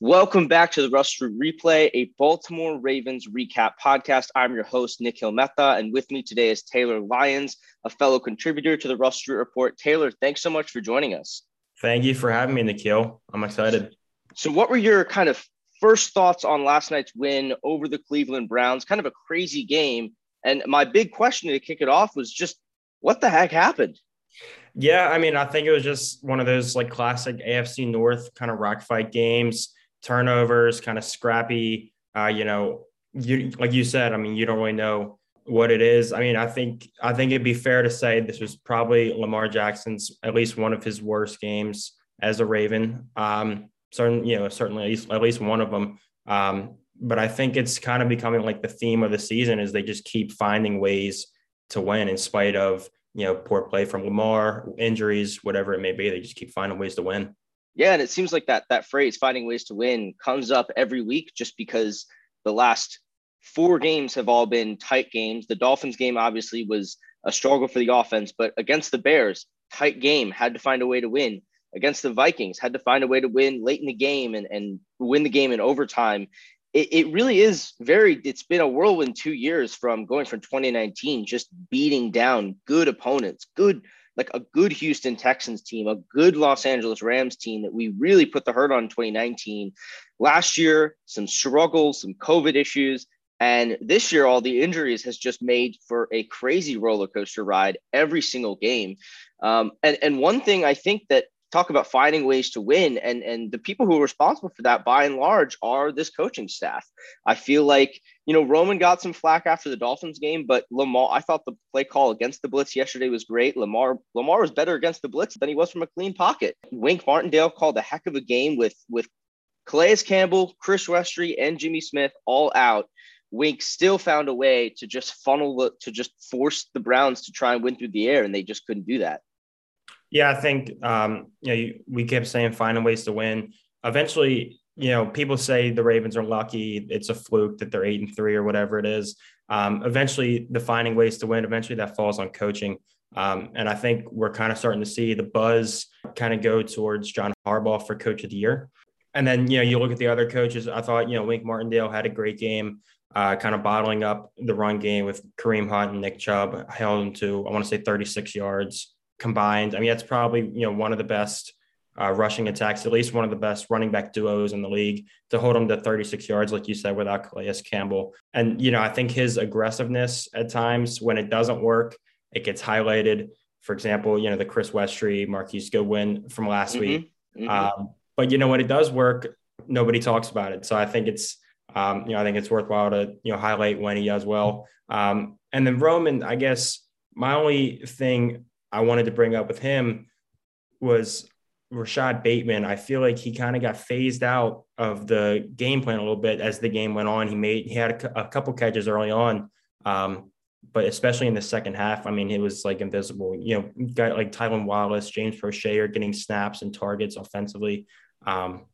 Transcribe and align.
Welcome 0.00 0.46
back 0.46 0.72
to 0.72 0.82
the 0.82 0.90
Rush 0.90 1.08
Street 1.08 1.40
Replay, 1.40 1.88
a 1.94 2.10
Baltimore 2.18 2.78
Ravens 2.78 3.28
recap 3.28 3.72
podcast. 3.82 4.28
I'm 4.34 4.54
your 4.54 4.62
host, 4.62 5.00
Nikhil 5.00 5.32
Mehta, 5.32 5.76
and 5.78 5.90
with 5.90 6.10
me 6.10 6.22
today 6.22 6.50
is 6.50 6.62
Taylor 6.62 7.00
Lyons, 7.00 7.56
a 7.82 7.88
fellow 7.88 8.18
contributor 8.18 8.76
to 8.76 8.88
the 8.88 8.96
Rush 8.98 9.16
Street 9.16 9.36
Report. 9.36 9.78
Taylor, 9.78 10.10
thanks 10.20 10.42
so 10.42 10.50
much 10.50 10.70
for 10.70 10.82
joining 10.82 11.14
us. 11.14 11.44
Thank 11.80 12.04
you 12.04 12.14
for 12.14 12.30
having 12.30 12.54
me, 12.54 12.62
Nikhil. 12.62 13.22
I'm 13.32 13.42
excited. 13.42 13.96
So, 14.34 14.50
what 14.50 14.68
were 14.68 14.76
your 14.76 15.02
kind 15.02 15.30
of 15.30 15.42
first 15.80 16.12
thoughts 16.12 16.44
on 16.44 16.62
last 16.62 16.90
night's 16.90 17.14
win 17.14 17.54
over 17.64 17.88
the 17.88 17.98
Cleveland 17.98 18.50
Browns? 18.50 18.84
Kind 18.84 18.98
of 18.98 19.06
a 19.06 19.12
crazy 19.26 19.64
game. 19.64 20.12
And 20.44 20.62
my 20.66 20.84
big 20.84 21.10
question 21.10 21.48
to 21.48 21.58
kick 21.58 21.78
it 21.80 21.88
off 21.88 22.14
was 22.14 22.30
just 22.30 22.56
what 23.00 23.22
the 23.22 23.30
heck 23.30 23.50
happened? 23.50 23.98
Yeah, 24.74 25.08
I 25.08 25.16
mean, 25.16 25.36
I 25.36 25.46
think 25.46 25.66
it 25.66 25.72
was 25.72 25.84
just 25.84 26.22
one 26.22 26.38
of 26.38 26.44
those 26.44 26.76
like 26.76 26.90
classic 26.90 27.38
AFC 27.38 27.90
North 27.90 28.34
kind 28.34 28.50
of 28.50 28.58
rock 28.58 28.82
fight 28.82 29.10
games 29.10 29.72
turnovers, 30.06 30.80
kind 30.80 30.96
of 30.96 31.04
scrappy. 31.04 31.92
Uh, 32.16 32.28
you 32.28 32.44
know, 32.44 32.84
you 33.12 33.50
like 33.58 33.72
you 33.72 33.84
said, 33.84 34.12
I 34.12 34.16
mean, 34.16 34.36
you 34.36 34.46
don't 34.46 34.58
really 34.58 34.72
know 34.72 35.18
what 35.44 35.70
it 35.70 35.82
is. 35.82 36.12
I 36.12 36.20
mean, 36.20 36.36
I 36.36 36.46
think 36.46 36.88
I 37.02 37.12
think 37.12 37.32
it'd 37.32 37.44
be 37.44 37.54
fair 37.54 37.82
to 37.82 37.90
say 37.90 38.20
this 38.20 38.40
was 38.40 38.56
probably 38.56 39.12
Lamar 39.12 39.48
Jackson's 39.48 40.18
at 40.22 40.34
least 40.34 40.56
one 40.56 40.72
of 40.72 40.84
his 40.84 41.02
worst 41.02 41.40
games 41.40 41.92
as 42.20 42.40
a 42.40 42.46
Raven. 42.46 43.10
Um, 43.16 43.68
certain, 43.92 44.24
you 44.24 44.38
know, 44.38 44.48
certainly 44.48 44.84
at 44.84 44.88
least 44.88 45.10
at 45.10 45.22
least 45.22 45.40
one 45.40 45.60
of 45.60 45.70
them. 45.70 45.98
Um, 46.26 46.76
but 47.00 47.18
I 47.18 47.28
think 47.28 47.56
it's 47.56 47.78
kind 47.78 48.02
of 48.02 48.08
becoming 48.08 48.42
like 48.42 48.62
the 48.62 48.68
theme 48.68 49.02
of 49.02 49.10
the 49.10 49.18
season 49.18 49.60
is 49.60 49.72
they 49.72 49.82
just 49.82 50.04
keep 50.04 50.32
finding 50.32 50.80
ways 50.80 51.26
to 51.70 51.80
win 51.80 52.08
in 52.08 52.16
spite 52.16 52.56
of 52.56 52.88
you 53.12 53.24
know 53.24 53.34
poor 53.34 53.62
play 53.62 53.84
from 53.84 54.04
Lamar, 54.04 54.68
injuries, 54.78 55.42
whatever 55.42 55.74
it 55.74 55.80
may 55.80 55.92
be. 55.92 56.10
They 56.10 56.20
just 56.20 56.36
keep 56.36 56.52
finding 56.52 56.78
ways 56.78 56.94
to 56.94 57.02
win. 57.02 57.34
Yeah, 57.76 57.92
and 57.92 58.00
it 58.00 58.10
seems 58.10 58.32
like 58.32 58.46
that 58.46 58.64
that 58.70 58.86
phrase 58.86 59.18
"finding 59.18 59.46
ways 59.46 59.64
to 59.64 59.74
win" 59.74 60.14
comes 60.22 60.50
up 60.50 60.70
every 60.76 61.02
week, 61.02 61.32
just 61.36 61.56
because 61.58 62.06
the 62.44 62.52
last 62.52 63.00
four 63.42 63.78
games 63.78 64.14
have 64.14 64.28
all 64.30 64.46
been 64.46 64.78
tight 64.78 65.10
games. 65.12 65.46
The 65.46 65.54
Dolphins 65.54 65.96
game 65.96 66.16
obviously 66.16 66.64
was 66.64 66.96
a 67.24 67.30
struggle 67.30 67.68
for 67.68 67.78
the 67.78 67.92
offense, 67.92 68.32
but 68.36 68.54
against 68.56 68.90
the 68.90 68.98
Bears, 68.98 69.46
tight 69.72 70.00
game, 70.00 70.30
had 70.30 70.54
to 70.54 70.60
find 70.60 70.80
a 70.80 70.86
way 70.86 71.00
to 71.00 71.08
win. 71.08 71.42
Against 71.74 72.02
the 72.02 72.12
Vikings, 72.12 72.58
had 72.58 72.72
to 72.72 72.78
find 72.78 73.04
a 73.04 73.06
way 73.06 73.20
to 73.20 73.28
win 73.28 73.62
late 73.62 73.80
in 73.80 73.86
the 73.86 73.92
game 73.92 74.34
and, 74.34 74.46
and 74.50 74.80
win 74.98 75.24
the 75.24 75.28
game 75.28 75.52
in 75.52 75.60
overtime. 75.60 76.28
It, 76.72 76.92
it 76.92 77.12
really 77.12 77.40
is 77.40 77.72
very, 77.80 78.14
it's 78.24 78.44
been 78.44 78.62
a 78.62 78.68
whirlwind 78.68 79.16
two 79.16 79.32
years 79.32 79.74
from 79.74 80.06
going 80.06 80.24
from 80.24 80.40
2019, 80.40 81.26
just 81.26 81.48
beating 81.70 82.10
down 82.10 82.56
good 82.66 82.88
opponents, 82.88 83.46
good 83.54 83.82
like 84.16 84.30
a 84.34 84.40
good 84.40 84.72
Houston 84.72 85.16
Texans 85.16 85.62
team, 85.62 85.88
a 85.88 85.96
good 85.96 86.36
Los 86.36 86.66
Angeles 86.66 87.02
Rams 87.02 87.36
team 87.36 87.62
that 87.62 87.72
we 87.72 87.88
really 87.88 88.26
put 88.26 88.44
the 88.44 88.52
hurt 88.52 88.72
on 88.72 88.84
in 88.84 88.88
2019. 88.88 89.72
Last 90.18 90.56
year, 90.56 90.96
some 91.04 91.26
struggles, 91.26 92.00
some 92.00 92.14
COVID 92.14 92.54
issues. 92.54 93.06
And 93.38 93.76
this 93.82 94.12
year, 94.12 94.24
all 94.24 94.40
the 94.40 94.62
injuries 94.62 95.04
has 95.04 95.18
just 95.18 95.42
made 95.42 95.76
for 95.86 96.08
a 96.10 96.24
crazy 96.24 96.78
roller 96.78 97.06
coaster 97.06 97.44
ride 97.44 97.78
every 97.92 98.22
single 98.22 98.56
game. 98.56 98.96
Um, 99.42 99.72
and, 99.82 99.98
and 100.00 100.18
one 100.18 100.40
thing 100.40 100.64
I 100.64 100.72
think 100.72 101.02
that 101.10 101.26
talk 101.52 101.70
about 101.70 101.86
finding 101.86 102.24
ways 102.24 102.50
to 102.50 102.60
win 102.60 102.98
and 102.98 103.22
and 103.22 103.52
the 103.52 103.58
people 103.58 103.86
who 103.86 103.96
are 103.98 104.02
responsible 104.02 104.50
for 104.54 104.62
that 104.62 104.84
by 104.84 105.04
and 105.04 105.16
large 105.16 105.56
are 105.62 105.92
this 105.92 106.10
coaching 106.10 106.48
staff 106.48 106.84
i 107.24 107.34
feel 107.34 107.64
like 107.64 108.00
you 108.26 108.34
know 108.34 108.42
roman 108.42 108.78
got 108.78 109.00
some 109.00 109.12
flack 109.12 109.46
after 109.46 109.70
the 109.70 109.76
dolphins 109.76 110.18
game 110.18 110.44
but 110.46 110.64
lamar 110.70 111.08
i 111.12 111.20
thought 111.20 111.44
the 111.46 111.56
play 111.72 111.84
call 111.84 112.10
against 112.10 112.42
the 112.42 112.48
blitz 112.48 112.76
yesterday 112.76 113.08
was 113.08 113.24
great 113.24 113.56
lamar 113.56 113.98
lamar 114.14 114.40
was 114.40 114.50
better 114.50 114.74
against 114.74 115.02
the 115.02 115.08
blitz 115.08 115.36
than 115.38 115.48
he 115.48 115.54
was 115.54 115.70
from 115.70 115.82
a 115.82 115.86
clean 115.86 116.12
pocket 116.12 116.56
wink 116.70 117.06
martindale 117.06 117.50
called 117.50 117.76
a 117.76 117.82
heck 117.82 118.06
of 118.06 118.14
a 118.14 118.20
game 118.20 118.56
with 118.56 118.74
with 118.90 119.08
calais 119.66 119.96
campbell 119.96 120.54
chris 120.60 120.86
westry 120.86 121.34
and 121.38 121.58
jimmy 121.58 121.80
smith 121.80 122.12
all 122.26 122.52
out 122.54 122.86
Wink 123.30 123.60
still 123.60 123.98
found 123.98 124.28
a 124.28 124.34
way 124.34 124.72
to 124.78 124.86
just 124.86 125.14
funnel 125.24 125.56
the, 125.56 125.72
to 125.80 125.90
just 125.90 126.12
force 126.30 126.68
the 126.74 126.80
Browns 126.80 127.22
to 127.22 127.32
try 127.32 127.54
and 127.54 127.62
win 127.62 127.76
through 127.76 127.88
the 127.88 128.08
air, 128.08 128.24
and 128.24 128.34
they 128.34 128.42
just 128.42 128.66
couldn't 128.66 128.86
do 128.86 128.98
that. 128.98 129.20
Yeah, 130.10 130.30
I 130.30 130.34
think 130.34 130.72
um, 130.84 131.32
you 131.40 131.56
know 131.56 131.72
we 131.88 132.04
kept 132.04 132.28
saying 132.28 132.52
finding 132.52 132.84
ways 132.84 133.04
to 133.04 133.12
win. 133.12 133.52
Eventually, 133.84 134.60
you 134.76 134.90
know, 134.90 135.06
people 135.06 135.36
say 135.36 135.70
the 135.70 135.82
Ravens 135.82 136.16
are 136.16 136.22
lucky; 136.22 136.86
it's 136.90 137.08
a 137.08 137.14
fluke 137.14 137.58
that 137.58 137.70
they're 137.70 137.84
eight 137.84 138.00
and 138.00 138.14
three 138.14 138.34
or 138.34 138.42
whatever 138.42 138.78
it 138.78 138.86
is. 138.86 139.16
Um, 139.48 139.82
eventually, 139.84 140.46
the 140.50 140.60
finding 140.60 140.94
ways 140.94 141.18
to 141.18 141.26
win. 141.26 141.44
Eventually, 141.44 141.76
that 141.76 141.96
falls 141.96 142.18
on 142.18 142.28
coaching. 142.28 142.78
Um, 143.14 143.50
and 143.54 143.68
I 143.68 143.74
think 143.74 144.10
we're 144.10 144.32
kind 144.32 144.52
of 144.52 144.58
starting 144.58 144.80
to 144.80 144.86
see 144.86 145.14
the 145.14 145.22
buzz 145.22 145.86
kind 146.14 146.34
of 146.34 146.42
go 146.42 146.62
towards 146.62 147.10
John 147.10 147.32
Harbaugh 147.46 147.86
for 147.86 147.94
Coach 147.94 148.24
of 148.24 148.30
the 148.30 148.36
Year. 148.36 148.68
And 149.14 149.26
then 149.26 149.50
you 149.50 149.58
know 149.58 149.62
you 149.62 149.78
look 149.78 149.92
at 149.92 149.98
the 149.98 150.08
other 150.08 150.28
coaches. 150.28 150.68
I 150.68 150.82
thought 150.82 151.08
you 151.08 151.16
know 151.16 151.24
Wink 151.24 151.44
Martindale 151.44 151.88
had 151.88 152.04
a 152.04 152.10
great 152.10 152.38
game, 152.38 152.80
uh, 153.14 153.36
kind 153.36 153.54
of 153.54 153.62
bottling 153.62 154.04
up 154.04 154.32
the 154.36 154.54
run 154.54 154.78
game 154.78 155.06
with 155.06 155.22
Kareem 155.36 155.68
Hunt 155.70 155.92
and 155.92 156.02
Nick 156.02 156.18
Chubb. 156.18 156.70
Held 156.70 157.06
him 157.06 157.12
to 157.14 157.46
I 157.46 157.50
want 157.50 157.64
to 157.64 157.68
say 157.68 157.78
36 157.78 158.34
yards 158.34 158.94
combined. 159.18 159.74
I 159.74 159.80
mean, 159.80 159.88
that's 159.88 160.02
probably 160.02 160.50
you 160.52 160.66
know 160.66 160.72
one 160.72 160.92
of 160.92 160.98
the 160.98 161.04
best 161.04 161.54
uh, 162.00 162.10
rushing 162.12 162.48
attacks, 162.48 162.84
at 162.84 162.92
least 162.92 163.14
one 163.14 163.24
of 163.24 163.30
the 163.30 163.36
best 163.36 163.66
running 163.70 163.90
back 163.90 164.12
duos 164.12 164.52
in 164.52 164.62
the 164.62 164.68
league 164.68 165.06
to 165.30 165.38
hold 165.38 165.56
him 165.56 165.68
to 165.68 165.80
36 165.80 166.28
yards, 166.28 166.52
like 166.52 166.68
you 166.68 166.74
said, 166.74 166.96
without 166.96 167.28
Calais 167.28 167.60
Campbell. 167.64 168.14
And 168.34 168.60
you 168.60 168.70
know, 168.70 168.80
I 168.80 168.88
think 168.88 169.10
his 169.10 169.36
aggressiveness 169.38 170.28
at 170.34 170.50
times 170.50 171.00
when 171.00 171.18
it 171.18 171.30
doesn't 171.30 171.60
work, 171.60 171.96
it 172.32 172.44
gets 172.44 172.60
highlighted. 172.60 173.30
For 173.62 173.72
example, 173.72 174.18
you 174.18 174.30
know 174.30 174.36
the 174.36 174.44
Chris 174.44 174.70
Westry, 174.70 175.26
Marquise 175.26 175.70
Goodwin 175.70 176.28
from 176.28 176.48
last 176.48 176.72
mm-hmm. 176.72 176.80
week. 176.80 177.12
Mm-hmm. 177.36 177.48
Um, 177.48 177.90
but 178.16 178.30
you 178.30 178.38
know 178.38 178.48
when 178.48 178.60
it 178.60 178.68
does 178.68 178.90
work, 178.90 179.36
nobody 179.66 179.98
talks 179.98 180.30
about 180.30 180.52
it. 180.52 180.64
So 180.66 180.76
I 180.76 180.86
think 180.86 181.08
it's 181.08 181.38
um, 181.74 182.06
you 182.06 182.12
know 182.12 182.20
I 182.20 182.24
think 182.24 182.36
it's 182.36 182.50
worthwhile 182.50 182.90
to 182.90 183.14
you 183.22 183.32
know 183.32 183.38
highlight 183.38 183.80
when 183.80 183.96
he 183.96 184.04
does 184.04 184.24
well. 184.24 184.68
Um, 184.88 185.38
and 185.52 185.66
then 185.66 185.78
Roman, 185.78 186.22
I 186.22 186.36
guess 186.36 186.80
my 187.14 187.34
only 187.34 187.82
thing 187.86 188.44
I 188.70 188.80
wanted 188.80 189.06
to 189.06 189.12
bring 189.12 189.34
up 189.34 189.48
with 189.48 189.58
him 189.58 190.06
was 190.80 191.28
Rashod 191.70 192.22
Bateman. 192.22 192.64
I 192.64 192.76
feel 192.76 193.00
like 193.00 193.18
he 193.18 193.32
kind 193.32 193.56
of 193.56 193.62
got 193.62 193.76
phased 193.76 194.22
out 194.22 194.64
of 194.78 195.06
the 195.06 195.50
game 195.56 195.82
plan 195.82 195.98
a 195.98 196.02
little 196.02 196.16
bit 196.16 196.40
as 196.40 196.58
the 196.58 196.68
game 196.68 196.94
went 196.94 197.08
on. 197.08 197.28
He 197.28 197.34
made 197.34 197.66
he 197.66 197.74
had 197.74 198.04
a, 198.04 198.20
a 198.20 198.28
couple 198.28 198.52
catches 198.52 198.88
early 198.88 199.10
on, 199.10 199.50
um, 199.84 200.30
but 200.72 200.84
especially 200.84 201.26
in 201.26 201.34
the 201.34 201.42
second 201.42 201.74
half, 201.74 202.06
I 202.06 202.10
mean, 202.10 202.28
he 202.28 202.38
was 202.38 202.64
like 202.64 202.80
invisible. 202.80 203.36
You 203.38 203.72
know, 203.76 203.86
got 203.94 204.16
like 204.16 204.32
Tylan 204.32 204.64
Wallace, 204.64 205.10
James 205.10 205.40
Proche 205.40 205.78
are 205.78 205.88
getting 205.88 206.12
snaps 206.12 206.62
and 206.62 206.72
targets 206.72 207.16
offensively. 207.16 207.86
Um, 208.24 208.66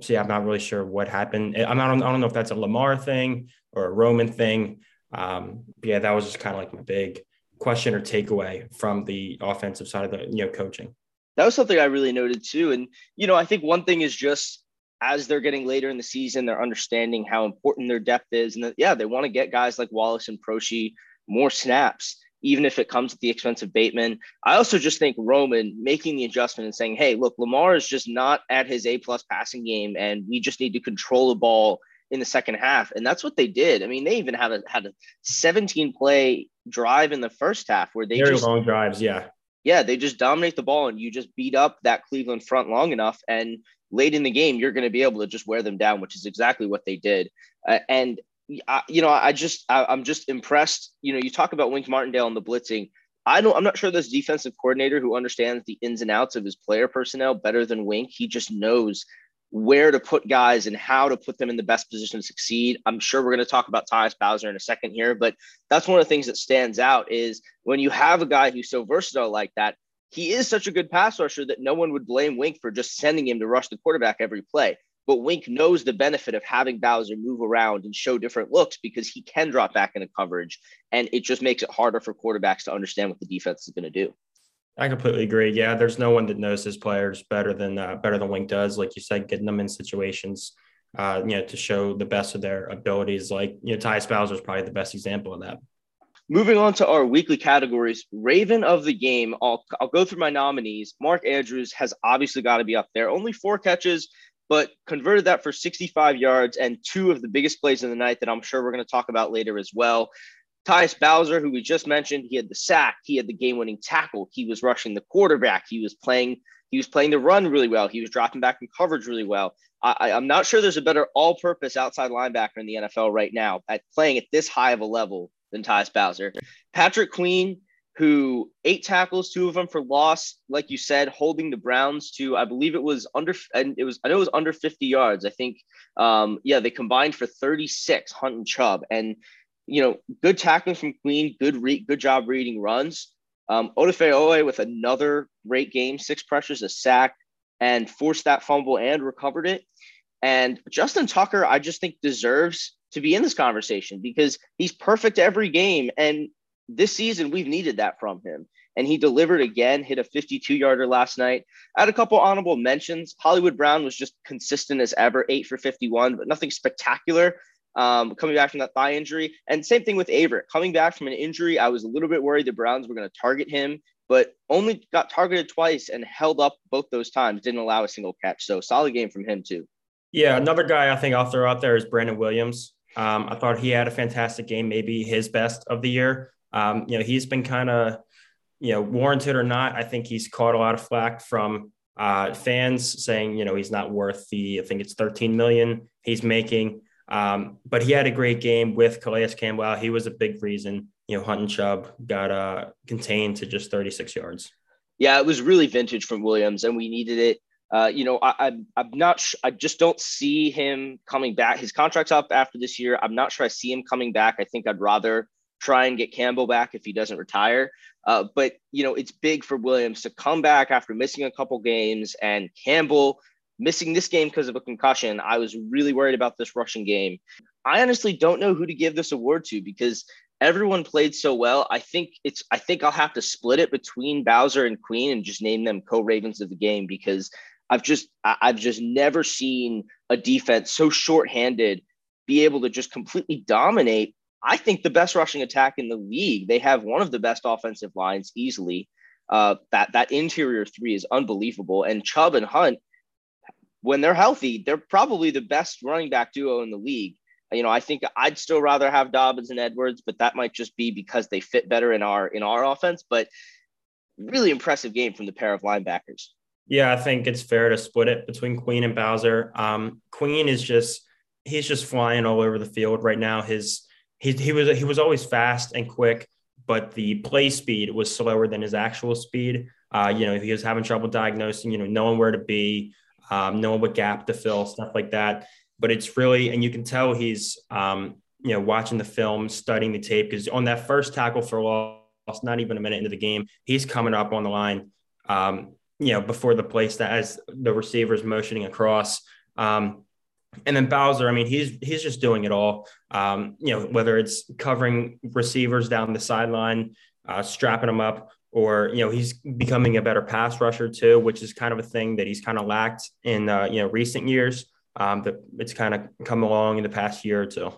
so 0.00 0.12
yeah, 0.12 0.22
I'm 0.22 0.28
not 0.28 0.44
really 0.44 0.58
sure 0.58 0.84
what 0.84 1.08
happened. 1.08 1.56
I'm 1.56 1.76
not, 1.76 1.90
I 1.90 2.10
don't 2.10 2.20
know 2.20 2.26
if 2.26 2.32
that's 2.32 2.50
a 2.50 2.56
Lamar 2.56 2.96
thing 2.96 3.48
or 3.72 3.86
a 3.86 3.90
Roman 3.90 4.28
thing. 4.28 4.80
Um, 5.12 5.64
yeah, 5.84 6.00
that 6.00 6.10
was 6.10 6.24
just 6.24 6.40
kind 6.40 6.56
of 6.56 6.62
like 6.62 6.74
my 6.74 6.82
big 6.82 7.20
question 7.58 7.94
or 7.94 8.00
takeaway 8.00 8.74
from 8.76 9.04
the 9.04 9.38
offensive 9.40 9.86
side 9.86 10.04
of 10.04 10.10
the 10.10 10.26
you 10.30 10.44
know 10.44 10.50
coaching? 10.50 10.94
That 11.36 11.44
was 11.44 11.54
something 11.54 11.78
I 11.78 11.84
really 11.84 12.12
noted 12.12 12.44
too. 12.44 12.72
And 12.72 12.88
you 13.16 13.26
know, 13.26 13.34
I 13.34 13.44
think 13.44 13.62
one 13.62 13.84
thing 13.84 14.02
is 14.02 14.14
just 14.14 14.64
as 15.00 15.26
they're 15.26 15.40
getting 15.40 15.66
later 15.66 15.90
in 15.90 15.96
the 15.96 16.02
season, 16.02 16.46
they're 16.46 16.62
understanding 16.62 17.24
how 17.24 17.44
important 17.44 17.88
their 17.88 18.00
depth 18.00 18.32
is, 18.32 18.54
and 18.54 18.64
that, 18.64 18.74
yeah, 18.78 18.94
they 18.94 19.04
want 19.04 19.24
to 19.24 19.28
get 19.28 19.52
guys 19.52 19.78
like 19.78 19.92
Wallace 19.92 20.28
and 20.28 20.38
Proche 20.40 20.94
more 21.28 21.50
snaps, 21.50 22.16
even 22.42 22.64
if 22.64 22.78
it 22.78 22.88
comes 22.88 23.12
at 23.12 23.20
the 23.20 23.28
expense 23.30 23.62
of 23.62 23.72
Bateman. 23.72 24.18
I 24.44 24.56
also 24.56 24.78
just 24.78 24.98
think 24.98 25.16
Roman 25.18 25.76
making 25.82 26.16
the 26.16 26.24
adjustment 26.24 26.66
and 26.66 26.74
saying, 26.74 26.96
"Hey, 26.96 27.16
look, 27.16 27.34
Lamar 27.38 27.74
is 27.74 27.86
just 27.86 28.08
not 28.08 28.40
at 28.48 28.66
his 28.66 28.86
A 28.86 28.98
plus 28.98 29.22
passing 29.24 29.64
game, 29.64 29.94
and 29.98 30.24
we 30.28 30.40
just 30.40 30.60
need 30.60 30.72
to 30.72 30.80
control 30.80 31.28
the 31.28 31.36
ball." 31.36 31.80
in 32.10 32.20
the 32.20 32.26
second 32.26 32.54
half, 32.54 32.92
and 32.92 33.04
that's 33.04 33.24
what 33.24 33.34
they 33.34 33.48
did. 33.48 33.82
I 33.82 33.86
mean, 33.86 34.04
they 34.04 34.18
even 34.18 34.34
had 34.34 34.52
a 34.52 34.62
had 34.66 34.86
a 34.86 34.92
17 35.22 35.94
play 35.94 36.48
drive 36.68 37.12
in 37.12 37.20
the 37.20 37.30
first 37.30 37.66
half 37.68 37.90
where 37.94 38.06
they 38.06 38.18
very 38.18 38.32
just, 38.32 38.44
long 38.44 38.62
drives. 38.62 39.00
Yeah, 39.00 39.28
yeah, 39.64 39.82
they 39.82 39.96
just 39.96 40.18
dominate 40.18 40.56
the 40.56 40.62
ball, 40.62 40.88
and 40.88 41.00
you 41.00 41.10
just 41.10 41.34
beat 41.34 41.54
up 41.54 41.78
that 41.82 42.04
Cleveland 42.04 42.44
front 42.44 42.68
long 42.68 42.92
enough, 42.92 43.20
and 43.26 43.58
late 43.90 44.14
in 44.14 44.22
the 44.22 44.30
game, 44.30 44.56
you're 44.56 44.72
going 44.72 44.84
to 44.84 44.90
be 44.90 45.02
able 45.02 45.20
to 45.20 45.26
just 45.26 45.46
wear 45.46 45.62
them 45.62 45.78
down, 45.78 46.00
which 46.00 46.16
is 46.16 46.26
exactly 46.26 46.66
what 46.66 46.84
they 46.84 46.96
did. 46.96 47.30
Uh, 47.66 47.78
and 47.88 48.20
I, 48.68 48.82
you 48.88 49.00
know, 49.00 49.08
I 49.08 49.32
just 49.32 49.64
I, 49.68 49.86
I'm 49.88 50.04
just 50.04 50.28
impressed. 50.28 50.92
You 51.00 51.14
know, 51.14 51.20
you 51.22 51.30
talk 51.30 51.52
about 51.52 51.72
Wink 51.72 51.88
Martindale 51.88 52.26
and 52.26 52.36
the 52.36 52.42
blitzing. 52.42 52.90
I 53.24 53.40
don't. 53.40 53.56
I'm 53.56 53.64
not 53.64 53.78
sure 53.78 53.90
this 53.90 54.10
defensive 54.10 54.52
coordinator 54.60 55.00
who 55.00 55.16
understands 55.16 55.64
the 55.66 55.78
ins 55.80 56.02
and 56.02 56.10
outs 56.10 56.36
of 56.36 56.44
his 56.44 56.56
player 56.56 56.86
personnel 56.86 57.34
better 57.34 57.64
than 57.64 57.86
Wink. 57.86 58.10
He 58.12 58.28
just 58.28 58.50
knows 58.50 59.06
where 59.54 59.92
to 59.92 60.00
put 60.00 60.26
guys 60.26 60.66
and 60.66 60.76
how 60.76 61.08
to 61.08 61.16
put 61.16 61.38
them 61.38 61.48
in 61.48 61.56
the 61.56 61.62
best 61.62 61.88
position 61.88 62.18
to 62.18 62.26
succeed. 62.26 62.76
I'm 62.86 62.98
sure 62.98 63.22
we're 63.22 63.36
going 63.36 63.38
to 63.38 63.50
talk 63.50 63.68
about 63.68 63.88
Tyus 63.88 64.18
Bowser 64.18 64.50
in 64.50 64.56
a 64.56 64.60
second 64.60 64.90
here, 64.90 65.14
but 65.14 65.36
that's 65.70 65.86
one 65.86 66.00
of 66.00 66.04
the 66.04 66.08
things 66.08 66.26
that 66.26 66.36
stands 66.36 66.80
out 66.80 67.12
is 67.12 67.40
when 67.62 67.78
you 67.78 67.88
have 67.90 68.20
a 68.20 68.26
guy 68.26 68.50
who's 68.50 68.68
so 68.68 68.84
versatile 68.84 69.30
like 69.30 69.52
that, 69.54 69.76
he 70.10 70.32
is 70.32 70.48
such 70.48 70.66
a 70.66 70.72
good 70.72 70.90
pass 70.90 71.20
rusher 71.20 71.46
that 71.46 71.60
no 71.60 71.72
one 71.72 71.92
would 71.92 72.04
blame 72.04 72.36
Wink 72.36 72.58
for 72.60 72.72
just 72.72 72.96
sending 72.96 73.28
him 73.28 73.38
to 73.38 73.46
rush 73.46 73.68
the 73.68 73.78
quarterback 73.78 74.16
every 74.18 74.42
play. 74.42 74.76
But 75.06 75.22
Wink 75.22 75.46
knows 75.46 75.84
the 75.84 75.92
benefit 75.92 76.34
of 76.34 76.42
having 76.42 76.80
Bowser 76.80 77.14
move 77.16 77.40
around 77.40 77.84
and 77.84 77.94
show 77.94 78.18
different 78.18 78.50
looks 78.50 78.78
because 78.82 79.08
he 79.08 79.22
can 79.22 79.50
drop 79.50 79.72
back 79.72 79.92
into 79.94 80.08
coverage. 80.18 80.58
And 80.90 81.08
it 81.12 81.22
just 81.22 81.42
makes 81.42 81.62
it 81.62 81.70
harder 81.70 82.00
for 82.00 82.12
quarterbacks 82.12 82.64
to 82.64 82.74
understand 82.74 83.10
what 83.10 83.20
the 83.20 83.26
defense 83.26 83.68
is 83.68 83.72
going 83.72 83.84
to 83.84 83.90
do. 83.90 84.14
I 84.76 84.88
completely 84.88 85.22
agree. 85.22 85.52
Yeah, 85.52 85.74
there's 85.74 85.98
no 85.98 86.10
one 86.10 86.26
that 86.26 86.38
knows 86.38 86.64
his 86.64 86.76
players 86.76 87.22
better 87.22 87.54
than 87.54 87.78
uh, 87.78 87.96
better 87.96 88.18
than 88.18 88.28
Wink 88.28 88.48
does. 88.48 88.76
Like 88.76 88.96
you 88.96 89.02
said, 89.02 89.28
getting 89.28 89.46
them 89.46 89.60
in 89.60 89.68
situations, 89.68 90.52
uh, 90.98 91.22
you 91.24 91.36
know, 91.36 91.44
to 91.44 91.56
show 91.56 91.96
the 91.96 92.04
best 92.04 92.34
of 92.34 92.40
their 92.40 92.66
abilities. 92.66 93.30
Like 93.30 93.56
you 93.62 93.74
know, 93.74 93.80
Ty 93.80 94.00
Bowser 94.00 94.34
is 94.34 94.40
probably 94.40 94.64
the 94.64 94.72
best 94.72 94.94
example 94.94 95.32
of 95.32 95.42
that. 95.42 95.58
Moving 96.28 96.56
on 96.56 96.72
to 96.74 96.88
our 96.88 97.04
weekly 97.04 97.36
categories, 97.36 98.06
Raven 98.10 98.64
of 98.64 98.84
the 98.84 98.94
game. 98.94 99.36
I'll 99.40 99.64
I'll 99.80 99.88
go 99.88 100.04
through 100.04 100.18
my 100.18 100.30
nominees. 100.30 100.94
Mark 101.00 101.24
Andrews 101.24 101.72
has 101.74 101.94
obviously 102.02 102.42
got 102.42 102.58
to 102.58 102.64
be 102.64 102.74
up 102.74 102.88
there. 102.94 103.10
Only 103.10 103.32
four 103.32 103.58
catches, 103.58 104.08
but 104.48 104.70
converted 104.86 105.26
that 105.26 105.42
for 105.42 105.52
65 105.52 106.16
yards 106.16 106.56
and 106.56 106.78
two 106.82 107.12
of 107.12 107.22
the 107.22 107.28
biggest 107.28 107.60
plays 107.60 107.84
of 107.84 107.90
the 107.90 107.96
night 107.96 108.20
that 108.20 108.28
I'm 108.28 108.42
sure 108.42 108.62
we're 108.62 108.72
going 108.72 108.84
to 108.84 108.90
talk 108.90 109.08
about 109.08 109.32
later 109.32 109.56
as 109.58 109.70
well. 109.72 110.10
Tyus 110.66 110.98
Bowser, 110.98 111.40
who 111.40 111.50
we 111.50 111.62
just 111.62 111.86
mentioned, 111.86 112.26
he 112.28 112.36
had 112.36 112.48
the 112.48 112.54
sack, 112.54 112.96
he 113.04 113.16
had 113.16 113.26
the 113.26 113.34
game-winning 113.34 113.78
tackle, 113.82 114.28
he 114.32 114.46
was 114.46 114.62
rushing 114.62 114.94
the 114.94 115.04
quarterback, 115.10 115.64
he 115.68 115.80
was 115.80 115.94
playing, 115.94 116.40
he 116.70 116.78
was 116.78 116.86
playing 116.86 117.10
the 117.10 117.18
run 117.18 117.46
really 117.48 117.68
well, 117.68 117.88
he 117.88 118.00
was 118.00 118.10
dropping 118.10 118.40
back 118.40 118.58
in 118.62 118.68
coverage 118.76 119.06
really 119.06 119.24
well. 119.24 119.54
I, 119.82 120.10
am 120.10 120.26
not 120.26 120.46
sure 120.46 120.62
there's 120.62 120.78
a 120.78 120.82
better 120.82 121.08
all-purpose 121.14 121.76
outside 121.76 122.10
linebacker 122.10 122.56
in 122.56 122.66
the 122.66 122.74
NFL 122.74 123.12
right 123.12 123.30
now 123.34 123.60
at 123.68 123.82
playing 123.94 124.16
at 124.16 124.24
this 124.32 124.48
high 124.48 124.72
of 124.72 124.80
a 124.80 124.86
level 124.86 125.30
than 125.52 125.62
Tyus 125.62 125.92
Bowser. 125.92 126.32
Patrick 126.72 127.12
Queen, 127.12 127.60
who 127.96 128.50
eight 128.64 128.82
tackles, 128.82 129.30
two 129.30 129.46
of 129.46 129.54
them 129.54 129.68
for 129.68 129.82
loss, 129.82 130.38
like 130.48 130.70
you 130.70 130.78
said, 130.78 131.08
holding 131.08 131.50
the 131.50 131.56
Browns 131.56 132.10
to 132.12 132.36
I 132.36 132.44
believe 132.44 132.74
it 132.74 132.82
was 132.82 133.06
under 133.14 133.34
and 133.54 133.74
it 133.78 133.84
was 133.84 134.00
I 134.02 134.08
know 134.08 134.16
it 134.16 134.18
was 134.18 134.28
under 134.34 134.52
50 134.52 134.86
yards. 134.86 135.24
I 135.24 135.30
think 135.30 135.58
um 135.96 136.40
yeah, 136.42 136.60
they 136.60 136.70
combined 136.70 137.14
for 137.14 137.26
36, 137.26 138.10
Hunt 138.10 138.34
and 138.34 138.46
Chubb. 138.46 138.82
And 138.90 139.16
you 139.66 139.82
know, 139.82 139.96
good 140.22 140.38
tackling 140.38 140.76
from 140.76 140.94
Queen, 141.02 141.36
good 141.40 141.62
re- 141.62 141.84
good 141.86 142.00
job 142.00 142.28
reading 142.28 142.60
runs. 142.60 143.10
Um, 143.48 143.72
with 143.76 144.58
another 144.58 145.28
great 145.46 145.70
game, 145.70 145.98
six 145.98 146.22
pressures, 146.22 146.62
a 146.62 146.68
sack, 146.68 147.14
and 147.60 147.88
forced 147.88 148.24
that 148.24 148.42
fumble 148.42 148.78
and 148.78 149.02
recovered 149.02 149.46
it. 149.46 149.64
And 150.22 150.58
Justin 150.70 151.06
Tucker, 151.06 151.44
I 151.44 151.58
just 151.58 151.80
think 151.80 151.96
deserves 152.00 152.74
to 152.92 153.00
be 153.00 153.14
in 153.14 153.22
this 153.22 153.34
conversation 153.34 154.00
because 154.02 154.38
he's 154.56 154.72
perfect 154.72 155.18
every 155.18 155.50
game. 155.50 155.90
And 155.98 156.28
this 156.68 156.96
season, 156.96 157.30
we've 157.30 157.46
needed 157.46 157.76
that 157.76 158.00
from 158.00 158.22
him. 158.24 158.46
And 158.76 158.86
he 158.86 158.96
delivered 158.96 159.40
again, 159.40 159.84
hit 159.84 159.98
a 159.98 160.04
52 160.04 160.54
yarder 160.54 160.86
last 160.86 161.18
night. 161.18 161.44
I 161.76 161.82
had 161.82 161.88
a 161.88 161.92
couple 161.92 162.18
honorable 162.18 162.56
mentions. 162.56 163.14
Hollywood 163.18 163.56
Brown 163.56 163.84
was 163.84 163.94
just 163.94 164.14
consistent 164.24 164.80
as 164.80 164.94
ever, 164.96 165.26
eight 165.28 165.46
for 165.46 165.58
51, 165.58 166.16
but 166.16 166.26
nothing 166.26 166.50
spectacular 166.50 167.36
um, 167.76 168.14
coming 168.14 168.36
back 168.36 168.50
from 168.50 168.60
that 168.60 168.74
thigh 168.74 168.94
injury. 168.94 169.34
And 169.48 169.64
same 169.64 169.84
thing 169.84 169.96
with 169.96 170.08
Averett. 170.08 170.42
Coming 170.52 170.72
back 170.72 170.96
from 170.96 171.06
an 171.06 171.12
injury, 171.12 171.58
I 171.58 171.68
was 171.68 171.84
a 171.84 171.88
little 171.88 172.08
bit 172.08 172.22
worried 172.22 172.46
the 172.46 172.52
Browns 172.52 172.88
were 172.88 172.94
going 172.94 173.08
to 173.08 173.20
target 173.20 173.50
him, 173.50 173.82
but 174.08 174.34
only 174.48 174.86
got 174.92 175.10
targeted 175.10 175.48
twice 175.48 175.88
and 175.88 176.04
held 176.04 176.40
up 176.40 176.56
both 176.70 176.86
those 176.90 177.10
times, 177.10 177.42
didn't 177.42 177.60
allow 177.60 177.84
a 177.84 177.88
single 177.88 178.16
catch. 178.22 178.44
So 178.44 178.60
solid 178.60 178.92
game 178.92 179.10
from 179.10 179.24
him, 179.24 179.42
too. 179.46 179.66
Yeah, 180.12 180.36
another 180.36 180.62
guy 180.62 180.92
I 180.92 180.96
think 180.96 181.14
I'll 181.14 181.30
throw 181.30 181.50
out 181.50 181.60
there 181.60 181.76
is 181.76 181.84
Brandon 181.84 182.16
Williams. 182.16 182.72
Um, 182.96 183.26
I 183.28 183.34
thought 183.34 183.58
he 183.58 183.70
had 183.70 183.88
a 183.88 183.90
fantastic 183.90 184.46
game, 184.46 184.68
maybe 184.68 185.02
his 185.02 185.28
best 185.28 185.64
of 185.66 185.82
the 185.82 185.90
year. 185.90 186.32
Um, 186.52 186.84
you 186.86 186.98
know, 186.98 187.04
he's 187.04 187.26
been 187.26 187.42
kind 187.42 187.68
of, 187.68 187.98
you 188.60 188.72
know, 188.72 188.80
warranted 188.80 189.34
or 189.34 189.42
not. 189.42 189.74
I 189.74 189.82
think 189.82 190.06
he's 190.06 190.28
caught 190.28 190.54
a 190.54 190.58
lot 190.58 190.74
of 190.74 190.80
flack 190.80 191.20
from 191.20 191.72
uh, 191.96 192.32
fans 192.32 193.04
saying, 193.04 193.36
you 193.36 193.44
know, 193.44 193.56
he's 193.56 193.72
not 193.72 193.90
worth 193.90 194.28
the, 194.28 194.60
I 194.60 194.64
think 194.64 194.80
it's 194.80 194.94
13 194.94 195.36
million 195.36 195.88
he's 196.02 196.22
making. 196.22 196.82
Um, 197.08 197.58
but 197.66 197.82
he 197.82 197.92
had 197.92 198.06
a 198.06 198.10
great 198.10 198.40
game 198.40 198.74
with 198.74 199.00
Calais 199.00 199.34
Campbell. 199.34 199.74
He 199.76 199.90
was 199.90 200.06
a 200.06 200.10
big 200.10 200.42
reason, 200.42 200.88
you 201.06 201.18
know, 201.18 201.24
Hunt 201.24 201.40
and 201.40 201.50
Chubb 201.50 201.92
got 202.04 202.30
uh, 202.30 202.66
contained 202.86 203.36
to 203.36 203.46
just 203.46 203.70
36 203.70 204.16
yards. 204.16 204.50
Yeah, 204.98 205.18
it 205.18 205.26
was 205.26 205.42
really 205.42 205.66
vintage 205.66 206.06
from 206.06 206.22
Williams, 206.22 206.64
and 206.64 206.76
we 206.76 206.88
needed 206.88 207.18
it. 207.18 207.38
Uh, 207.72 207.88
you 207.88 208.04
know, 208.04 208.18
I, 208.22 208.34
I'm 208.38 208.66
I'm 208.76 208.90
not. 208.94 209.18
Sh- 209.18 209.34
I 209.42 209.50
just 209.50 209.78
don't 209.78 209.98
see 209.98 210.50
him 210.50 211.00
coming 211.06 211.34
back. 211.34 211.58
His 211.58 211.72
contract's 211.72 212.12
up 212.12 212.28
after 212.30 212.58
this 212.58 212.78
year. 212.78 212.98
I'm 213.02 213.14
not 213.14 213.32
sure 213.32 213.44
I 213.44 213.48
see 213.48 213.72
him 213.72 213.82
coming 213.82 214.12
back. 214.12 214.36
I 214.38 214.44
think 214.44 214.68
I'd 214.68 214.80
rather 214.80 215.28
try 215.60 215.86
and 215.86 215.98
get 215.98 216.12
Campbell 216.12 216.46
back 216.46 216.70
if 216.74 216.84
he 216.84 216.92
doesn't 216.92 217.16
retire. 217.16 217.70
Uh, 218.06 218.24
but 218.34 218.52
you 218.70 218.84
know, 218.84 218.94
it's 218.94 219.10
big 219.10 219.44
for 219.44 219.56
Williams 219.56 220.02
to 220.02 220.10
come 220.10 220.42
back 220.42 220.70
after 220.70 220.94
missing 220.94 221.24
a 221.24 221.30
couple 221.30 221.58
games, 221.58 222.14
and 222.22 222.50
Campbell 222.64 223.18
missing 223.58 223.92
this 223.92 224.08
game 224.08 224.28
because 224.28 224.48
of 224.48 224.56
a 224.56 224.60
concussion, 224.60 225.20
I 225.20 225.38
was 225.38 225.56
really 225.70 225.92
worried 225.92 226.14
about 226.14 226.36
this 226.36 226.56
Russian 226.56 226.84
game. 226.84 227.18
I 227.64 227.82
honestly 227.82 228.12
don't 228.12 228.40
know 228.40 228.54
who 228.54 228.66
to 228.66 228.74
give 228.74 228.94
this 228.94 229.12
award 229.12 229.44
to 229.46 229.62
because 229.62 230.04
everyone 230.40 230.84
played 230.84 231.14
so 231.14 231.34
well. 231.34 231.66
I 231.70 231.78
think 231.78 232.10
it's 232.24 232.42
I 232.50 232.58
think 232.58 232.82
I'll 232.82 232.90
have 232.90 233.14
to 233.14 233.22
split 233.22 233.60
it 233.60 233.70
between 233.70 234.24
Bowser 234.24 234.66
and 234.66 234.80
Queen 234.80 235.12
and 235.12 235.24
just 235.24 235.42
name 235.42 235.64
them 235.64 235.80
co-ravens 235.80 236.40
of 236.40 236.50
the 236.50 236.56
game 236.56 236.86
because 236.86 237.30
I've 237.70 237.82
just 237.82 238.08
I've 238.24 238.56
just 238.56 238.80
never 238.82 239.22
seen 239.24 239.84
a 240.10 240.16
defense 240.16 240.70
so 240.70 240.90
short-handed 240.90 241.82
be 242.26 242.44
able 242.44 242.62
to 242.62 242.68
just 242.68 242.92
completely 242.92 243.42
dominate. 243.46 244.14
I 244.42 244.56
think 244.58 244.82
the 244.82 244.90
best 244.90 245.14
rushing 245.14 245.42
attack 245.42 245.74
in 245.78 245.88
the 245.88 245.96
league. 245.96 246.48
They 246.48 246.58
have 246.58 246.82
one 246.82 247.00
of 247.00 247.10
the 247.10 247.18
best 247.18 247.42
offensive 247.44 247.92
lines 247.94 248.32
easily. 248.36 248.88
Uh, 249.30 249.54
that 249.72 249.92
that 249.92 250.12
interior 250.12 250.66
three 250.66 250.94
is 250.94 251.06
unbelievable, 251.10 251.84
and 251.84 252.04
Chubb 252.04 252.34
and 252.34 252.44
Hunt 252.44 252.78
when 253.84 254.00
they're 254.00 254.14
healthy, 254.14 254.62
they're 254.64 254.78
probably 254.78 255.30
the 255.30 255.42
best 255.42 255.82
running 255.82 256.08
back 256.08 256.32
duo 256.32 256.62
in 256.62 256.70
the 256.70 256.78
league. 256.78 257.16
You 257.52 257.62
know, 257.62 257.68
I 257.68 257.80
think 257.80 258.02
I'd 258.16 258.38
still 258.38 258.62
rather 258.62 258.90
have 258.90 259.12
Dobbins 259.12 259.50
and 259.50 259.60
Edwards, 259.60 260.02
but 260.04 260.18
that 260.18 260.34
might 260.34 260.54
just 260.54 260.74
be 260.74 260.90
because 260.90 261.28
they 261.28 261.40
fit 261.40 261.68
better 261.68 261.92
in 261.92 262.02
our 262.02 262.26
in 262.26 262.42
our 262.42 262.64
offense. 262.64 263.04
But 263.08 263.28
really 264.16 264.50
impressive 264.50 264.94
game 264.94 265.12
from 265.12 265.26
the 265.26 265.32
pair 265.32 265.52
of 265.52 265.60
linebackers. 265.60 266.28
Yeah, 266.66 266.94
I 266.94 266.96
think 266.96 267.26
it's 267.26 267.42
fair 267.42 267.68
to 267.68 267.76
split 267.76 268.08
it 268.08 268.26
between 268.26 268.56
Queen 268.56 268.84
and 268.84 268.94
Bowser. 268.94 269.52
Um, 269.54 270.00
Queen 270.10 270.48
is 270.48 270.62
just 270.62 271.02
he's 271.44 271.68
just 271.68 271.84
flying 271.84 272.24
all 272.24 272.40
over 272.40 272.58
the 272.58 272.64
field 272.64 273.04
right 273.04 273.18
now. 273.18 273.42
His 273.42 273.82
he, 274.18 274.32
he 274.32 274.52
was 274.52 274.78
he 274.78 274.84
was 274.84 274.98
always 274.98 275.26
fast 275.26 275.74
and 275.74 275.86
quick, 275.86 276.26
but 276.66 276.94
the 276.94 277.16
play 277.16 277.50
speed 277.50 277.90
was 277.90 278.14
slower 278.14 278.48
than 278.48 278.62
his 278.62 278.72
actual 278.72 279.14
speed. 279.14 279.68
Uh, 279.92 280.12
you 280.16 280.24
know, 280.24 280.40
he 280.40 280.50
was 280.50 280.62
having 280.62 280.82
trouble 280.84 281.08
diagnosing, 281.08 281.70
you 281.70 281.76
know, 281.76 281.86
knowing 281.86 282.18
where 282.18 282.32
to 282.32 282.38
be, 282.38 282.94
um, 283.30 283.60
knowing 283.60 283.80
what 283.80 283.94
gap 283.94 284.26
to 284.26 284.34
fill, 284.34 284.66
stuff 284.66 284.92
like 284.94 285.10
that. 285.12 285.46
But 285.78 285.90
it's 285.90 286.16
really, 286.16 286.50
and 286.50 286.62
you 286.62 286.70
can 286.70 286.84
tell 286.84 287.14
he's, 287.14 287.58
um, 287.70 288.16
you 288.42 288.52
know, 288.52 288.60
watching 288.60 288.98
the 288.98 289.04
film, 289.04 289.48
studying 289.48 289.92
the 289.92 289.98
tape, 289.98 290.30
because 290.30 290.48
on 290.48 290.64
that 290.64 290.86
first 290.86 291.14
tackle 291.14 291.42
for 291.42 291.62
loss, 291.62 292.00
not 292.42 292.60
even 292.60 292.76
a 292.76 292.80
minute 292.80 292.98
into 292.98 293.10
the 293.10 293.16
game, 293.16 293.46
he's 293.64 293.84
coming 293.84 294.14
up 294.14 294.32
on 294.32 294.42
the 294.42 294.50
line, 294.50 294.90
um, 295.28 295.74
you 295.98 296.12
know, 296.12 296.20
before 296.20 296.54
the 296.54 296.62
place 296.62 296.96
that 296.96 297.10
as 297.10 297.40
the 297.48 297.72
receivers 297.72 298.22
motioning 298.22 298.64
across. 298.64 299.22
Um, 299.56 300.04
and 300.66 300.76
then 300.76 300.86
Bowser, 300.86 301.28
I 301.28 301.32
mean, 301.32 301.46
he's 301.46 301.78
he's 301.82 302.02
just 302.02 302.20
doing 302.20 302.44
it 302.44 302.52
all. 302.52 302.86
Um, 303.10 303.56
you 303.58 303.70
know, 303.74 303.86
whether 303.86 304.16
it's 304.18 304.50
covering 304.58 305.18
receivers 305.32 305.88
down 305.88 306.12
the 306.12 306.20
sideline, 306.20 306.94
uh, 307.26 307.42
strapping 307.42 307.88
them 307.88 308.00
up, 308.00 308.30
or 308.54 308.88
you 308.94 309.04
know 309.04 309.10
he's 309.10 309.34
becoming 309.34 309.96
a 309.96 310.02
better 310.02 310.22
pass 310.22 310.60
rusher 310.60 310.88
too, 310.88 311.18
which 311.18 311.42
is 311.42 311.52
kind 311.52 311.72
of 311.72 311.78
a 311.80 311.82
thing 311.82 312.16
that 312.16 312.26
he's 312.26 312.40
kind 312.40 312.56
of 312.56 312.66
lacked 312.66 313.10
in 313.24 313.48
uh, 313.48 313.66
you 313.70 313.82
know 313.82 313.88
recent 313.88 314.28
years. 314.28 314.66
Um, 314.96 315.22
but 315.22 315.42
it's 315.58 315.74
kind 315.74 315.92
of 315.92 316.02
come 316.24 316.44
along 316.44 316.78
in 316.78 316.84
the 316.84 316.88
past 316.88 317.24
year 317.24 317.42
or 317.42 317.46
two. 317.46 317.72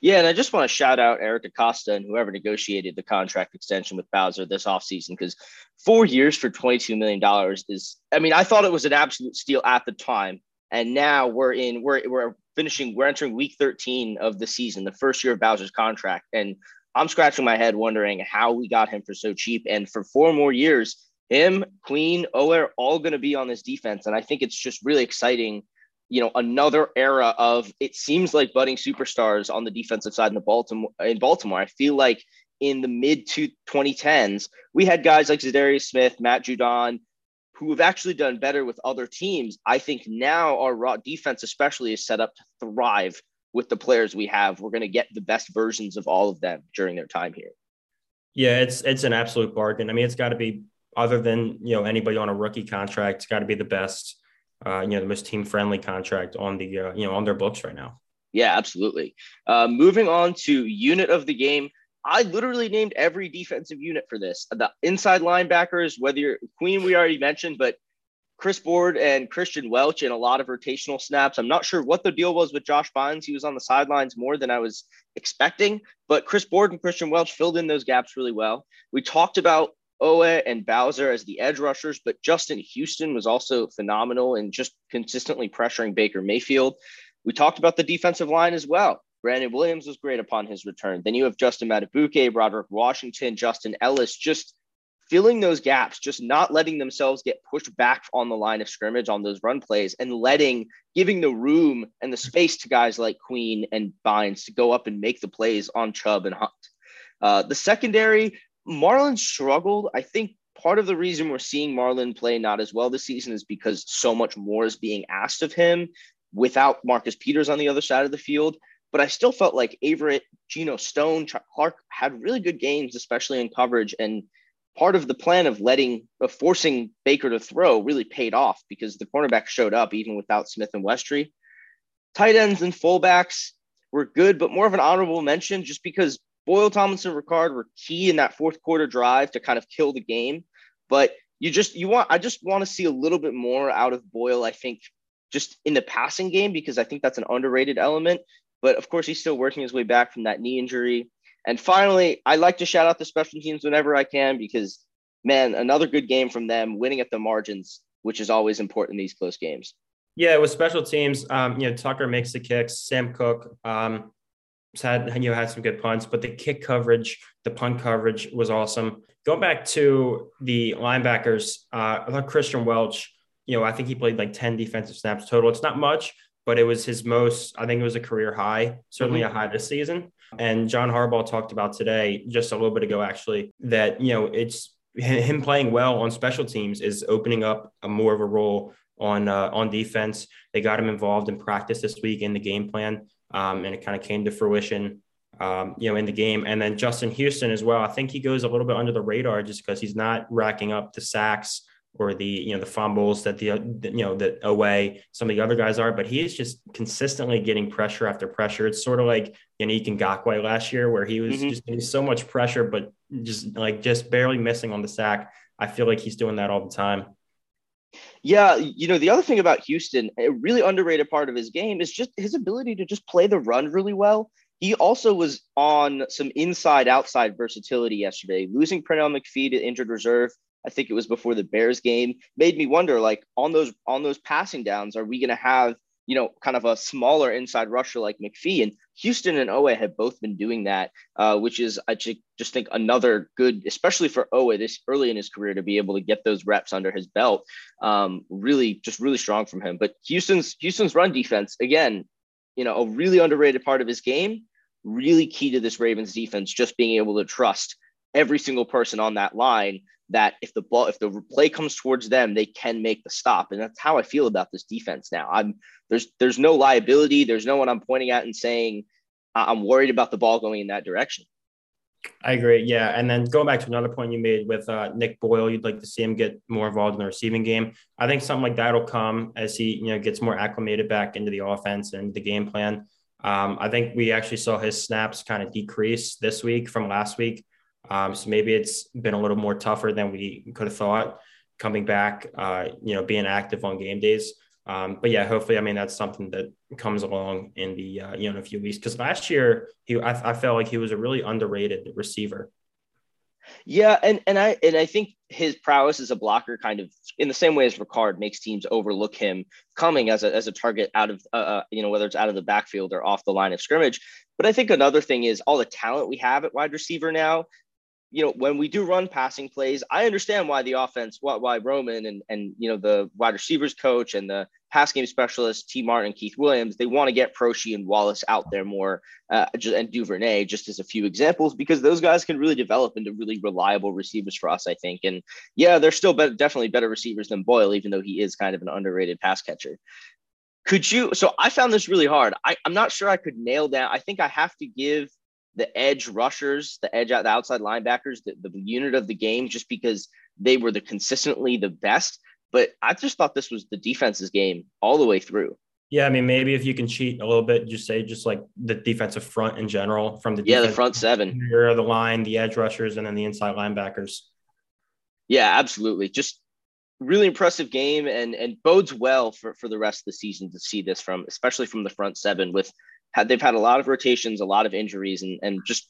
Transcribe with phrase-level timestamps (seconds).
[0.00, 3.54] Yeah, and I just want to shout out Eric DeCosta and whoever negotiated the contract
[3.54, 5.36] extension with Bowser this offseason because
[5.84, 7.20] four years for $22 million
[7.68, 10.40] is, I mean, I thought it was an absolute steal at the time.
[10.70, 14.92] And now we're in, we're, we're finishing, we're entering week 13 of the season, the
[14.92, 16.26] first year of Bowser's contract.
[16.32, 16.56] And
[16.98, 19.66] I'm scratching my head wondering how we got him for so cheap.
[19.68, 20.96] And for four more years,
[21.28, 24.06] him, Queen, Oweh, all going to be on this defense.
[24.06, 25.62] And I think it's just really exciting.
[26.08, 30.34] You know, another era of it seems like budding superstars on the defensive side in
[30.34, 31.60] the Baltimore in Baltimore.
[31.60, 32.24] I feel like
[32.60, 37.00] in the mid to 2010s, we had guys like Za'Darius Smith, Matt Judon,
[37.54, 39.58] who have actually done better with other teams.
[39.66, 43.20] I think now our raw defense, especially, is set up to thrive
[43.52, 46.40] with the players we have, we're going to get the best versions of all of
[46.40, 47.50] them during their time here.
[48.34, 49.90] Yeah, it's it's an absolute bargain.
[49.90, 50.62] I mean, it's got to be
[50.96, 53.16] other than you know anybody on a rookie contract.
[53.16, 54.16] It's got to be the best,
[54.64, 57.34] uh, you know, the most team friendly contract on the uh, you know on their
[57.34, 58.00] books right now.
[58.32, 59.14] Yeah, absolutely.
[59.46, 61.70] Uh, moving on to unit of the game,
[62.04, 64.46] I literally named every defensive unit for this.
[64.50, 67.76] The inside linebackers, whether you're Queen, we already mentioned, but
[68.38, 71.38] Chris Board and Christian Welch in a lot of rotational snaps.
[71.38, 73.24] I'm not sure what the deal was with Josh Bynes.
[73.24, 74.84] He was on the sidelines more than I was
[75.16, 78.64] expecting, but Chris Board and Christian Welch filled in those gaps really well.
[78.92, 83.66] We talked about Oweh and Bowser as the edge rushers, but Justin Houston was also
[83.66, 86.76] phenomenal and just consistently pressuring Baker Mayfield.
[87.24, 89.02] We talked about the defensive line as well.
[89.20, 91.02] Brandon Williams was great upon his return.
[91.04, 94.54] Then you have Justin Madubuike, Broderick Washington, Justin Ellis, just
[95.10, 99.08] filling those gaps, just not letting themselves get pushed back on the line of scrimmage
[99.08, 103.18] on those run plays and letting, giving the room and the space to guys like
[103.18, 106.52] Queen and Bynes to go up and make the plays on Chubb and Hunt.
[107.20, 108.38] Uh, the secondary,
[108.68, 109.88] Marlon struggled.
[109.94, 113.32] I think part of the reason we're seeing Marlon play not as well this season
[113.32, 115.88] is because so much more is being asked of him
[116.34, 118.56] without Marcus Peters on the other side of the field.
[118.90, 123.40] But I still felt like Averett, Geno Stone, Chuck Clark had really good games, especially
[123.40, 123.94] in coverage.
[123.98, 124.24] And
[124.78, 128.96] part of the plan of letting of forcing Baker to throw really paid off because
[128.96, 131.32] the cornerback showed up even without Smith and Westry.
[132.14, 133.50] Tight ends and fullbacks
[133.90, 138.08] were good, but more of an honorable mention just because Boyle, Tomlinson, Ricard were key
[138.08, 140.44] in that fourth quarter drive to kind of kill the game.
[140.88, 143.92] But you just you want I just want to see a little bit more out
[143.92, 144.44] of Boyle.
[144.44, 144.80] I think
[145.32, 148.20] just in the passing game because I think that's an underrated element.
[148.62, 151.10] But of course, he's still working his way back from that knee injury.
[151.48, 154.80] And finally, I like to shout out the special teams whenever I can because,
[155.24, 158.98] man, another good game from them, winning at the margins, which is always important in
[158.98, 159.72] these close games.
[160.14, 162.80] Yeah, with special teams, um, you know, Tucker makes the kicks.
[162.80, 164.12] Sam Koch um,
[164.78, 168.50] had you know had some good punts, but the kick coverage, the punt coverage was
[168.50, 169.02] awesome.
[169.24, 173.10] Going back to the linebackers, uh, I thought Christian Welch,
[173.46, 175.48] you know, I think he played like ten defensive snaps total.
[175.48, 176.12] It's not much,
[176.44, 177.54] but it was his most.
[177.56, 179.34] I think it was a career high, certainly mm-hmm.
[179.34, 180.12] a high this season.
[180.38, 184.26] And John Harbaugh talked about today, just a little bit ago, actually, that, you know,
[184.26, 188.74] it's him playing well on special teams is opening up a more of a role
[188.98, 190.26] on uh, on defense.
[190.52, 193.84] They got him involved in practice this week in the game plan, um, and it
[193.84, 195.02] kind of came to fruition,
[195.40, 196.44] um, you know, in the game.
[196.46, 197.80] And then Justin Houston as well.
[197.80, 200.72] I think he goes a little bit under the radar just because he's not racking
[200.72, 201.62] up the sacks
[201.98, 205.42] or the you know the fumbles that the you know that away some of the
[205.42, 208.66] other guys are, but he is just consistently getting pressure after pressure.
[208.66, 211.48] It's sort of like Yannick Ngakoue last year, where he was mm-hmm.
[211.48, 215.32] just getting so much pressure, but just like just barely missing on the sack.
[215.58, 217.06] I feel like he's doing that all the time.
[218.22, 221.80] Yeah, you know, the other thing about Houston, a really underrated part of his game
[221.80, 224.30] is just his ability to just play the run really well.
[224.60, 230.32] He also was on some inside outside versatility yesterday, losing Pernell McPhee to injured reserve
[230.66, 234.02] I think it was before the Bears game, made me wonder like on those on
[234.02, 235.76] those passing downs, are we going to have
[236.08, 239.96] you know kind of a smaller inside rusher like McPhee and Houston and Oweh have
[239.96, 244.58] both been doing that, uh, which is I just think another good, especially for Oweh
[244.58, 247.44] this early in his career to be able to get those reps under his belt.
[247.82, 249.76] Um, really, just really strong from him.
[249.78, 252.06] But Houston's Houston's run defense again,
[252.56, 254.44] you know, a really underrated part of his game.
[254.84, 257.76] Really key to this Ravens defense, just being able to trust
[258.14, 262.08] every single person on that line that if the ball if the play comes towards
[262.08, 263.52] them they can make the stop.
[263.52, 265.28] And that's how i feel about this defense now.
[265.30, 265.54] I'm
[265.90, 267.24] there's there's no liability.
[267.24, 268.84] There's no one i'm pointing at and saying
[269.34, 271.24] i'm worried about the ball going in that direction.
[272.22, 272.62] I agree.
[272.62, 272.90] Yeah.
[272.90, 275.80] And then going back to another point you made with uh, nick boyle you'd like
[275.80, 277.72] to see him get more involved in the receiving game.
[277.98, 281.16] I think something like that will come as he you know gets more acclimated back
[281.16, 282.86] into the offense and the game plan.
[283.24, 287.18] Um, i think we actually saw his snaps kind of decrease this week from last
[287.18, 287.44] week
[287.90, 291.18] um, so maybe it's been a little more tougher than we could have thought
[291.58, 294.34] coming back, uh, you know, being active on game days.
[294.66, 298.30] Um, but yeah, hopefully, I mean, that's something that comes along in the, uh, you
[298.30, 298.78] know, in a few weeks.
[298.78, 302.50] Cause last year he, I, I felt like he was a really underrated receiver.
[303.64, 307.28] Yeah, and and I and I think his prowess as a blocker, kind of in
[307.28, 310.90] the same way as Ricard, makes teams overlook him coming as a as a target
[310.94, 313.32] out of uh, uh, you know whether it's out of the backfield or off the
[313.32, 314.00] line of scrimmage.
[314.36, 317.46] But I think another thing is all the talent we have at wide receiver now
[318.10, 321.58] you know, when we do run passing plays, I understand why the offense, why, why
[321.58, 325.82] Roman and and you know the wide receivers coach and the pass game specialist Tee
[325.82, 329.46] Martin and Keith Williams, they want to get Proche and Wallace out there more, uh,
[329.54, 333.40] and Duvernay just as a few examples because those guys can really develop into really
[333.42, 335.00] reliable receivers for us, I think.
[335.04, 335.22] And
[335.56, 338.68] yeah, they're still definitely better receivers than Boyle, even though he is kind of an
[338.68, 339.78] underrated pass catcher.
[340.64, 341.14] Could you?
[341.14, 342.34] So I found this really hard.
[342.44, 343.90] I, I'm not sure I could nail down.
[343.90, 345.08] I think I have to give
[345.56, 349.48] the edge rushers, the edge out the outside linebackers, the, the unit of the game,
[349.48, 352.20] just because they were the consistently the best.
[352.52, 355.56] But I just thought this was the defense's game all the way through.
[355.90, 358.42] Yeah, I mean, maybe if you can cheat a little bit, just say just like
[358.62, 362.56] the defensive front in general from the yeah the front seven, the line, the edge
[362.56, 364.20] rushers, and then the inside linebackers.
[365.28, 366.08] Yeah, absolutely.
[366.08, 366.40] Just
[367.00, 370.58] really impressive game and and bodes well for for the rest of the season to
[370.58, 372.72] see this from especially from the front seven with
[373.12, 375.88] had they've had a lot of rotations, a lot of injuries, and and just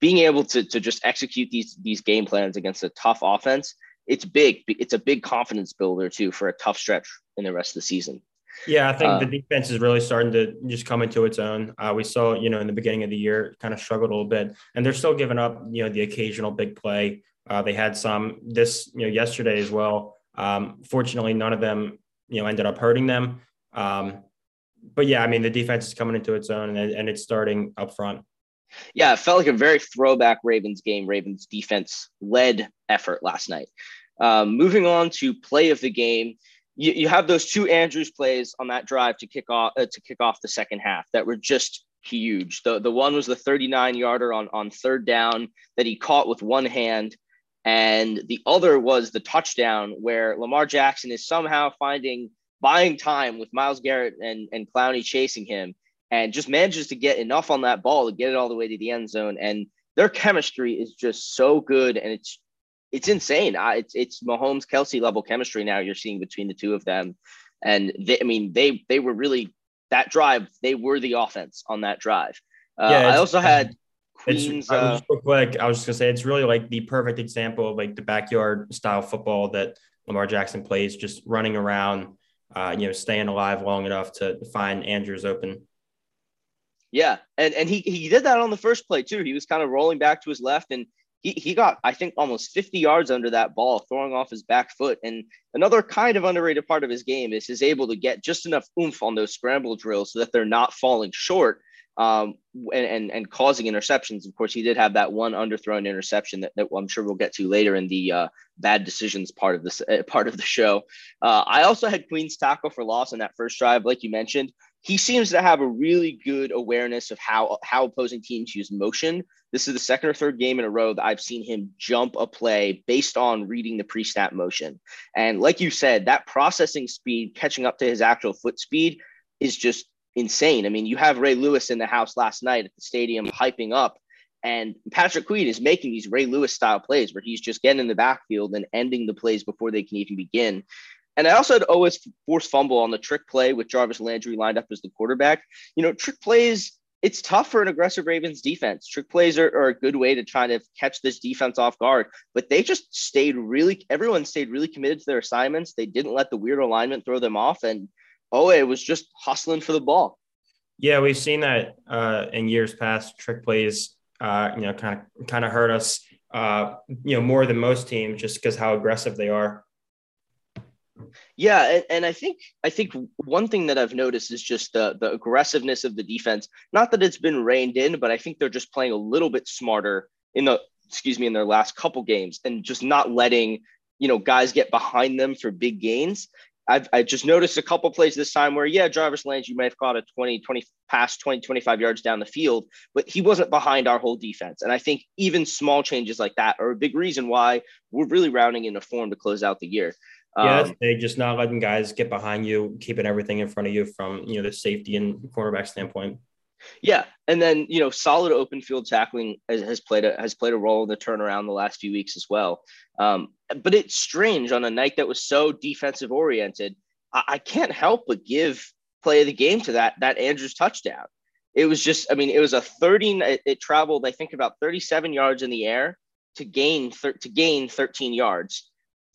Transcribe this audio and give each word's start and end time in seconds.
being 0.00 0.18
able 0.18 0.44
to 0.44 0.64
to 0.64 0.80
just 0.80 1.04
execute 1.04 1.50
these 1.50 1.76
these 1.82 2.00
game 2.00 2.26
plans 2.26 2.56
against 2.56 2.84
a 2.84 2.88
tough 2.90 3.20
offense. 3.22 3.74
It's 4.06 4.24
big. 4.24 4.62
It's 4.68 4.92
a 4.92 4.98
big 4.98 5.22
confidence 5.22 5.72
builder 5.72 6.08
too 6.08 6.30
for 6.30 6.48
a 6.48 6.52
tough 6.52 6.78
stretch 6.78 7.08
in 7.36 7.44
the 7.44 7.52
rest 7.52 7.70
of 7.70 7.74
the 7.74 7.82
season. 7.82 8.22
Yeah, 8.66 8.88
I 8.88 8.92
think 8.94 9.10
uh, 9.10 9.18
the 9.18 9.26
defense 9.26 9.70
is 9.70 9.80
really 9.80 10.00
starting 10.00 10.32
to 10.32 10.54
just 10.66 10.86
come 10.86 11.02
into 11.02 11.24
its 11.24 11.38
own. 11.38 11.74
Uh, 11.78 11.92
we 11.94 12.04
saw, 12.04 12.34
you 12.34 12.48
know, 12.48 12.60
in 12.60 12.66
the 12.66 12.72
beginning 12.72 13.02
of 13.02 13.10
the 13.10 13.16
year, 13.16 13.54
kind 13.60 13.74
of 13.74 13.80
struggled 13.80 14.10
a 14.10 14.14
little 14.14 14.28
bit, 14.28 14.54
and 14.74 14.84
they're 14.84 14.94
still 14.94 15.14
giving 15.14 15.38
up, 15.38 15.62
you 15.70 15.82
know, 15.82 15.88
the 15.88 16.00
occasional 16.02 16.50
big 16.50 16.76
play. 16.76 17.22
Uh, 17.48 17.62
they 17.62 17.74
had 17.74 17.96
some 17.96 18.38
this, 18.46 18.90
you 18.94 19.02
know, 19.02 19.12
yesterday 19.12 19.60
as 19.60 19.70
well. 19.70 20.16
Um, 20.36 20.82
fortunately, 20.88 21.34
none 21.34 21.52
of 21.52 21.60
them, 21.60 21.98
you 22.28 22.40
know, 22.40 22.46
ended 22.46 22.66
up 22.66 22.78
hurting 22.78 23.06
them. 23.06 23.40
Um, 23.72 24.24
but 24.94 25.06
yeah, 25.06 25.22
I 25.22 25.26
mean, 25.26 25.42
the 25.42 25.50
defense 25.50 25.86
is 25.86 25.94
coming 25.94 26.16
into 26.16 26.34
its 26.34 26.50
own, 26.50 26.76
and, 26.76 26.92
and 26.92 27.08
it's 27.08 27.22
starting 27.22 27.72
up 27.76 27.94
front. 27.94 28.22
Yeah, 28.94 29.12
it 29.12 29.18
felt 29.18 29.38
like 29.38 29.46
a 29.46 29.52
very 29.52 29.78
throwback 29.78 30.38
Ravens 30.42 30.82
game. 30.82 31.06
Ravens 31.06 31.46
defense 31.46 32.10
led 32.20 32.68
effort 32.88 33.22
last 33.22 33.48
night. 33.48 33.68
Um, 34.20 34.56
moving 34.56 34.86
on 34.86 35.10
to 35.10 35.34
play 35.34 35.70
of 35.70 35.80
the 35.80 35.90
game 35.90 36.36
you, 36.76 36.92
you 36.92 37.08
have 37.08 37.26
those 37.26 37.50
two 37.50 37.66
Andrews 37.68 38.10
plays 38.10 38.54
on 38.58 38.68
that 38.68 38.86
drive 38.86 39.16
to 39.18 39.26
kick 39.26 39.50
off 39.50 39.72
uh, 39.76 39.86
to 39.90 40.00
kick 40.02 40.18
off 40.20 40.40
the 40.40 40.48
second 40.48 40.80
half 40.80 41.06
that 41.12 41.26
were 41.26 41.36
just 41.36 41.84
huge. 42.04 42.62
The 42.62 42.78
the 42.78 42.92
one 42.92 43.14
was 43.14 43.26
the 43.26 43.34
39 43.34 43.96
yarder 43.96 44.32
on 44.32 44.48
on 44.52 44.70
third 44.70 45.06
down 45.06 45.48
that 45.76 45.86
he 45.86 45.96
caught 45.96 46.28
with 46.28 46.42
one 46.42 46.66
hand, 46.66 47.16
and 47.64 48.22
the 48.28 48.40
other 48.46 48.78
was 48.78 49.10
the 49.10 49.20
touchdown 49.20 49.94
where 50.00 50.36
Lamar 50.36 50.66
Jackson 50.66 51.10
is 51.10 51.26
somehow 51.26 51.72
finding 51.78 52.30
buying 52.60 52.96
time 52.96 53.38
with 53.38 53.48
Myles 53.52 53.80
Garrett 53.80 54.14
and 54.20 54.48
and 54.52 54.66
Clowney 54.72 55.04
chasing 55.04 55.46
him, 55.46 55.74
and 56.10 56.32
just 56.32 56.48
manages 56.48 56.88
to 56.88 56.96
get 56.96 57.18
enough 57.18 57.50
on 57.50 57.62
that 57.62 57.82
ball 57.82 58.10
to 58.10 58.16
get 58.16 58.30
it 58.30 58.36
all 58.36 58.48
the 58.48 58.54
way 58.54 58.68
to 58.68 58.78
the 58.78 58.90
end 58.90 59.10
zone. 59.10 59.36
And 59.40 59.66
their 59.96 60.08
chemistry 60.08 60.74
is 60.74 60.94
just 60.94 61.34
so 61.34 61.60
good, 61.60 61.96
and 61.96 62.12
it's 62.12 62.38
it's 62.92 63.08
insane. 63.08 63.56
I, 63.56 63.76
it's 63.76 63.94
it's 63.94 64.22
Mahomes 64.22 64.68
Kelsey 64.68 65.00
level 65.00 65.22
chemistry 65.22 65.64
now 65.64 65.78
you're 65.78 65.94
seeing 65.94 66.20
between 66.20 66.48
the 66.48 66.54
two 66.54 66.74
of 66.74 66.84
them, 66.84 67.16
and 67.62 67.92
they, 67.98 68.20
I 68.20 68.24
mean 68.24 68.52
they 68.52 68.84
they 68.88 68.98
were 68.98 69.14
really 69.14 69.54
that 69.90 70.10
drive. 70.10 70.48
They 70.62 70.74
were 70.74 71.00
the 71.00 71.14
offense 71.14 71.64
on 71.68 71.82
that 71.82 71.98
drive. 71.98 72.40
Uh, 72.78 72.88
yeah, 72.90 73.08
I 73.08 73.16
also 73.16 73.40
had 73.40 73.74
Queens. 74.14 74.70
I 74.70 74.92
was, 74.92 75.02
uh, 75.10 75.16
like 75.24 75.58
I 75.58 75.66
was 75.66 75.78
just 75.78 75.86
gonna 75.86 75.96
say, 75.96 76.10
it's 76.10 76.24
really 76.24 76.44
like 76.44 76.68
the 76.68 76.80
perfect 76.80 77.18
example 77.18 77.68
of 77.68 77.76
like 77.76 77.96
the 77.96 78.02
backyard 78.02 78.72
style 78.74 79.02
football 79.02 79.50
that 79.50 79.78
Lamar 80.06 80.26
Jackson 80.26 80.62
plays, 80.62 80.96
just 80.96 81.22
running 81.26 81.56
around, 81.56 82.16
uh, 82.54 82.74
you 82.78 82.86
know, 82.86 82.92
staying 82.92 83.28
alive 83.28 83.62
long 83.62 83.86
enough 83.86 84.12
to 84.12 84.44
find 84.52 84.84
Andrews 84.84 85.24
open. 85.24 85.66
Yeah, 86.92 87.18
and 87.36 87.52
and 87.54 87.68
he 87.68 87.80
he 87.80 88.08
did 88.08 88.24
that 88.24 88.40
on 88.40 88.50
the 88.50 88.56
first 88.56 88.86
play 88.86 89.02
too. 89.02 89.22
He 89.22 89.32
was 89.32 89.46
kind 89.46 89.62
of 89.62 89.70
rolling 89.70 89.98
back 89.98 90.22
to 90.22 90.30
his 90.30 90.40
left, 90.40 90.70
and 90.70 90.86
he, 91.26 91.32
he 91.32 91.54
got, 91.54 91.78
I 91.82 91.92
think, 91.92 92.14
almost 92.16 92.52
50 92.52 92.78
yards 92.78 93.10
under 93.10 93.30
that 93.30 93.56
ball, 93.56 93.80
throwing 93.80 94.12
off 94.12 94.30
his 94.30 94.44
back 94.44 94.70
foot. 94.70 95.00
And 95.02 95.24
another 95.54 95.82
kind 95.82 96.16
of 96.16 96.22
underrated 96.22 96.68
part 96.68 96.84
of 96.84 96.90
his 96.90 97.02
game 97.02 97.32
is 97.32 97.46
he's 97.46 97.62
able 97.62 97.88
to 97.88 97.96
get 97.96 98.22
just 98.22 98.46
enough 98.46 98.68
oomph 98.80 99.02
on 99.02 99.16
those 99.16 99.34
scramble 99.34 99.74
drills 99.74 100.12
so 100.12 100.20
that 100.20 100.30
they're 100.32 100.44
not 100.44 100.72
falling 100.72 101.10
short 101.12 101.62
um, 101.98 102.34
and, 102.72 102.86
and, 102.86 103.10
and 103.10 103.30
causing 103.30 103.66
interceptions. 103.66 104.26
Of 104.26 104.34
course, 104.34 104.52
he 104.52 104.62
did 104.62 104.76
have 104.76 104.94
that 104.94 105.12
one 105.12 105.32
underthrown 105.32 105.88
interception 105.88 106.40
that, 106.40 106.52
that 106.56 106.68
I'm 106.74 106.88
sure 106.88 107.04
we'll 107.04 107.14
get 107.14 107.32
to 107.34 107.48
later 107.48 107.74
in 107.74 107.88
the 107.88 108.12
uh, 108.12 108.28
bad 108.58 108.84
decisions 108.84 109.30
part 109.30 109.56
of 109.56 109.62
this 109.62 109.80
uh, 109.80 110.02
part 110.06 110.28
of 110.28 110.36
the 110.36 110.42
show. 110.42 110.82
Uh, 111.22 111.44
I 111.46 111.62
also 111.62 111.88
had 111.88 112.08
Queen's 112.08 112.36
tackle 112.36 112.70
for 112.70 112.84
loss 112.84 113.12
in 113.12 113.20
that 113.20 113.36
first 113.36 113.58
drive, 113.58 113.84
like 113.84 114.02
you 114.02 114.10
mentioned. 114.10 114.52
He 114.82 114.98
seems 114.98 115.30
to 115.30 115.42
have 115.42 115.60
a 115.60 115.66
really 115.66 116.20
good 116.24 116.52
awareness 116.52 117.10
of 117.10 117.18
how 117.18 117.58
how 117.64 117.86
opposing 117.86 118.22
teams 118.22 118.54
use 118.54 118.70
motion. 118.70 119.24
This 119.52 119.68
is 119.68 119.74
the 119.74 119.80
second 119.80 120.10
or 120.10 120.14
third 120.14 120.38
game 120.38 120.58
in 120.58 120.64
a 120.64 120.70
row 120.70 120.92
that 120.92 121.04
I've 121.04 121.20
seen 121.20 121.44
him 121.44 121.70
jump 121.78 122.14
a 122.18 122.26
play 122.26 122.84
based 122.86 123.16
on 123.16 123.48
reading 123.48 123.78
the 123.78 123.84
pre-snap 123.84 124.32
motion. 124.32 124.78
And 125.16 125.40
like 125.40 125.60
you 125.60 125.70
said, 125.70 126.06
that 126.06 126.26
processing 126.26 126.88
speed 126.88 127.34
catching 127.34 127.64
up 127.64 127.78
to 127.78 127.86
his 127.86 128.00
actual 128.00 128.32
foot 128.32 128.60
speed 128.60 129.00
is 129.40 129.56
just 129.56 129.86
insane. 130.16 130.66
I 130.66 130.70
mean, 130.70 130.86
you 130.86 130.96
have 130.96 131.18
Ray 131.18 131.34
Lewis 131.34 131.70
in 131.70 131.78
the 131.78 131.86
house 131.86 132.16
last 132.16 132.42
night 132.42 132.64
at 132.64 132.74
the 132.74 132.80
stadium 132.80 133.26
hyping 133.26 133.72
up, 133.72 133.98
and 134.42 134.74
Patrick 134.90 135.26
Queen 135.26 135.46
is 135.46 135.60
making 135.60 135.92
these 135.92 136.08
Ray 136.08 136.26
Lewis 136.26 136.52
style 136.52 136.80
plays 136.80 137.14
where 137.14 137.22
he's 137.22 137.40
just 137.40 137.62
getting 137.62 137.80
in 137.80 137.88
the 137.88 137.94
backfield 137.94 138.54
and 138.54 138.66
ending 138.72 139.06
the 139.06 139.14
plays 139.14 139.44
before 139.44 139.70
they 139.70 139.82
can 139.82 139.98
even 139.98 140.16
begin. 140.16 140.64
And 141.16 141.26
I 141.26 141.32
also 141.32 141.54
had 141.54 141.64
Oweh's 141.68 142.06
forced 142.26 142.50
fumble 142.50 142.78
on 142.78 142.90
the 142.90 142.98
trick 142.98 143.26
play 143.26 143.52
with 143.52 143.68
Jarvis 143.68 144.00
Landry 144.00 144.36
lined 144.36 144.58
up 144.58 144.66
as 144.70 144.82
the 144.82 144.90
quarterback. 144.90 145.42
You 145.74 145.82
know, 145.82 145.92
trick 145.92 146.20
plays, 146.20 146.72
it's 147.02 147.22
tough 147.22 147.50
for 147.50 147.62
an 147.62 147.68
aggressive 147.68 148.06
Ravens 148.06 148.42
defense. 148.42 148.86
Trick 148.86 149.08
plays 149.10 149.38
are, 149.38 149.48
are, 149.48 149.68
a 149.68 149.78
good 149.78 149.96
way 149.96 150.14
to 150.14 150.24
try 150.24 150.46
to 150.46 150.60
catch 150.78 151.00
this 151.00 151.18
defense 151.18 151.58
off 151.58 151.78
guard, 151.78 152.06
but 152.34 152.50
they 152.50 152.62
just 152.62 152.94
stayed 152.94 153.36
really, 153.36 153.84
everyone 153.88 154.26
stayed 154.26 154.50
really 154.50 154.68
committed 154.68 154.98
to 154.98 155.06
their 155.06 155.18
assignments. 155.18 155.72
They 155.72 155.86
didn't 155.86 156.14
let 156.14 156.30
the 156.30 156.36
weird 156.36 156.58
alignment 156.58 157.04
throw 157.04 157.18
them 157.18 157.36
off. 157.36 157.62
And 157.62 157.88
Oweh 158.36 158.66
was 158.66 158.82
just 158.82 159.06
hustling 159.14 159.60
for 159.60 159.72
the 159.72 159.80
ball. 159.80 160.18
Yeah, 160.78 161.00
we've 161.00 161.16
seen 161.16 161.40
that 161.40 161.76
uh, 161.88 162.26
in 162.32 162.48
years 162.48 162.74
past. 162.74 163.18
Trick 163.18 163.44
plays, 163.44 163.96
uh, 164.20 164.52
you 164.54 164.62
know, 164.62 164.74
kind 164.74 165.00
of 165.00 165.26
kind 165.26 165.44
of 165.44 165.52
hurt 165.52 165.70
us, 165.70 166.00
uh, 166.32 166.74
you 166.88 167.16
know, 167.16 167.22
more 167.22 167.46
than 167.46 167.58
most 167.58 167.88
teams, 167.88 168.20
just 168.20 168.36
because 168.36 168.56
how 168.56 168.74
aggressive 168.74 169.16
they 169.16 169.30
are. 169.30 169.64
Yeah, 171.36 171.62
and, 171.76 171.84
and 171.90 172.06
I 172.06 172.12
think 172.12 172.40
I 172.62 172.70
think 172.70 172.94
one 173.16 173.48
thing 173.48 173.66
that 173.66 173.78
I've 173.78 173.94
noticed 173.94 174.30
is 174.32 174.42
just 174.42 174.72
the 174.72 174.96
the 175.00 175.12
aggressiveness 175.12 175.84
of 175.84 175.96
the 175.96 176.02
defense. 176.02 176.48
Not 176.72 176.90
that 176.90 177.02
it's 177.02 177.18
been 177.18 177.44
reined 177.44 177.76
in, 177.76 177.98
but 177.98 178.10
I 178.10 178.18
think 178.18 178.38
they're 178.38 178.48
just 178.48 178.72
playing 178.72 178.92
a 178.92 178.96
little 178.96 179.30
bit 179.30 179.48
smarter 179.48 180.08
in 180.34 180.44
the 180.44 180.60
excuse 180.86 181.18
me 181.18 181.26
in 181.26 181.32
their 181.32 181.44
last 181.44 181.74
couple 181.74 182.02
games 182.02 182.40
and 182.44 182.62
just 182.62 182.82
not 182.82 183.10
letting 183.10 183.62
you 183.98 184.08
know 184.08 184.18
guys 184.18 184.52
get 184.52 184.70
behind 184.70 185.18
them 185.18 185.34
for 185.34 185.50
big 185.50 185.80
gains 185.80 186.28
I've 186.68 186.88
I 186.92 187.02
just 187.02 187.24
noticed 187.24 187.56
a 187.58 187.62
couple 187.62 187.90
plays 187.90 188.14
this 188.14 188.32
time 188.32 188.54
where, 188.54 188.66
yeah, 188.66 188.88
Jarvis 188.88 189.24
Landry 189.24 189.52
you 189.52 189.56
might 189.56 189.64
have 189.64 189.78
caught 189.78 189.96
a 189.96 190.02
20, 190.14 190.40
20 190.40 190.64
past 190.88 191.20
20, 191.20 191.40
25 191.40 191.80
yards 191.80 192.02
down 192.02 192.18
the 192.18 192.26
field, 192.26 192.66
but 192.94 193.08
he 193.08 193.20
wasn't 193.20 193.50
behind 193.50 193.86
our 193.86 193.98
whole 193.98 194.16
defense. 194.16 194.62
And 194.62 194.72
I 194.72 194.78
think 194.78 195.02
even 195.16 195.46
small 195.46 195.82
changes 195.82 196.18
like 196.18 196.34
that 196.36 196.56
are 196.58 196.70
a 196.70 196.76
big 196.76 196.94
reason 196.94 197.28
why 197.28 197.62
we're 197.90 198.08
really 198.08 198.28
rounding 198.28 198.64
into 198.64 198.80
form 198.80 199.10
to 199.10 199.16
close 199.16 199.42
out 199.42 199.60
the 199.60 199.66
year. 199.66 199.94
Yeah, 200.36 200.60
um, 200.60 200.76
they 200.80 200.96
just 200.96 201.16
not 201.16 201.38
letting 201.38 201.60
guys 201.60 201.92
get 201.92 202.10
behind 202.10 202.44
you, 202.44 202.76
keeping 202.80 203.06
everything 203.06 203.38
in 203.38 203.48
front 203.48 203.68
of 203.68 203.74
you 203.74 203.86
from 203.86 204.24
you 204.24 204.36
know 204.36 204.42
the 204.42 204.52
safety 204.52 204.96
and 204.96 205.16
cornerback 205.30 205.66
standpoint. 205.66 206.18
Yeah, 206.82 207.04
and 207.28 207.40
then 207.40 207.66
you 207.68 207.80
know, 207.80 207.90
solid 207.90 208.32
open 208.32 208.60
field 208.60 208.86
tackling 208.86 209.36
has, 209.48 209.62
has, 209.62 209.80
played 209.80 210.04
a 210.04 210.14
has 210.18 210.34
played 210.34 210.52
a 210.52 210.58
role 210.58 210.82
in 210.82 210.88
the 210.88 210.96
turnaround 210.96 211.46
the 211.46 211.52
last 211.52 211.80
few 211.80 211.92
weeks 211.92 212.16
as 212.16 212.26
well. 212.28 212.62
Um, 212.98 213.28
but 213.62 213.74
it's 213.74 213.96
strange 213.96 214.52
on 214.52 214.64
a 214.64 214.70
night 214.70 214.96
that 214.96 215.08
was 215.08 215.22
so 215.22 215.52
defensive 215.52 216.12
oriented. 216.12 216.76
I, 217.12 217.22
I, 217.28 217.38
can't 217.38 217.72
help 217.72 218.04
but 218.06 218.24
give 218.24 218.72
play 219.02 219.20
of 219.20 219.26
the 219.26 219.32
game 219.32 219.60
to 219.62 219.72
that 219.72 219.94
that 220.00 220.18
Andrews 220.18 220.54
touchdown. 220.54 221.06
It 221.54 221.66
was 221.66 221.82
just, 221.82 222.12
I 222.12 222.14
mean, 222.14 222.30
it 222.30 222.40
was 222.40 222.52
a 222.52 222.60
30. 222.60 223.20
It, 223.20 223.40
it 223.46 223.60
traveled, 223.60 224.06
I 224.06 224.10
think, 224.10 224.34
about 224.34 224.60
37 224.60 225.12
yards 225.12 225.42
in 225.42 225.48
the 225.48 225.64
air 225.64 225.96
to 226.36 226.44
gain 226.44 226.90
thir- 226.90 227.14
to 227.14 227.28
gain 227.28 227.68
13 227.68 228.12
yards 228.12 228.70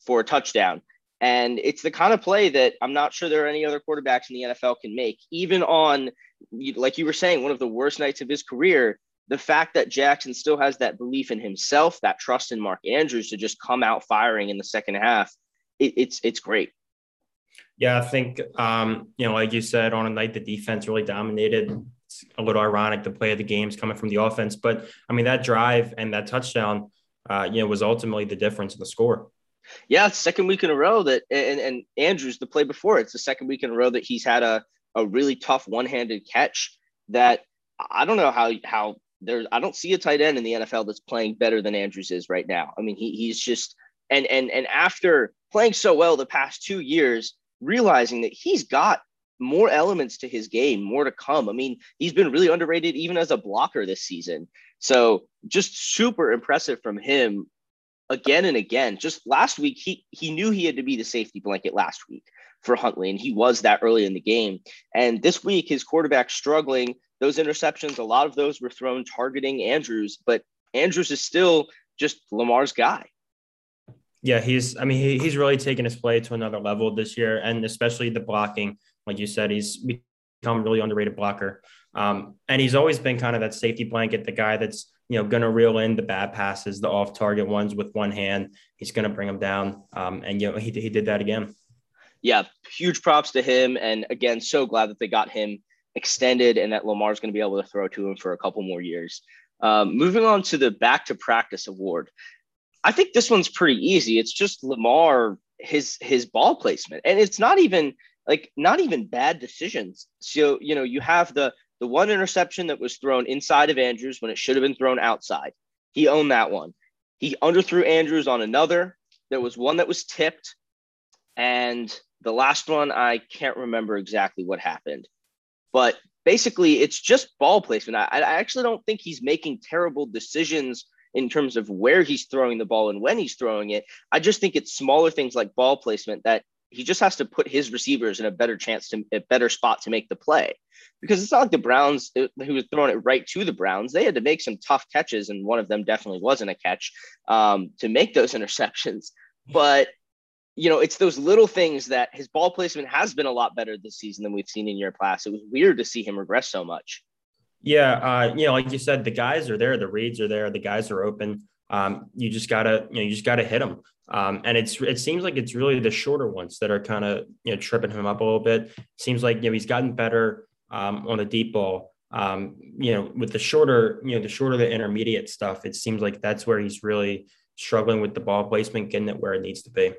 for 0.06 0.20
a 0.20 0.24
touchdown. 0.24 0.82
And 1.21 1.60
it's 1.60 1.84
the 1.84 1.91
kind 1.91 2.13
of 2.13 2.21
play 2.21 2.49
that 2.49 2.73
I'm 2.81 2.93
not 2.93 3.13
sure 3.13 3.29
there 3.29 3.45
are 3.45 3.47
any 3.47 3.63
other 3.63 3.79
quarterbacks 3.79 4.31
in 4.31 4.36
the 4.36 4.55
NFL 4.55 4.77
can 4.81 4.95
make, 4.95 5.19
even 5.31 5.62
on 5.62 6.10
like 6.75 6.97
you 6.97 7.05
were 7.05 7.13
saying, 7.13 7.43
one 7.43 7.51
of 7.51 7.60
the 7.60 7.67
worst 7.67 7.99
nights 7.99 8.21
of 8.21 8.27
his 8.27 8.41
career, 8.41 8.99
the 9.27 9.38
fact 9.38 9.75
that 9.75 9.89
Jackson 9.89 10.34
still 10.34 10.57
has 10.57 10.77
that 10.77 10.97
belief 10.97 11.29
in 11.29 11.39
himself, 11.39 11.99
that 12.01 12.19
trust 12.19 12.51
in 12.51 12.60
Mark 12.60 12.79
Andrews 12.86 13.29
to 13.29 13.38
just 13.38 13.62
come 13.62 13.84
out 13.84 14.03
firing 14.07 14.49
in 14.49 14.57
the 14.57 14.63
second 14.63 14.95
half, 14.95 15.31
it, 15.77 15.93
it's 15.95 16.19
it's 16.23 16.39
great. 16.39 16.71
Yeah, 17.77 17.99
I 17.99 18.01
think 18.01 18.41
um, 18.55 19.10
you 19.17 19.27
know, 19.27 19.34
like 19.34 19.53
you 19.53 19.62
said, 19.62 19.93
on 19.93 20.07
a 20.07 20.10
night 20.10 20.34
the 20.34 20.39
defense 20.39 20.88
really 20.88 21.03
dominated. 21.03 21.86
It's 22.07 22.25
a 22.38 22.41
little 22.41 22.62
ironic 22.62 23.03
the 23.03 23.12
play 23.12 23.31
of 23.31 23.38
the 23.38 23.43
games 23.43 23.75
coming 23.75 23.95
from 23.95 24.10
the 24.10 24.17
offense, 24.17 24.55
but 24.55 24.89
I 25.07 25.13
mean 25.13 25.25
that 25.25 25.43
drive 25.43 25.93
and 25.97 26.13
that 26.13 26.27
touchdown, 26.27 26.91
uh, 27.29 27.47
you 27.51 27.62
know, 27.62 27.67
was 27.67 27.84
ultimately 27.84 28.25
the 28.25 28.36
difference 28.36 28.73
in 28.73 28.79
the 28.79 28.86
score. 28.86 29.29
Yeah, 29.88 30.10
second 30.10 30.47
week 30.47 30.63
in 30.63 30.69
a 30.69 30.75
row 30.75 31.03
that 31.03 31.23
and, 31.29 31.60
and 31.60 31.84
Andrews 31.97 32.39
the 32.39 32.47
play 32.47 32.63
before 32.63 32.99
it's 32.99 33.13
the 33.13 33.19
second 33.19 33.47
week 33.47 33.63
in 33.63 33.69
a 33.69 33.75
row 33.75 33.89
that 33.89 34.03
he's 34.03 34.23
had 34.23 34.43
a 34.43 34.63
a 34.95 35.05
really 35.05 35.36
tough 35.36 35.67
one-handed 35.67 36.27
catch 36.31 36.77
that 37.10 37.41
I 37.89 38.05
don't 38.05 38.17
know 38.17 38.31
how 38.31 38.51
how 38.63 38.95
there's 39.21 39.47
I 39.51 39.60
don't 39.60 39.75
see 39.75 39.93
a 39.93 39.97
tight 39.97 40.21
end 40.21 40.38
in 40.38 40.43
the 40.43 40.53
NFL 40.53 40.88
that's 40.88 40.99
playing 40.99 41.36
better 41.36 41.62
than 41.62 41.75
Andrews 41.75 42.12
is 42.12 42.29
right 42.29 42.47
now. 42.47 42.73
I 42.77 42.81
mean, 42.81 42.95
he, 42.95 43.12
he's 43.12 43.39
just 43.39 43.75
and 44.10 44.25
and 44.27 44.49
and 44.51 44.67
after 44.67 45.34
playing 45.51 45.73
so 45.73 45.95
well 45.95 46.17
the 46.17 46.25
past 46.25 46.63
two 46.63 46.79
years, 46.79 47.36
realizing 47.62 48.21
that 48.21 48.34
he's 48.34 48.63
got 48.63 49.01
more 49.39 49.69
elements 49.69 50.19
to 50.19 50.27
his 50.27 50.47
game, 50.47 50.84
more 50.84 51.03
to 51.03 51.12
come. 51.12 51.49
I 51.49 51.53
mean, 51.53 51.79
he's 51.97 52.13
been 52.13 52.31
really 52.31 52.47
underrated 52.47 52.95
even 52.95 53.17
as 53.17 53.31
a 53.31 53.38
blocker 53.38 53.86
this 53.86 54.03
season. 54.03 54.47
So 54.79 55.23
just 55.47 55.93
super 55.93 56.31
impressive 56.31 56.79
from 56.81 56.97
him 56.97 57.47
again 58.12 58.45
and 58.45 58.58
again. 58.58 58.97
Just 58.97 59.26
last 59.26 59.58
week, 59.58 59.80
he 59.80 60.06
he 60.12 60.32
knew 60.32 60.52
he 60.52 60.65
had 60.65 60.76
to 60.76 60.84
be 60.84 60.97
the 60.97 61.04
safety 61.04 61.39
blanket 61.39 61.74
last 61.74 62.04
week 62.10 62.26
for 62.62 62.76
Huntley, 62.76 63.10
and 63.10 63.19
he 63.19 63.34
was 63.34 63.62
that 63.62 63.80
early 63.82 64.06
in 64.06 64.13
the 64.13 64.19
game. 64.19 64.60
And 64.93 65.24
this 65.24 65.43
week, 65.43 65.67
his 65.67 65.84
quarterback 65.84 66.30
struggling. 66.30 66.95
Those 67.19 67.38
interceptions, 67.38 68.00
a 68.00 68.04
lot 68.04 68.28
of 68.28 68.36
those 68.36 68.60
were 68.60 68.69
thrown 68.69 69.06
targeting 69.06 69.63
Andrews, 69.63 70.17
but 70.26 70.43
Andrews 70.74 71.12
is 71.12 71.21
still 71.21 71.67
just 72.00 72.19
Lamar's 72.32 72.74
guy. 72.74 73.06
Yeah, 74.21 74.41
he's. 74.41 74.78
I 74.78 74.86
mean, 74.86 75.00
he, 75.00 75.17
he's 75.17 75.38
really 75.38 75.58
taken 75.58 75.86
his 75.86 75.95
play 75.95 76.19
to 76.19 76.34
another 76.34 76.60
level 76.60 76.93
this 76.93 77.17
year, 77.17 77.38
and 77.38 77.63
especially 77.63 78.10
the 78.10 78.19
blocking. 78.19 78.78
Like 79.08 79.17
you 79.17 79.28
said, 79.28 79.50
he's 79.50 79.78
become 79.78 80.63
really 80.63 80.80
underrated 80.80 81.15
blocker. 81.15 81.62
Um, 81.93 82.36
and 82.47 82.62
he's 82.62 82.76
always 82.76 83.00
been 83.00 83.17
kind 83.17 83.36
of 83.36 83.41
that 83.41 83.54
safety 83.54 83.84
blanket, 83.84 84.24
the 84.24 84.32
guy 84.32 84.58
that's 84.58 84.91
you 85.12 85.17
know 85.17 85.28
going 85.28 85.41
to 85.41 85.50
reel 85.50 85.80
in 85.80 85.97
the 85.97 86.02
bad 86.02 86.32
passes, 86.32 86.80
the 86.80 86.89
off-target 86.89 87.45
ones 87.45 87.76
with 87.76 87.91
one 87.91 88.12
hand. 88.12 88.56
He's 88.78 88.93
going 88.93 89.04
to 89.04 89.13
bring 89.13 89.28
them 89.28 89.39
down, 89.39 89.84
um, 89.91 90.24
and 90.26 90.41
you 90.41 90.50
know 90.50 90.58
he 90.58 90.71
he 90.71 90.89
did 90.89 91.08
that 91.08 91.19
again. 91.19 91.54
Yeah, 92.21 92.43
huge 92.78 93.02
props 93.02 93.32
to 93.32 93.41
him, 93.41 93.78
and 93.78 94.06
again, 94.10 94.39
so 94.39 94.65
glad 94.65 94.89
that 94.89 95.00
they 95.00 95.10
got 95.10 95.30
him 95.30 95.62
extended, 95.95 96.58
and 96.58 96.71
that 96.71 96.86
Lamar's 96.86 97.19
going 97.19 97.34
to 97.34 97.38
be 97.38 97.41
able 97.41 97.62
to 97.62 97.67
throw 97.67 97.89
to 97.89 98.08
him 98.08 98.15
for 98.15 98.32
a 98.32 98.38
couple 98.38 98.62
more 98.62 98.80
years. 98.80 99.21
Um, 99.60 99.97
moving 99.97 100.24
on 100.24 100.43
to 100.43 100.58
the 100.58 100.71
back 100.71 101.08
to 101.08 101.15
practice 101.15 101.67
award, 101.67 102.10
I 102.82 102.93
think 102.93 103.12
this 103.12 103.30
one's 103.30 103.50
pretty 103.50 103.86
easy. 103.86 104.17
It's 104.17 104.32
just 104.32 104.63
Lamar 104.63 105.38
his 105.60 105.97
his 106.00 106.26
ball 106.26 106.56
placement, 106.56 107.02
and 107.04 107.19
it's 107.19 107.38
not 107.38 107.60
even 107.60 107.95
like 108.30 108.50
not 108.56 108.80
even 108.80 109.08
bad 109.08 109.41
decisions. 109.41 110.08
So 110.19 110.58
you 110.62 110.74
know 110.74 110.84
you 110.84 111.02
have 111.02 111.34
the 111.34 111.54
the 111.82 111.88
one 111.88 112.12
interception 112.12 112.67
that 112.67 112.80
was 112.80 112.98
thrown 112.98 113.26
inside 113.26 113.72
of 113.72 113.80
Andrews 113.80 114.22
when 114.22 114.32
it 114.32 114.38
should 114.38 114.56
have 114.56 114.62
been 114.62 114.76
thrown 114.76 115.00
outside. 115.00 115.52
He 115.91 116.08
owned 116.08 116.32
that 116.32 116.52
one. 116.52 116.74
He 117.17 117.36
underthrew 117.41 117.86
Andrews 117.86 118.28
on 118.28 118.41
another. 118.41 118.96
There 119.32 119.41
was 119.41 119.58
one 119.58 119.78
that 119.78 119.88
was 119.88 120.06
tipped. 120.06 120.56
And 121.36 121.94
the 122.22 122.32
last 122.32 122.70
one, 122.70 122.91
I 122.91 123.17
can't 123.17 123.58
remember 123.58 123.98
exactly 123.98 124.46
what 124.46 124.60
happened. 124.60 125.08
But 125.74 125.98
basically, 126.24 126.82
it's 126.82 127.02
just 127.02 127.38
ball 127.39 127.62
placement. 127.62 127.96
I, 127.96 128.08
I 128.12 128.34
actually 128.34 128.63
don't 128.63 128.86
think 128.86 129.02
he's 129.02 129.24
making 129.24 129.62
terrible 129.67 130.06
decisions 130.06 130.86
in 131.15 131.30
terms 131.30 131.58
of 131.58 131.67
where 131.67 132.04
he's 132.04 132.28
throwing 132.28 132.60
the 132.60 132.65
ball 132.65 132.91
and 132.91 133.02
when 133.02 133.17
he's 133.17 133.36
throwing 133.36 133.72
it. 133.72 133.86
I 134.12 134.20
just 134.20 134.39
think 134.39 134.56
it's 134.56 134.74
smaller 134.74 135.10
things 135.10 135.34
like 135.34 135.56
ball 135.56 135.78
placement 135.78 136.26
that 136.26 136.44
he 136.71 136.84
just 136.84 137.01
has 137.01 137.17
to 137.17 137.25
put 137.25 137.47
his 137.47 137.71
receivers 137.71 138.19
in 138.19 138.25
a 138.25 138.31
better 138.31 138.57
chance 138.57 138.89
to 138.89 139.03
a 139.12 139.19
better 139.19 139.49
spot 139.49 139.81
to 139.84 139.89
make 139.89 140.10
the 140.10 140.15
play 140.15 140.55
because 141.01 141.21
it's 141.21 141.31
not 141.31 141.41
like 141.41 141.51
the 141.51 141.57
Browns 141.57 142.12
who 142.15 142.53
was 142.53 142.65
throwing 142.71 142.91
it 142.91 143.01
right 143.03 143.25
to 143.27 143.43
the 143.43 143.53
Browns. 143.53 143.91
They 143.91 144.05
had 144.05 144.15
to 144.15 144.21
make 144.21 144.41
some 144.41 144.57
tough 144.57 144.86
catches, 144.91 145.29
and 145.29 145.45
one 145.45 145.60
of 145.60 145.67
them 145.67 145.84
definitely 145.84 146.21
wasn't 146.21 146.51
a 146.51 146.55
catch 146.55 146.91
um, 147.27 147.71
to 147.79 147.89
make 147.89 148.13
those 148.13 148.34
interceptions. 148.34 149.12
But 149.51 149.89
you 150.55 150.69
know, 150.69 150.79
it's 150.79 150.97
those 150.97 151.17
little 151.17 151.47
things 151.47 151.88
that 151.88 152.10
his 152.13 152.27
ball 152.27 152.51
placement 152.51 152.88
has 152.89 153.13
been 153.13 153.25
a 153.25 153.31
lot 153.31 153.55
better 153.55 153.77
this 153.77 153.97
season 153.97 154.23
than 154.23 154.34
we've 154.34 154.49
seen 154.49 154.67
in 154.67 154.77
year 154.77 154.91
past. 154.91 155.25
It 155.25 155.31
was 155.31 155.41
weird 155.49 155.77
to 155.77 155.86
see 155.86 156.03
him 156.03 156.19
regress 156.19 156.49
so 156.49 156.63
much. 156.63 157.03
Yeah, 157.63 157.93
uh, 157.93 158.36
you 158.36 158.47
know, 158.47 158.53
like 158.53 158.71
you 158.71 158.79
said, 158.79 159.03
the 159.03 159.12
guys 159.12 159.49
are 159.49 159.57
there, 159.57 159.77
the 159.77 159.88
reads 159.88 160.19
are 160.19 160.27
there, 160.27 160.49
the 160.49 160.60
guys 160.60 160.91
are 160.91 161.03
open. 161.03 161.47
Um, 161.69 162.10
you 162.15 162.29
just 162.29 162.49
gotta, 162.49 162.88
you 162.89 162.95
know, 162.95 163.01
you 163.01 163.12
just 163.12 163.25
gotta 163.25 163.43
hit 163.43 163.60
them. 163.60 163.81
Um, 164.12 164.41
and 164.43 164.58
it's 164.58 164.80
it 164.82 165.00
seems 165.00 165.24
like 165.24 165.38
it's 165.38 165.56
really 165.56 165.80
the 165.80 165.89
shorter 165.89 166.28
ones 166.28 166.60
that 166.60 166.69
are 166.69 166.82
kind 166.82 167.06
of 167.06 167.26
you 167.43 167.54
know 167.54 167.60
tripping 167.60 167.91
him 167.91 168.06
up 168.06 168.19
a 168.19 168.24
little 168.24 168.41
bit. 168.41 168.71
Seems 168.97 169.24
like 169.24 169.38
you 169.38 169.43
know 169.43 169.54
he's 169.54 169.65
gotten 169.65 169.93
better 169.93 170.47
um, 170.69 171.08
on 171.08 171.17
the 171.17 171.26
deep 171.26 171.54
ball. 171.54 171.93
Um, 172.12 172.56
you 172.78 172.93
know, 172.93 173.10
with 173.15 173.32
the 173.32 173.39
shorter, 173.39 174.02
you 174.04 174.15
know, 174.15 174.21
the 174.21 174.28
shorter 174.28 174.58
the 174.58 174.69
intermediate 174.69 175.30
stuff, 175.30 175.65
it 175.65 175.76
seems 175.76 176.02
like 176.02 176.21
that's 176.21 176.45
where 176.45 176.60
he's 176.60 176.84
really 176.84 177.28
struggling 177.56 178.02
with 178.02 178.13
the 178.13 178.19
ball 178.19 178.43
placement, 178.43 178.89
getting 178.89 179.08
it 179.08 179.19
where 179.19 179.34
it 179.34 179.41
needs 179.41 179.62
to 179.63 179.69
be. 179.69 179.93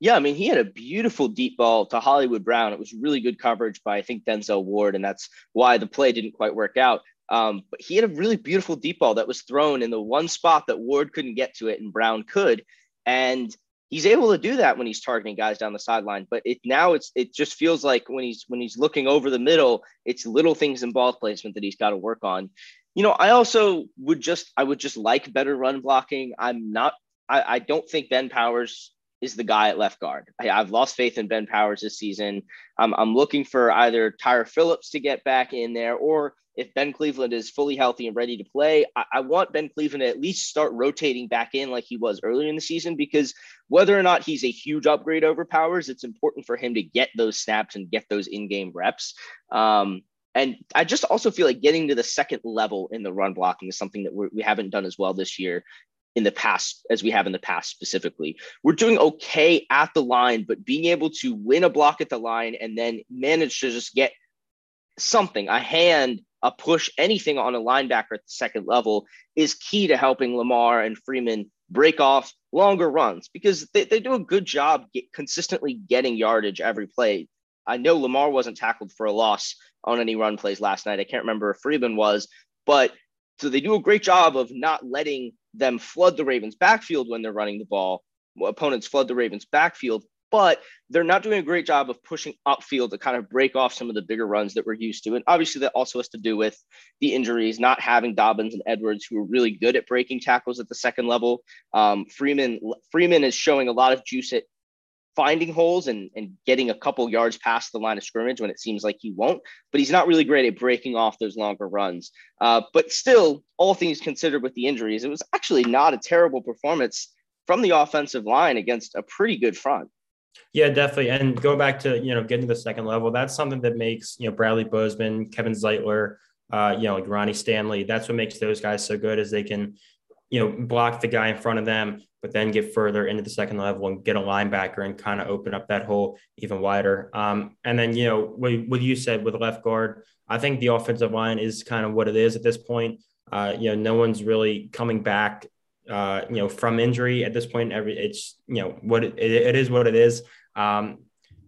Yeah, 0.00 0.16
I 0.16 0.20
mean, 0.20 0.34
he 0.34 0.46
had 0.46 0.58
a 0.58 0.64
beautiful 0.64 1.28
deep 1.28 1.58
ball 1.58 1.84
to 1.86 2.00
Hollywood 2.00 2.44
Brown. 2.44 2.72
It 2.72 2.78
was 2.78 2.94
really 2.94 3.20
good 3.20 3.38
coverage 3.38 3.82
by 3.82 3.98
I 3.98 4.02
think 4.02 4.24
Denzel 4.24 4.64
Ward, 4.64 4.94
and 4.94 5.04
that's 5.04 5.28
why 5.52 5.76
the 5.76 5.86
play 5.86 6.12
didn't 6.12 6.32
quite 6.32 6.54
work 6.54 6.78
out. 6.78 7.02
Um, 7.28 7.64
but 7.70 7.82
he 7.82 7.96
had 7.96 8.04
a 8.04 8.14
really 8.14 8.36
beautiful 8.36 8.76
deep 8.76 9.00
ball 9.00 9.14
that 9.14 9.28
was 9.28 9.42
thrown 9.42 9.82
in 9.82 9.90
the 9.90 10.00
one 10.00 10.28
spot 10.28 10.68
that 10.68 10.78
Ward 10.78 11.12
couldn't 11.12 11.34
get 11.34 11.54
to 11.56 11.68
it 11.68 11.80
and 11.80 11.92
Brown 11.92 12.22
could. 12.22 12.64
And 13.08 13.56
he's 13.88 14.04
able 14.04 14.32
to 14.32 14.38
do 14.38 14.58
that 14.58 14.76
when 14.76 14.86
he's 14.86 15.00
targeting 15.00 15.34
guys 15.34 15.56
down 15.56 15.72
the 15.72 15.78
sideline. 15.78 16.26
But 16.30 16.42
it 16.44 16.58
now 16.62 16.92
it's 16.92 17.10
it 17.14 17.32
just 17.32 17.54
feels 17.54 17.82
like 17.82 18.04
when 18.08 18.22
he's 18.22 18.44
when 18.48 18.60
he's 18.60 18.76
looking 18.76 19.08
over 19.08 19.30
the 19.30 19.38
middle, 19.38 19.82
it's 20.04 20.26
little 20.26 20.54
things 20.54 20.82
in 20.82 20.92
ball 20.92 21.14
placement 21.14 21.54
that 21.54 21.64
he's 21.64 21.76
got 21.76 21.90
to 21.90 21.96
work 21.96 22.18
on. 22.22 22.50
You 22.94 23.02
know, 23.02 23.12
I 23.12 23.30
also 23.30 23.86
would 23.98 24.20
just 24.20 24.52
I 24.58 24.64
would 24.64 24.78
just 24.78 24.98
like 24.98 25.32
better 25.32 25.56
run 25.56 25.80
blocking. 25.80 26.34
I'm 26.38 26.70
not 26.70 26.92
I, 27.26 27.54
I 27.54 27.58
don't 27.60 27.88
think 27.88 28.10
Ben 28.10 28.28
Powers 28.28 28.92
is 29.20 29.34
the 29.34 29.44
guy 29.44 29.68
at 29.68 29.78
left 29.78 30.00
guard. 30.00 30.28
I, 30.40 30.46
have 30.46 30.70
lost 30.70 30.94
faith 30.94 31.18
in 31.18 31.28
Ben 31.28 31.46
Powers 31.46 31.80
this 31.80 31.98
season. 31.98 32.42
I'm, 32.78 32.94
I'm 32.94 33.14
looking 33.14 33.44
for 33.44 33.70
either 33.72 34.10
Tyre 34.10 34.44
Phillips 34.44 34.90
to 34.90 35.00
get 35.00 35.24
back 35.24 35.52
in 35.52 35.72
there 35.72 35.94
or 35.94 36.34
if 36.58 36.74
Ben 36.74 36.92
Cleveland 36.92 37.32
is 37.32 37.50
fully 37.50 37.76
healthy 37.76 38.08
and 38.08 38.16
ready 38.16 38.36
to 38.36 38.44
play, 38.44 38.84
I, 38.96 39.04
I, 39.12 39.20
want 39.20 39.52
Ben 39.52 39.68
Cleveland 39.68 40.02
to 40.02 40.08
at 40.08 40.20
least 40.20 40.48
start 40.48 40.72
rotating 40.72 41.28
back 41.28 41.50
in 41.54 41.70
like 41.70 41.84
he 41.84 41.96
was 41.96 42.18
earlier 42.24 42.48
in 42.48 42.56
the 42.56 42.60
season 42.60 42.96
because 42.96 43.32
whether 43.68 43.96
or 43.96 44.02
not 44.02 44.24
he's 44.24 44.42
a 44.42 44.50
huge 44.50 44.84
upgrade 44.84 45.22
over 45.22 45.44
Powers, 45.44 45.88
it's 45.88 46.02
important 46.02 46.46
for 46.46 46.56
him 46.56 46.74
to 46.74 46.82
get 46.82 47.10
those 47.16 47.38
snaps 47.38 47.76
and 47.76 47.90
get 47.90 48.06
those 48.10 48.26
in-game 48.26 48.72
reps. 48.74 49.14
Um, 49.52 50.02
and 50.34 50.56
I 50.74 50.82
just 50.82 51.04
also 51.04 51.30
feel 51.30 51.46
like 51.46 51.60
getting 51.60 51.88
to 51.88 51.94
the 51.94 52.02
second 52.02 52.40
level 52.42 52.88
in 52.90 53.04
the 53.04 53.12
run 53.12 53.34
blocking 53.34 53.68
is 53.68 53.78
something 53.78 54.02
that 54.02 54.12
we're, 54.12 54.28
we 54.32 54.42
have 54.42 54.58
not 54.58 54.70
done 54.70 54.84
as 54.84 54.98
well 54.98 55.14
this 55.14 55.38
year 55.38 55.62
in 56.14 56.24
the 56.24 56.32
past 56.32 56.84
as 56.90 57.02
we 57.02 57.10
have 57.10 57.26
in 57.26 57.32
the 57.32 57.38
past 57.38 57.70
specifically. 57.70 58.36
We're 58.62 58.72
doing 58.72 58.98
okay 58.98 59.66
at 59.70 59.90
the 59.94 60.02
line, 60.02 60.44
but 60.46 60.64
being 60.64 60.86
able 60.86 61.10
to 61.20 61.34
win 61.34 61.64
a 61.64 61.70
block 61.70 62.00
at 62.00 62.08
the 62.08 62.18
line 62.18 62.56
and 62.60 62.76
then 62.76 63.02
manage 63.10 63.60
to 63.60 63.70
just 63.70 63.94
get 63.94 64.12
something, 64.98 65.48
a 65.48 65.58
hand, 65.58 66.20
a 66.42 66.50
push, 66.50 66.90
anything 66.98 67.38
on 67.38 67.54
a 67.54 67.60
linebacker 67.60 68.14
at 68.14 68.24
the 68.24 68.30
second 68.30 68.66
level 68.66 69.06
is 69.36 69.54
key 69.54 69.88
to 69.88 69.96
helping 69.96 70.36
Lamar 70.36 70.82
and 70.82 70.98
Freeman 70.98 71.50
break 71.70 72.00
off 72.00 72.32
longer 72.52 72.90
runs 72.90 73.28
because 73.28 73.68
they, 73.72 73.84
they 73.84 74.00
do 74.00 74.14
a 74.14 74.18
good 74.18 74.44
job 74.44 74.86
get, 74.92 75.12
consistently 75.12 75.74
getting 75.74 76.16
yardage 76.16 76.60
every 76.60 76.86
play. 76.86 77.28
I 77.66 77.76
know 77.76 77.96
Lamar 77.96 78.30
wasn't 78.30 78.56
tackled 78.56 78.92
for 78.92 79.06
a 79.06 79.12
loss 79.12 79.56
on 79.84 80.00
any 80.00 80.16
run 80.16 80.36
plays 80.36 80.60
last 80.60 80.86
night. 80.86 81.00
I 81.00 81.04
can't 81.04 81.24
remember 81.24 81.50
if 81.50 81.58
Freeman 81.58 81.96
was, 81.96 82.28
but 82.66 82.92
so 83.40 83.48
they 83.48 83.60
do 83.60 83.74
a 83.74 83.80
great 83.80 84.02
job 84.02 84.36
of 84.36 84.50
not 84.50 84.84
letting 84.84 85.32
them 85.58 85.78
flood 85.78 86.16
the 86.16 86.24
Ravens 86.24 86.54
backfield 86.54 87.08
when 87.08 87.22
they're 87.22 87.32
running 87.32 87.58
the 87.58 87.64
ball. 87.64 88.02
Opponents 88.44 88.86
flood 88.86 89.08
the 89.08 89.14
Ravens 89.14 89.44
backfield 89.44 90.04
but 90.30 90.60
they're 90.90 91.04
not 91.04 91.22
doing 91.22 91.38
a 91.38 91.42
great 91.42 91.66
job 91.66 91.90
of 91.90 92.02
pushing 92.02 92.34
upfield 92.46 92.90
to 92.90 92.98
kind 92.98 93.16
of 93.16 93.28
break 93.28 93.56
off 93.56 93.74
some 93.74 93.88
of 93.88 93.94
the 93.94 94.02
bigger 94.02 94.26
runs 94.26 94.54
that 94.54 94.66
we're 94.66 94.74
used 94.74 95.04
to. 95.04 95.14
And 95.14 95.24
obviously, 95.26 95.60
that 95.60 95.72
also 95.74 95.98
has 95.98 96.08
to 96.10 96.18
do 96.18 96.36
with 96.36 96.56
the 97.00 97.14
injuries, 97.14 97.60
not 97.60 97.80
having 97.80 98.14
Dobbins 98.14 98.54
and 98.54 98.62
Edwards, 98.66 99.06
who 99.08 99.18
are 99.18 99.24
really 99.24 99.52
good 99.52 99.76
at 99.76 99.86
breaking 99.86 100.20
tackles 100.20 100.60
at 100.60 100.68
the 100.68 100.74
second 100.74 101.06
level. 101.06 101.42
Um, 101.72 102.06
Freeman 102.06 102.60
Freeman 102.90 103.24
is 103.24 103.34
showing 103.34 103.68
a 103.68 103.72
lot 103.72 103.92
of 103.92 104.04
juice 104.04 104.32
at 104.32 104.44
finding 105.18 105.52
holes 105.52 105.88
and, 105.88 106.10
and 106.14 106.30
getting 106.46 106.70
a 106.70 106.78
couple 106.78 107.10
yards 107.10 107.36
past 107.38 107.72
the 107.72 107.78
line 107.80 107.98
of 107.98 108.04
scrimmage 108.04 108.40
when 108.40 108.50
it 108.50 108.60
seems 108.60 108.84
like 108.84 108.96
he 109.00 109.10
won't, 109.10 109.42
but 109.72 109.80
he's 109.80 109.90
not 109.90 110.06
really 110.06 110.22
great 110.22 110.46
at 110.46 110.56
breaking 110.56 110.94
off 110.94 111.18
those 111.18 111.36
longer 111.36 111.66
runs. 111.66 112.12
Uh, 112.40 112.62
but 112.72 112.92
still, 112.92 113.42
all 113.56 113.74
things 113.74 114.00
considered 114.00 114.44
with 114.44 114.54
the 114.54 114.68
injuries, 114.68 115.02
it 115.02 115.10
was 115.10 115.20
actually 115.34 115.64
not 115.64 115.92
a 115.92 115.98
terrible 115.98 116.40
performance 116.40 117.12
from 117.48 117.62
the 117.62 117.70
offensive 117.70 118.24
line 118.26 118.58
against 118.58 118.94
a 118.94 119.02
pretty 119.02 119.36
good 119.36 119.56
front. 119.56 119.88
Yeah, 120.52 120.68
definitely. 120.68 121.10
And 121.10 121.40
go 121.42 121.56
back 121.56 121.80
to, 121.80 121.98
you 121.98 122.14
know, 122.14 122.22
getting 122.22 122.46
to 122.46 122.54
the 122.54 122.60
second 122.60 122.84
level, 122.84 123.10
that's 123.10 123.34
something 123.34 123.60
that 123.62 123.76
makes, 123.76 124.16
you 124.20 124.30
know, 124.30 124.36
Bradley 124.36 124.62
Bozeman, 124.62 125.30
Kevin 125.30 125.52
Zeitler, 125.52 126.18
uh, 126.52 126.76
you 126.78 126.84
know, 126.84 126.94
like 126.94 127.08
Ronnie 127.08 127.34
Stanley, 127.34 127.82
that's 127.82 128.08
what 128.08 128.14
makes 128.14 128.38
those 128.38 128.60
guys 128.60 128.86
so 128.86 128.96
good 128.96 129.18
is 129.18 129.32
they 129.32 129.42
can, 129.42 129.74
you 130.30 130.38
know, 130.38 130.66
block 130.66 131.00
the 131.00 131.08
guy 131.08 131.28
in 131.28 131.36
front 131.36 131.58
of 131.58 131.64
them, 131.64 132.02
but 132.22 132.32
then 132.32 132.50
get 132.50 132.74
further 132.74 133.06
into 133.06 133.22
the 133.22 133.30
second 133.30 133.58
level 133.58 133.86
and 133.86 134.04
get 134.04 134.16
a 134.16 134.20
linebacker 134.20 134.84
and 134.84 134.98
kind 134.98 135.20
of 135.20 135.28
open 135.28 135.54
up 135.54 135.68
that 135.68 135.84
hole 135.84 136.18
even 136.36 136.60
wider. 136.60 137.10
Um, 137.14 137.56
and 137.64 137.78
then, 137.78 137.96
you 137.96 138.04
know, 138.04 138.22
what, 138.22 138.80
you 138.80 138.96
said 138.96 139.24
with 139.24 139.34
left 139.34 139.62
guard, 139.62 140.02
I 140.28 140.38
think 140.38 140.60
the 140.60 140.68
offensive 140.68 141.12
line 141.12 141.38
is 141.38 141.62
kind 141.62 141.86
of 141.86 141.92
what 141.92 142.08
it 142.08 142.16
is 142.16 142.36
at 142.36 142.42
this 142.42 142.58
point. 142.58 143.00
Uh, 143.30 143.54
you 143.58 143.70
know, 143.70 143.74
no 143.74 143.94
one's 143.94 144.22
really 144.22 144.68
coming 144.72 145.02
back 145.02 145.46
uh, 145.88 146.22
you 146.28 146.36
know, 146.36 146.48
from 146.48 146.78
injury 146.78 147.24
at 147.24 147.32
this 147.32 147.46
point. 147.46 147.72
Every 147.72 147.96
it's 147.96 148.36
you 148.46 148.62
know 148.62 148.76
what 148.82 149.04
it, 149.04 149.18
it 149.18 149.56
is 149.56 149.70
what 149.70 149.86
it 149.86 149.94
is. 149.94 150.22
Um, 150.54 150.98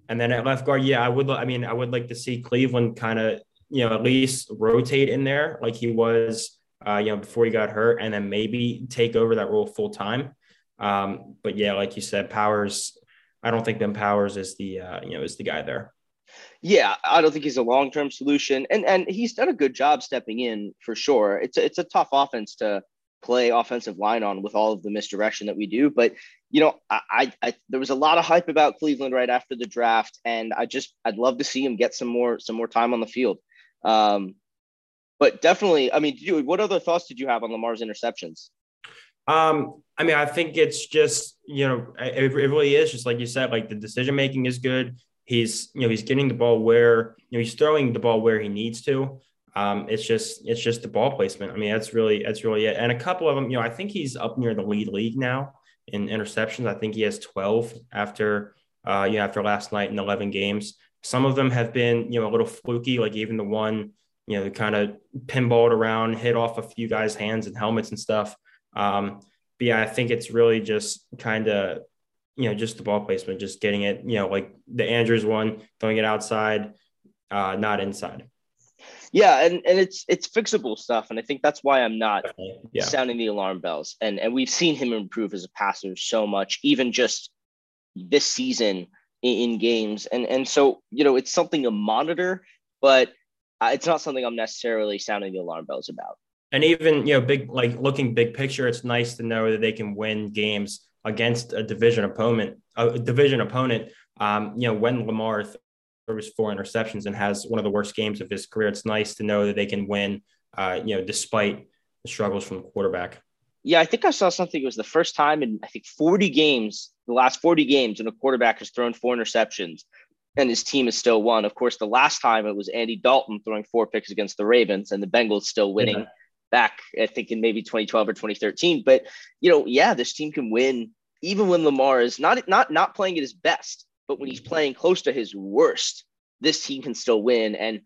and 0.08 0.20
then 0.20 0.32
at 0.32 0.44
left 0.44 0.64
guard, 0.66 0.82
yeah, 0.82 1.04
I 1.04 1.08
would. 1.08 1.28
I 1.30 1.44
mean, 1.44 1.64
I 1.64 1.72
would 1.72 1.92
like 1.92 2.08
to 2.08 2.14
see 2.14 2.40
Cleveland 2.40 2.96
kind 2.96 3.18
of 3.18 3.40
you 3.68 3.86
know 3.86 3.94
at 3.94 4.02
least 4.02 4.50
rotate 4.58 5.08
in 5.08 5.24
there 5.24 5.58
like 5.62 5.76
he 5.76 5.90
was 5.92 6.58
uh, 6.86 6.96
you 6.96 7.10
know 7.10 7.18
before 7.18 7.44
he 7.44 7.50
got 7.50 7.70
hurt, 7.70 8.00
and 8.00 8.12
then 8.12 8.28
maybe 8.28 8.86
take 8.88 9.14
over 9.14 9.34
that 9.36 9.50
role 9.50 9.66
full 9.66 9.90
time. 9.90 10.34
Um, 10.80 11.36
but 11.42 11.56
yeah, 11.56 11.74
like 11.74 11.96
you 11.96 12.02
said, 12.02 12.30
Powers. 12.30 12.96
I 13.42 13.50
don't 13.50 13.64
think 13.64 13.78
Ben 13.78 13.94
Powers 13.94 14.36
is 14.36 14.56
the 14.56 14.80
uh, 14.80 15.00
you 15.02 15.12
know 15.12 15.22
is 15.22 15.36
the 15.36 15.44
guy 15.44 15.62
there. 15.62 15.92
Yeah, 16.62 16.96
I 17.04 17.20
don't 17.20 17.32
think 17.32 17.44
he's 17.44 17.56
a 17.56 17.62
long 17.62 17.90
term 17.90 18.10
solution, 18.10 18.66
and 18.70 18.84
and 18.84 19.08
he's 19.08 19.34
done 19.34 19.48
a 19.48 19.54
good 19.54 19.74
job 19.74 20.02
stepping 20.02 20.40
in 20.40 20.74
for 20.80 20.94
sure. 20.94 21.38
It's 21.38 21.56
a, 21.56 21.64
it's 21.64 21.78
a 21.78 21.84
tough 21.84 22.08
offense 22.12 22.56
to 22.56 22.82
play 23.22 23.50
offensive 23.50 23.98
line 23.98 24.22
on 24.22 24.42
with 24.42 24.54
all 24.54 24.72
of 24.72 24.82
the 24.82 24.90
misdirection 24.90 25.46
that 25.46 25.56
we 25.56 25.66
do, 25.66 25.90
but 25.90 26.14
you 26.50 26.60
know, 26.60 26.74
I, 26.90 27.32
I, 27.42 27.54
there 27.68 27.78
was 27.78 27.90
a 27.90 27.94
lot 27.94 28.18
of 28.18 28.24
hype 28.24 28.48
about 28.48 28.78
Cleveland 28.78 29.14
right 29.14 29.30
after 29.30 29.54
the 29.54 29.66
draft, 29.66 30.18
and 30.24 30.52
I 30.52 30.66
just 30.66 30.94
I'd 31.04 31.16
love 31.16 31.38
to 31.38 31.44
see 31.44 31.64
him 31.64 31.76
get 31.76 31.94
some 31.94 32.08
more 32.08 32.38
some 32.40 32.56
more 32.56 32.66
time 32.66 32.92
on 32.92 33.00
the 33.00 33.06
field. 33.06 33.38
Um, 33.84 34.34
but 35.20 35.40
definitely, 35.42 35.92
I 35.92 36.00
mean, 36.00 36.18
what 36.44 36.60
other 36.60 36.80
thoughts 36.80 37.06
did 37.06 37.20
you 37.20 37.28
have 37.28 37.44
on 37.44 37.52
Lamar's 37.52 37.82
interceptions? 37.82 38.48
Um, 39.28 39.82
I 40.00 40.02
mean, 40.02 40.16
I 40.16 40.24
think 40.24 40.56
it's 40.56 40.86
just 40.86 41.36
you 41.46 41.68
know, 41.68 41.92
it, 41.98 42.32
it 42.32 42.34
really 42.34 42.74
is 42.74 42.90
just 42.90 43.04
like 43.04 43.20
you 43.20 43.26
said, 43.26 43.50
like 43.50 43.68
the 43.68 43.74
decision 43.74 44.14
making 44.14 44.46
is 44.46 44.56
good. 44.56 44.96
He's 45.24 45.70
you 45.74 45.82
know 45.82 45.90
he's 45.90 46.04
getting 46.04 46.26
the 46.26 46.32
ball 46.32 46.58
where 46.58 47.16
you 47.28 47.36
know 47.36 47.44
he's 47.44 47.52
throwing 47.52 47.92
the 47.92 47.98
ball 47.98 48.22
where 48.22 48.40
he 48.40 48.48
needs 48.48 48.80
to. 48.86 49.20
Um, 49.54 49.88
it's 49.90 50.06
just 50.06 50.48
it's 50.48 50.62
just 50.62 50.80
the 50.80 50.88
ball 50.88 51.10
placement. 51.10 51.52
I 51.52 51.56
mean, 51.56 51.70
that's 51.70 51.92
really 51.92 52.22
that's 52.22 52.44
really 52.44 52.64
it. 52.64 52.78
And 52.78 52.90
a 52.90 52.98
couple 52.98 53.28
of 53.28 53.34
them, 53.34 53.50
you 53.50 53.58
know, 53.58 53.62
I 53.62 53.68
think 53.68 53.90
he's 53.90 54.16
up 54.16 54.38
near 54.38 54.54
the 54.54 54.62
lead 54.62 54.88
league 54.88 55.18
now 55.18 55.52
in 55.86 56.08
interceptions. 56.08 56.66
I 56.66 56.78
think 56.78 56.94
he 56.94 57.02
has 57.02 57.18
12 57.18 57.74
after 57.92 58.54
uh, 58.86 59.06
you 59.06 59.18
know 59.18 59.24
after 59.24 59.42
last 59.42 59.70
night 59.70 59.90
in 59.90 59.98
11 59.98 60.30
games. 60.30 60.78
Some 61.02 61.26
of 61.26 61.36
them 61.36 61.50
have 61.50 61.74
been 61.74 62.10
you 62.10 62.22
know 62.22 62.28
a 62.30 62.32
little 62.32 62.46
fluky, 62.46 62.98
like 62.98 63.16
even 63.16 63.36
the 63.36 63.44
one 63.44 63.90
you 64.26 64.40
know 64.40 64.48
kind 64.48 64.74
of 64.74 64.96
pinballed 65.26 65.72
around, 65.72 66.14
hit 66.14 66.36
off 66.36 66.56
a 66.56 66.62
few 66.62 66.88
guys' 66.88 67.14
hands 67.14 67.46
and 67.46 67.54
helmets 67.54 67.90
and 67.90 67.98
stuff. 67.98 68.34
Um, 68.74 69.20
but 69.60 69.66
yeah, 69.66 69.82
I 69.82 69.86
think 69.86 70.10
it's 70.10 70.30
really 70.30 70.60
just 70.60 71.04
kind 71.18 71.46
of 71.46 71.82
you 72.40 72.48
know, 72.48 72.54
just 72.54 72.78
the 72.78 72.82
ball 72.82 73.04
placement, 73.04 73.38
just 73.38 73.60
getting 73.60 73.82
it, 73.82 74.02
you 74.06 74.14
know, 74.14 74.26
like 74.28 74.54
the 74.66 74.84
Andrews 74.84 75.26
one, 75.26 75.60
throwing 75.78 75.98
it 75.98 76.06
outside, 76.06 76.72
uh, 77.30 77.54
not 77.58 77.80
inside. 77.80 78.30
Yeah, 79.12 79.44
and, 79.44 79.60
and 79.66 79.78
it's 79.78 80.06
it's 80.08 80.26
fixable 80.26 80.78
stuff, 80.78 81.10
and 81.10 81.18
I 81.18 81.22
think 81.22 81.42
that's 81.42 81.62
why 81.62 81.82
I'm 81.82 81.98
not 81.98 82.24
yeah. 82.72 82.84
sounding 82.84 83.18
the 83.18 83.26
alarm 83.26 83.60
bells. 83.60 83.96
And 84.00 84.18
and 84.18 84.32
we've 84.32 84.48
seen 84.48 84.74
him 84.74 84.94
improve 84.94 85.34
as 85.34 85.44
a 85.44 85.50
passer 85.50 85.96
so 85.96 86.26
much, 86.26 86.60
even 86.62 86.92
just 86.92 87.30
this 87.94 88.24
season 88.24 88.86
in, 89.20 89.50
in 89.52 89.58
games. 89.58 90.06
And 90.06 90.24
and 90.24 90.48
so 90.48 90.80
you 90.90 91.04
know, 91.04 91.16
it's 91.16 91.32
something 91.32 91.64
to 91.64 91.70
monitor, 91.70 92.42
but 92.80 93.12
it's 93.60 93.86
not 93.86 94.00
something 94.00 94.24
I'm 94.24 94.36
necessarily 94.36 94.98
sounding 94.98 95.34
the 95.34 95.40
alarm 95.40 95.66
bells 95.66 95.90
about. 95.90 96.16
And 96.52 96.64
even 96.64 97.06
you 97.06 97.14
know, 97.14 97.20
big 97.20 97.50
like 97.50 97.78
looking 97.78 98.14
big 98.14 98.34
picture, 98.34 98.66
it's 98.66 98.84
nice 98.84 99.16
to 99.16 99.22
know 99.22 99.52
that 99.52 99.60
they 99.60 99.72
can 99.72 99.94
win 99.94 100.32
games 100.32 100.86
against 101.04 101.52
a 101.52 101.62
division 101.62 102.04
opponent, 102.04 102.58
a 102.76 102.98
division 102.98 103.40
opponent. 103.40 103.92
Um, 104.18 104.54
you 104.56 104.68
know, 104.68 104.74
when 104.74 105.06
Lamar 105.06 105.44
throws 106.06 106.28
four 106.30 106.52
interceptions 106.52 107.06
and 107.06 107.14
has 107.14 107.46
one 107.46 107.58
of 107.58 107.64
the 107.64 107.70
worst 107.70 107.94
games 107.94 108.20
of 108.20 108.28
his 108.28 108.46
career, 108.46 108.68
it's 108.68 108.84
nice 108.84 109.14
to 109.16 109.22
know 109.22 109.46
that 109.46 109.56
they 109.56 109.66
can 109.66 109.86
win. 109.86 110.22
Uh, 110.56 110.80
you 110.84 110.96
know, 110.96 111.04
despite 111.04 111.68
the 112.02 112.10
struggles 112.10 112.44
from 112.44 112.58
the 112.58 112.62
quarterback. 112.64 113.22
Yeah, 113.62 113.78
I 113.80 113.84
think 113.84 114.04
I 114.04 114.10
saw 114.10 114.30
something. 114.30 114.60
It 114.60 114.64
was 114.64 114.74
the 114.74 114.82
first 114.82 115.14
time 115.14 115.44
in 115.44 115.60
I 115.62 115.68
think 115.68 115.86
40 115.86 116.30
games, 116.30 116.90
the 117.06 117.12
last 117.12 117.40
40 117.40 117.66
games, 117.66 118.00
and 118.00 118.08
a 118.08 118.12
quarterback 118.12 118.58
has 118.58 118.70
thrown 118.70 118.92
four 118.92 119.14
interceptions, 119.14 119.82
and 120.36 120.50
his 120.50 120.64
team 120.64 120.86
has 120.86 120.98
still 120.98 121.22
won. 121.22 121.44
Of 121.44 121.54
course, 121.54 121.76
the 121.76 121.86
last 121.86 122.18
time 122.18 122.46
it 122.46 122.56
was 122.56 122.68
Andy 122.68 122.96
Dalton 122.96 123.40
throwing 123.44 123.64
four 123.64 123.86
picks 123.86 124.10
against 124.10 124.36
the 124.36 124.46
Ravens, 124.46 124.90
and 124.90 125.00
the 125.00 125.06
Bengals 125.06 125.44
still 125.44 125.72
winning. 125.72 126.00
Yeah 126.00 126.06
back, 126.50 126.80
I 127.00 127.06
think 127.06 127.30
in 127.30 127.40
maybe 127.40 127.62
2012 127.62 128.08
or 128.08 128.12
2013. 128.12 128.82
But 128.84 129.04
you 129.40 129.50
know, 129.50 129.64
yeah, 129.66 129.94
this 129.94 130.12
team 130.12 130.32
can 130.32 130.50
win 130.50 130.90
even 131.22 131.48
when 131.48 131.64
Lamar 131.64 132.00
is 132.00 132.18
not 132.18 132.48
not 132.48 132.70
not 132.70 132.94
playing 132.94 133.16
at 133.16 133.22
his 133.22 133.34
best, 133.34 133.86
but 134.08 134.18
when 134.18 134.28
he's 134.28 134.40
mm-hmm. 134.40 134.48
playing 134.48 134.74
close 134.74 135.02
to 135.02 135.12
his 135.12 135.34
worst, 135.34 136.04
this 136.40 136.64
team 136.64 136.82
can 136.82 136.94
still 136.94 137.22
win. 137.22 137.54
And 137.54 137.80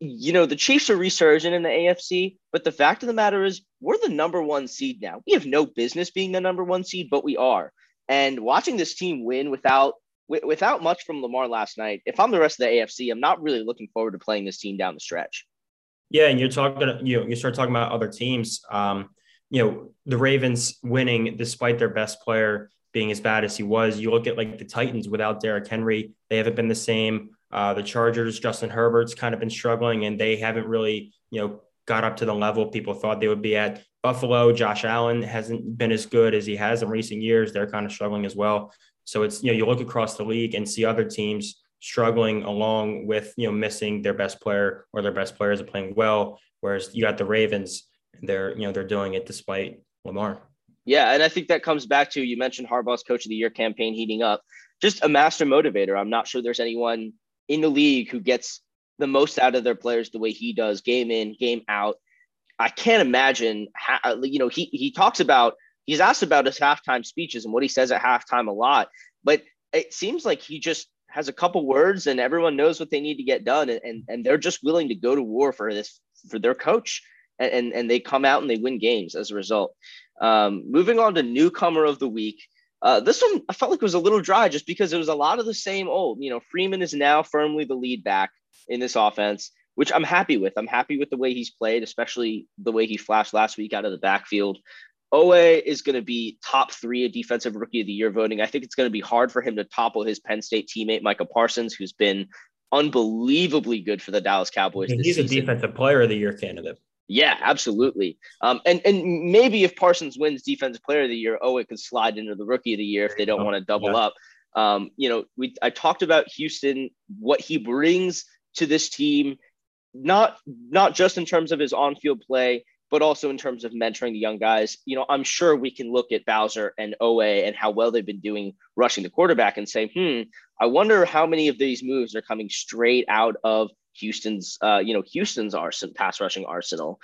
you 0.00 0.32
know, 0.32 0.46
the 0.46 0.56
Chiefs 0.56 0.88
are 0.90 0.96
resurgent 0.96 1.54
in 1.54 1.62
the 1.62 1.68
AFC, 1.68 2.38
but 2.52 2.64
the 2.64 2.72
fact 2.72 3.02
of 3.02 3.06
the 3.06 3.12
matter 3.12 3.44
is, 3.44 3.60
we're 3.80 3.98
the 3.98 4.08
number 4.08 4.42
one 4.42 4.66
seed 4.66 5.00
now. 5.02 5.22
We 5.26 5.34
have 5.34 5.44
no 5.44 5.66
business 5.66 6.10
being 6.10 6.32
the 6.32 6.40
number 6.40 6.64
one 6.64 6.84
seed, 6.84 7.08
but 7.10 7.22
we 7.22 7.36
are. 7.36 7.70
And 8.08 8.40
watching 8.40 8.76
this 8.76 8.94
team 8.94 9.24
win 9.24 9.50
without 9.50 9.94
without 10.28 10.80
much 10.80 11.04
from 11.04 11.22
Lamar 11.22 11.48
last 11.48 11.76
night, 11.76 12.02
if 12.06 12.20
I'm 12.20 12.30
the 12.30 12.38
rest 12.38 12.60
of 12.60 12.66
the 12.66 12.72
AFC, 12.72 13.10
I'm 13.10 13.20
not 13.20 13.42
really 13.42 13.64
looking 13.64 13.88
forward 13.92 14.12
to 14.12 14.18
playing 14.18 14.44
this 14.44 14.58
team 14.58 14.76
down 14.76 14.94
the 14.94 15.00
stretch. 15.00 15.44
Yeah, 16.10 16.26
and 16.26 16.38
you're 16.40 16.48
talking, 16.48 17.06
you 17.06 17.20
know, 17.20 17.26
you 17.26 17.36
start 17.36 17.54
talking 17.54 17.74
about 17.74 17.92
other 17.92 18.08
teams. 18.08 18.62
Um, 18.70 19.10
you 19.48 19.64
know, 19.64 19.90
the 20.06 20.18
Ravens 20.18 20.78
winning 20.82 21.36
despite 21.36 21.78
their 21.78 21.88
best 21.88 22.20
player 22.22 22.70
being 22.92 23.10
as 23.10 23.20
bad 23.20 23.44
as 23.44 23.56
he 23.56 23.62
was. 23.62 23.98
You 23.98 24.10
look 24.10 24.26
at 24.26 24.36
like 24.36 24.58
the 24.58 24.64
Titans 24.64 25.08
without 25.08 25.40
Derrick 25.40 25.68
Henry, 25.68 26.12
they 26.28 26.36
haven't 26.36 26.56
been 26.56 26.68
the 26.68 26.74
same. 26.74 27.30
Uh, 27.52 27.74
the 27.74 27.82
Chargers, 27.82 28.38
Justin 28.38 28.70
Herbert's 28.70 29.14
kind 29.14 29.34
of 29.34 29.40
been 29.40 29.50
struggling, 29.50 30.04
and 30.04 30.18
they 30.18 30.36
haven't 30.36 30.66
really, 30.66 31.12
you 31.30 31.40
know, 31.40 31.60
got 31.86 32.04
up 32.04 32.16
to 32.18 32.24
the 32.24 32.34
level 32.34 32.68
people 32.68 32.94
thought 32.94 33.20
they 33.20 33.28
would 33.28 33.42
be 33.42 33.56
at. 33.56 33.82
Buffalo, 34.02 34.52
Josh 34.52 34.84
Allen 34.84 35.22
hasn't 35.22 35.76
been 35.76 35.92
as 35.92 36.06
good 36.06 36.34
as 36.34 36.46
he 36.46 36.56
has 36.56 36.82
in 36.82 36.88
recent 36.88 37.20
years. 37.22 37.52
They're 37.52 37.70
kind 37.70 37.84
of 37.84 37.92
struggling 37.92 38.24
as 38.24 38.34
well. 38.34 38.72
So 39.04 39.24
it's 39.24 39.42
you 39.42 39.50
know 39.50 39.56
you 39.56 39.66
look 39.66 39.80
across 39.80 40.16
the 40.16 40.24
league 40.24 40.54
and 40.54 40.68
see 40.68 40.84
other 40.84 41.04
teams 41.04 41.59
struggling 41.80 42.42
along 42.42 43.06
with 43.06 43.32
you 43.36 43.46
know 43.46 43.52
missing 43.52 44.02
their 44.02 44.14
best 44.14 44.40
player 44.40 44.86
or 44.92 45.02
their 45.02 45.12
best 45.12 45.36
players 45.36 45.60
are 45.60 45.64
playing 45.64 45.94
well 45.96 46.38
whereas 46.60 46.90
you 46.94 47.02
got 47.02 47.18
the 47.18 47.24
ravens 47.24 47.88
they're 48.22 48.54
you 48.56 48.62
know 48.62 48.72
they're 48.72 48.86
doing 48.86 49.14
it 49.14 49.26
despite 49.26 49.80
lamar. 50.04 50.42
Yeah 50.84 51.12
and 51.12 51.22
i 51.22 51.28
think 51.28 51.48
that 51.48 51.62
comes 51.62 51.86
back 51.86 52.10
to 52.12 52.22
you 52.22 52.36
mentioned 52.36 52.68
harbaugh's 52.68 53.02
coach 53.02 53.24
of 53.24 53.30
the 53.30 53.34
year 53.34 53.50
campaign 53.50 53.94
heating 53.94 54.22
up. 54.22 54.42
Just 54.82 55.04
a 55.04 55.08
master 55.08 55.44
motivator. 55.44 55.98
I'm 55.98 56.08
not 56.08 56.26
sure 56.26 56.40
there's 56.40 56.60
anyone 56.60 57.12
in 57.48 57.60
the 57.60 57.68
league 57.68 58.10
who 58.10 58.18
gets 58.18 58.62
the 58.98 59.06
most 59.06 59.38
out 59.38 59.54
of 59.54 59.62
their 59.62 59.74
players 59.74 60.08
the 60.08 60.18
way 60.18 60.30
he 60.30 60.54
does 60.54 60.80
game 60.80 61.10
in 61.10 61.36
game 61.38 61.62
out. 61.68 61.96
I 62.58 62.68
can't 62.68 63.06
imagine 63.06 63.68
how 63.74 63.98
uh, 64.04 64.16
you 64.22 64.38
know 64.38 64.48
he 64.48 64.70
he 64.72 64.90
talks 64.90 65.20
about 65.20 65.54
he's 65.86 66.00
asked 66.00 66.22
about 66.22 66.46
his 66.46 66.58
halftime 66.58 67.04
speeches 67.04 67.44
and 67.44 67.52
what 67.54 67.62
he 67.62 67.68
says 67.68 67.90
at 67.90 68.02
halftime 68.02 68.48
a 68.48 68.52
lot 68.52 68.88
but 69.24 69.42
it 69.72 69.92
seems 69.92 70.24
like 70.24 70.40
he 70.40 70.58
just 70.58 70.88
has 71.10 71.28
a 71.28 71.32
couple 71.32 71.66
words 71.66 72.06
and 72.06 72.20
everyone 72.20 72.56
knows 72.56 72.78
what 72.78 72.90
they 72.90 73.00
need 73.00 73.16
to 73.16 73.22
get 73.22 73.44
done 73.44 73.68
and, 73.68 74.04
and, 74.08 74.24
they're 74.24 74.38
just 74.38 74.62
willing 74.62 74.88
to 74.88 74.94
go 74.94 75.14
to 75.14 75.22
war 75.22 75.52
for 75.52 75.72
this 75.72 76.00
for 76.28 76.38
their 76.38 76.54
coach 76.54 77.02
and, 77.38 77.52
and, 77.52 77.72
and 77.72 77.90
they 77.90 78.00
come 78.00 78.24
out 78.24 78.42
and 78.42 78.50
they 78.50 78.56
win 78.56 78.78
games 78.78 79.14
as 79.14 79.30
a 79.30 79.34
result. 79.34 79.74
Um, 80.20 80.64
moving 80.70 80.98
on 80.98 81.14
to 81.14 81.22
newcomer 81.22 81.84
of 81.84 81.98
the 81.98 82.08
week 82.08 82.40
uh, 82.82 83.00
this 83.00 83.22
one 83.22 83.42
i 83.48 83.52
felt 83.52 83.70
like 83.70 83.82
was 83.82 83.94
a 83.94 83.98
little 83.98 84.20
dry 84.20 84.48
just 84.48 84.66
because 84.66 84.92
it 84.92 84.98
was 84.98 85.08
a 85.08 85.14
lot 85.14 85.38
of 85.38 85.46
the 85.46 85.54
same 85.54 85.88
old 85.88 86.18
you 86.20 86.30
know 86.30 86.40
freeman 86.50 86.82
is 86.82 86.94
now 86.94 87.22
firmly 87.22 87.64
the 87.64 87.74
lead 87.74 88.02
back 88.02 88.30
in 88.68 88.80
this 88.80 88.96
offense 88.96 89.50
which 89.74 89.92
i'm 89.94 90.04
happy 90.04 90.36
with. 90.36 90.52
I'm 90.56 90.66
happy 90.66 90.98
with 90.98 91.10
the 91.10 91.16
way 91.16 91.34
he's 91.34 91.50
played 91.50 91.82
especially 91.82 92.46
the 92.58 92.72
way 92.72 92.86
he 92.86 92.96
flashed 92.96 93.34
last 93.34 93.56
week 93.56 93.72
out 93.72 93.84
of 93.84 93.92
the 93.92 93.98
backfield 93.98 94.58
Oweh 95.12 95.62
is 95.64 95.82
going 95.82 95.96
to 95.96 96.02
be 96.02 96.38
top 96.44 96.72
three 96.72 97.04
of 97.04 97.12
defensive 97.12 97.56
rookie 97.56 97.80
of 97.80 97.86
the 97.86 97.92
year 97.92 98.10
voting. 98.10 98.40
I 98.40 98.46
think 98.46 98.64
it's 98.64 98.74
going 98.74 98.86
to 98.86 98.92
be 98.92 99.00
hard 99.00 99.32
for 99.32 99.42
him 99.42 99.56
to 99.56 99.64
topple 99.64 100.04
his 100.04 100.20
Penn 100.20 100.40
State 100.40 100.68
teammate 100.68 101.02
Micah 101.02 101.24
Parsons, 101.24 101.74
who's 101.74 101.92
been 101.92 102.28
unbelievably 102.72 103.80
good 103.80 104.00
for 104.00 104.12
the 104.12 104.20
Dallas 104.20 104.50
Cowboys. 104.50 104.90
he's 104.90 105.18
a 105.18 105.24
defensive 105.24 105.74
player 105.74 106.02
of 106.02 106.08
the 106.08 106.16
year 106.16 106.32
candidate. 106.32 106.78
Yeah, 107.08 107.36
absolutely. 107.40 108.18
Um, 108.40 108.60
and 108.64 108.80
and 108.84 109.32
maybe 109.32 109.64
if 109.64 109.74
Parsons 109.74 110.16
wins 110.16 110.42
defensive 110.42 110.82
player 110.84 111.02
of 111.02 111.08
the 111.08 111.16
year, 111.16 111.40
Oweh 111.42 111.66
could 111.66 111.80
slide 111.80 112.16
into 112.16 112.36
the 112.36 112.44
rookie 112.44 112.74
of 112.74 112.78
the 112.78 112.84
year 112.84 113.04
if 113.06 113.16
they 113.16 113.24
don't 113.24 113.44
want 113.44 113.56
to 113.56 113.64
double 113.64 113.90
yeah. 113.90 113.96
up. 113.96 114.14
Um, 114.54 114.90
you 114.96 115.08
know, 115.08 115.24
we 115.36 115.56
I 115.60 115.70
talked 115.70 116.02
about 116.02 116.28
Houston, 116.36 116.90
what 117.18 117.40
he 117.40 117.56
brings 117.56 118.26
to 118.56 118.66
this 118.66 118.90
team, 118.90 119.38
not 119.92 120.36
not 120.46 120.94
just 120.94 121.18
in 121.18 121.24
terms 121.24 121.50
of 121.50 121.58
his 121.58 121.72
on-field 121.72 122.20
play, 122.20 122.64
but 122.90 123.02
also 123.02 123.30
in 123.30 123.38
terms 123.38 123.64
of 123.64 123.72
mentoring 123.72 124.12
the 124.12 124.18
young 124.18 124.38
guys. 124.38 124.78
You 124.84 124.96
know, 124.96 125.06
I'm 125.08 125.24
sure 125.24 125.54
we 125.54 125.70
can 125.70 125.92
look 125.92 126.12
at 126.12 126.24
Bowser 126.24 126.74
and 126.78 126.96
Oweh 127.00 127.46
and 127.46 127.54
how 127.54 127.70
well 127.70 127.90
they've 127.90 128.04
been 128.04 128.20
doing 128.20 128.54
rushing 128.76 129.04
the 129.04 129.10
quarterback 129.10 129.56
and 129.56 129.68
say, 129.68 129.90
hmm, 129.94 130.22
I 130.60 130.66
wonder 130.66 131.04
how 131.04 131.26
many 131.26 131.48
of 131.48 131.58
these 131.58 131.82
moves 131.82 132.14
are 132.16 132.22
coming 132.22 132.48
straight 132.48 133.04
out 133.08 133.36
of 133.44 133.70
Houston's, 133.94 134.58
uh, 134.62 134.78
you 134.84 134.94
know, 134.94 135.02
Houston's 135.12 135.54
pass 135.94 136.20
rushing 136.20 136.44
arsenal. 136.44 137.00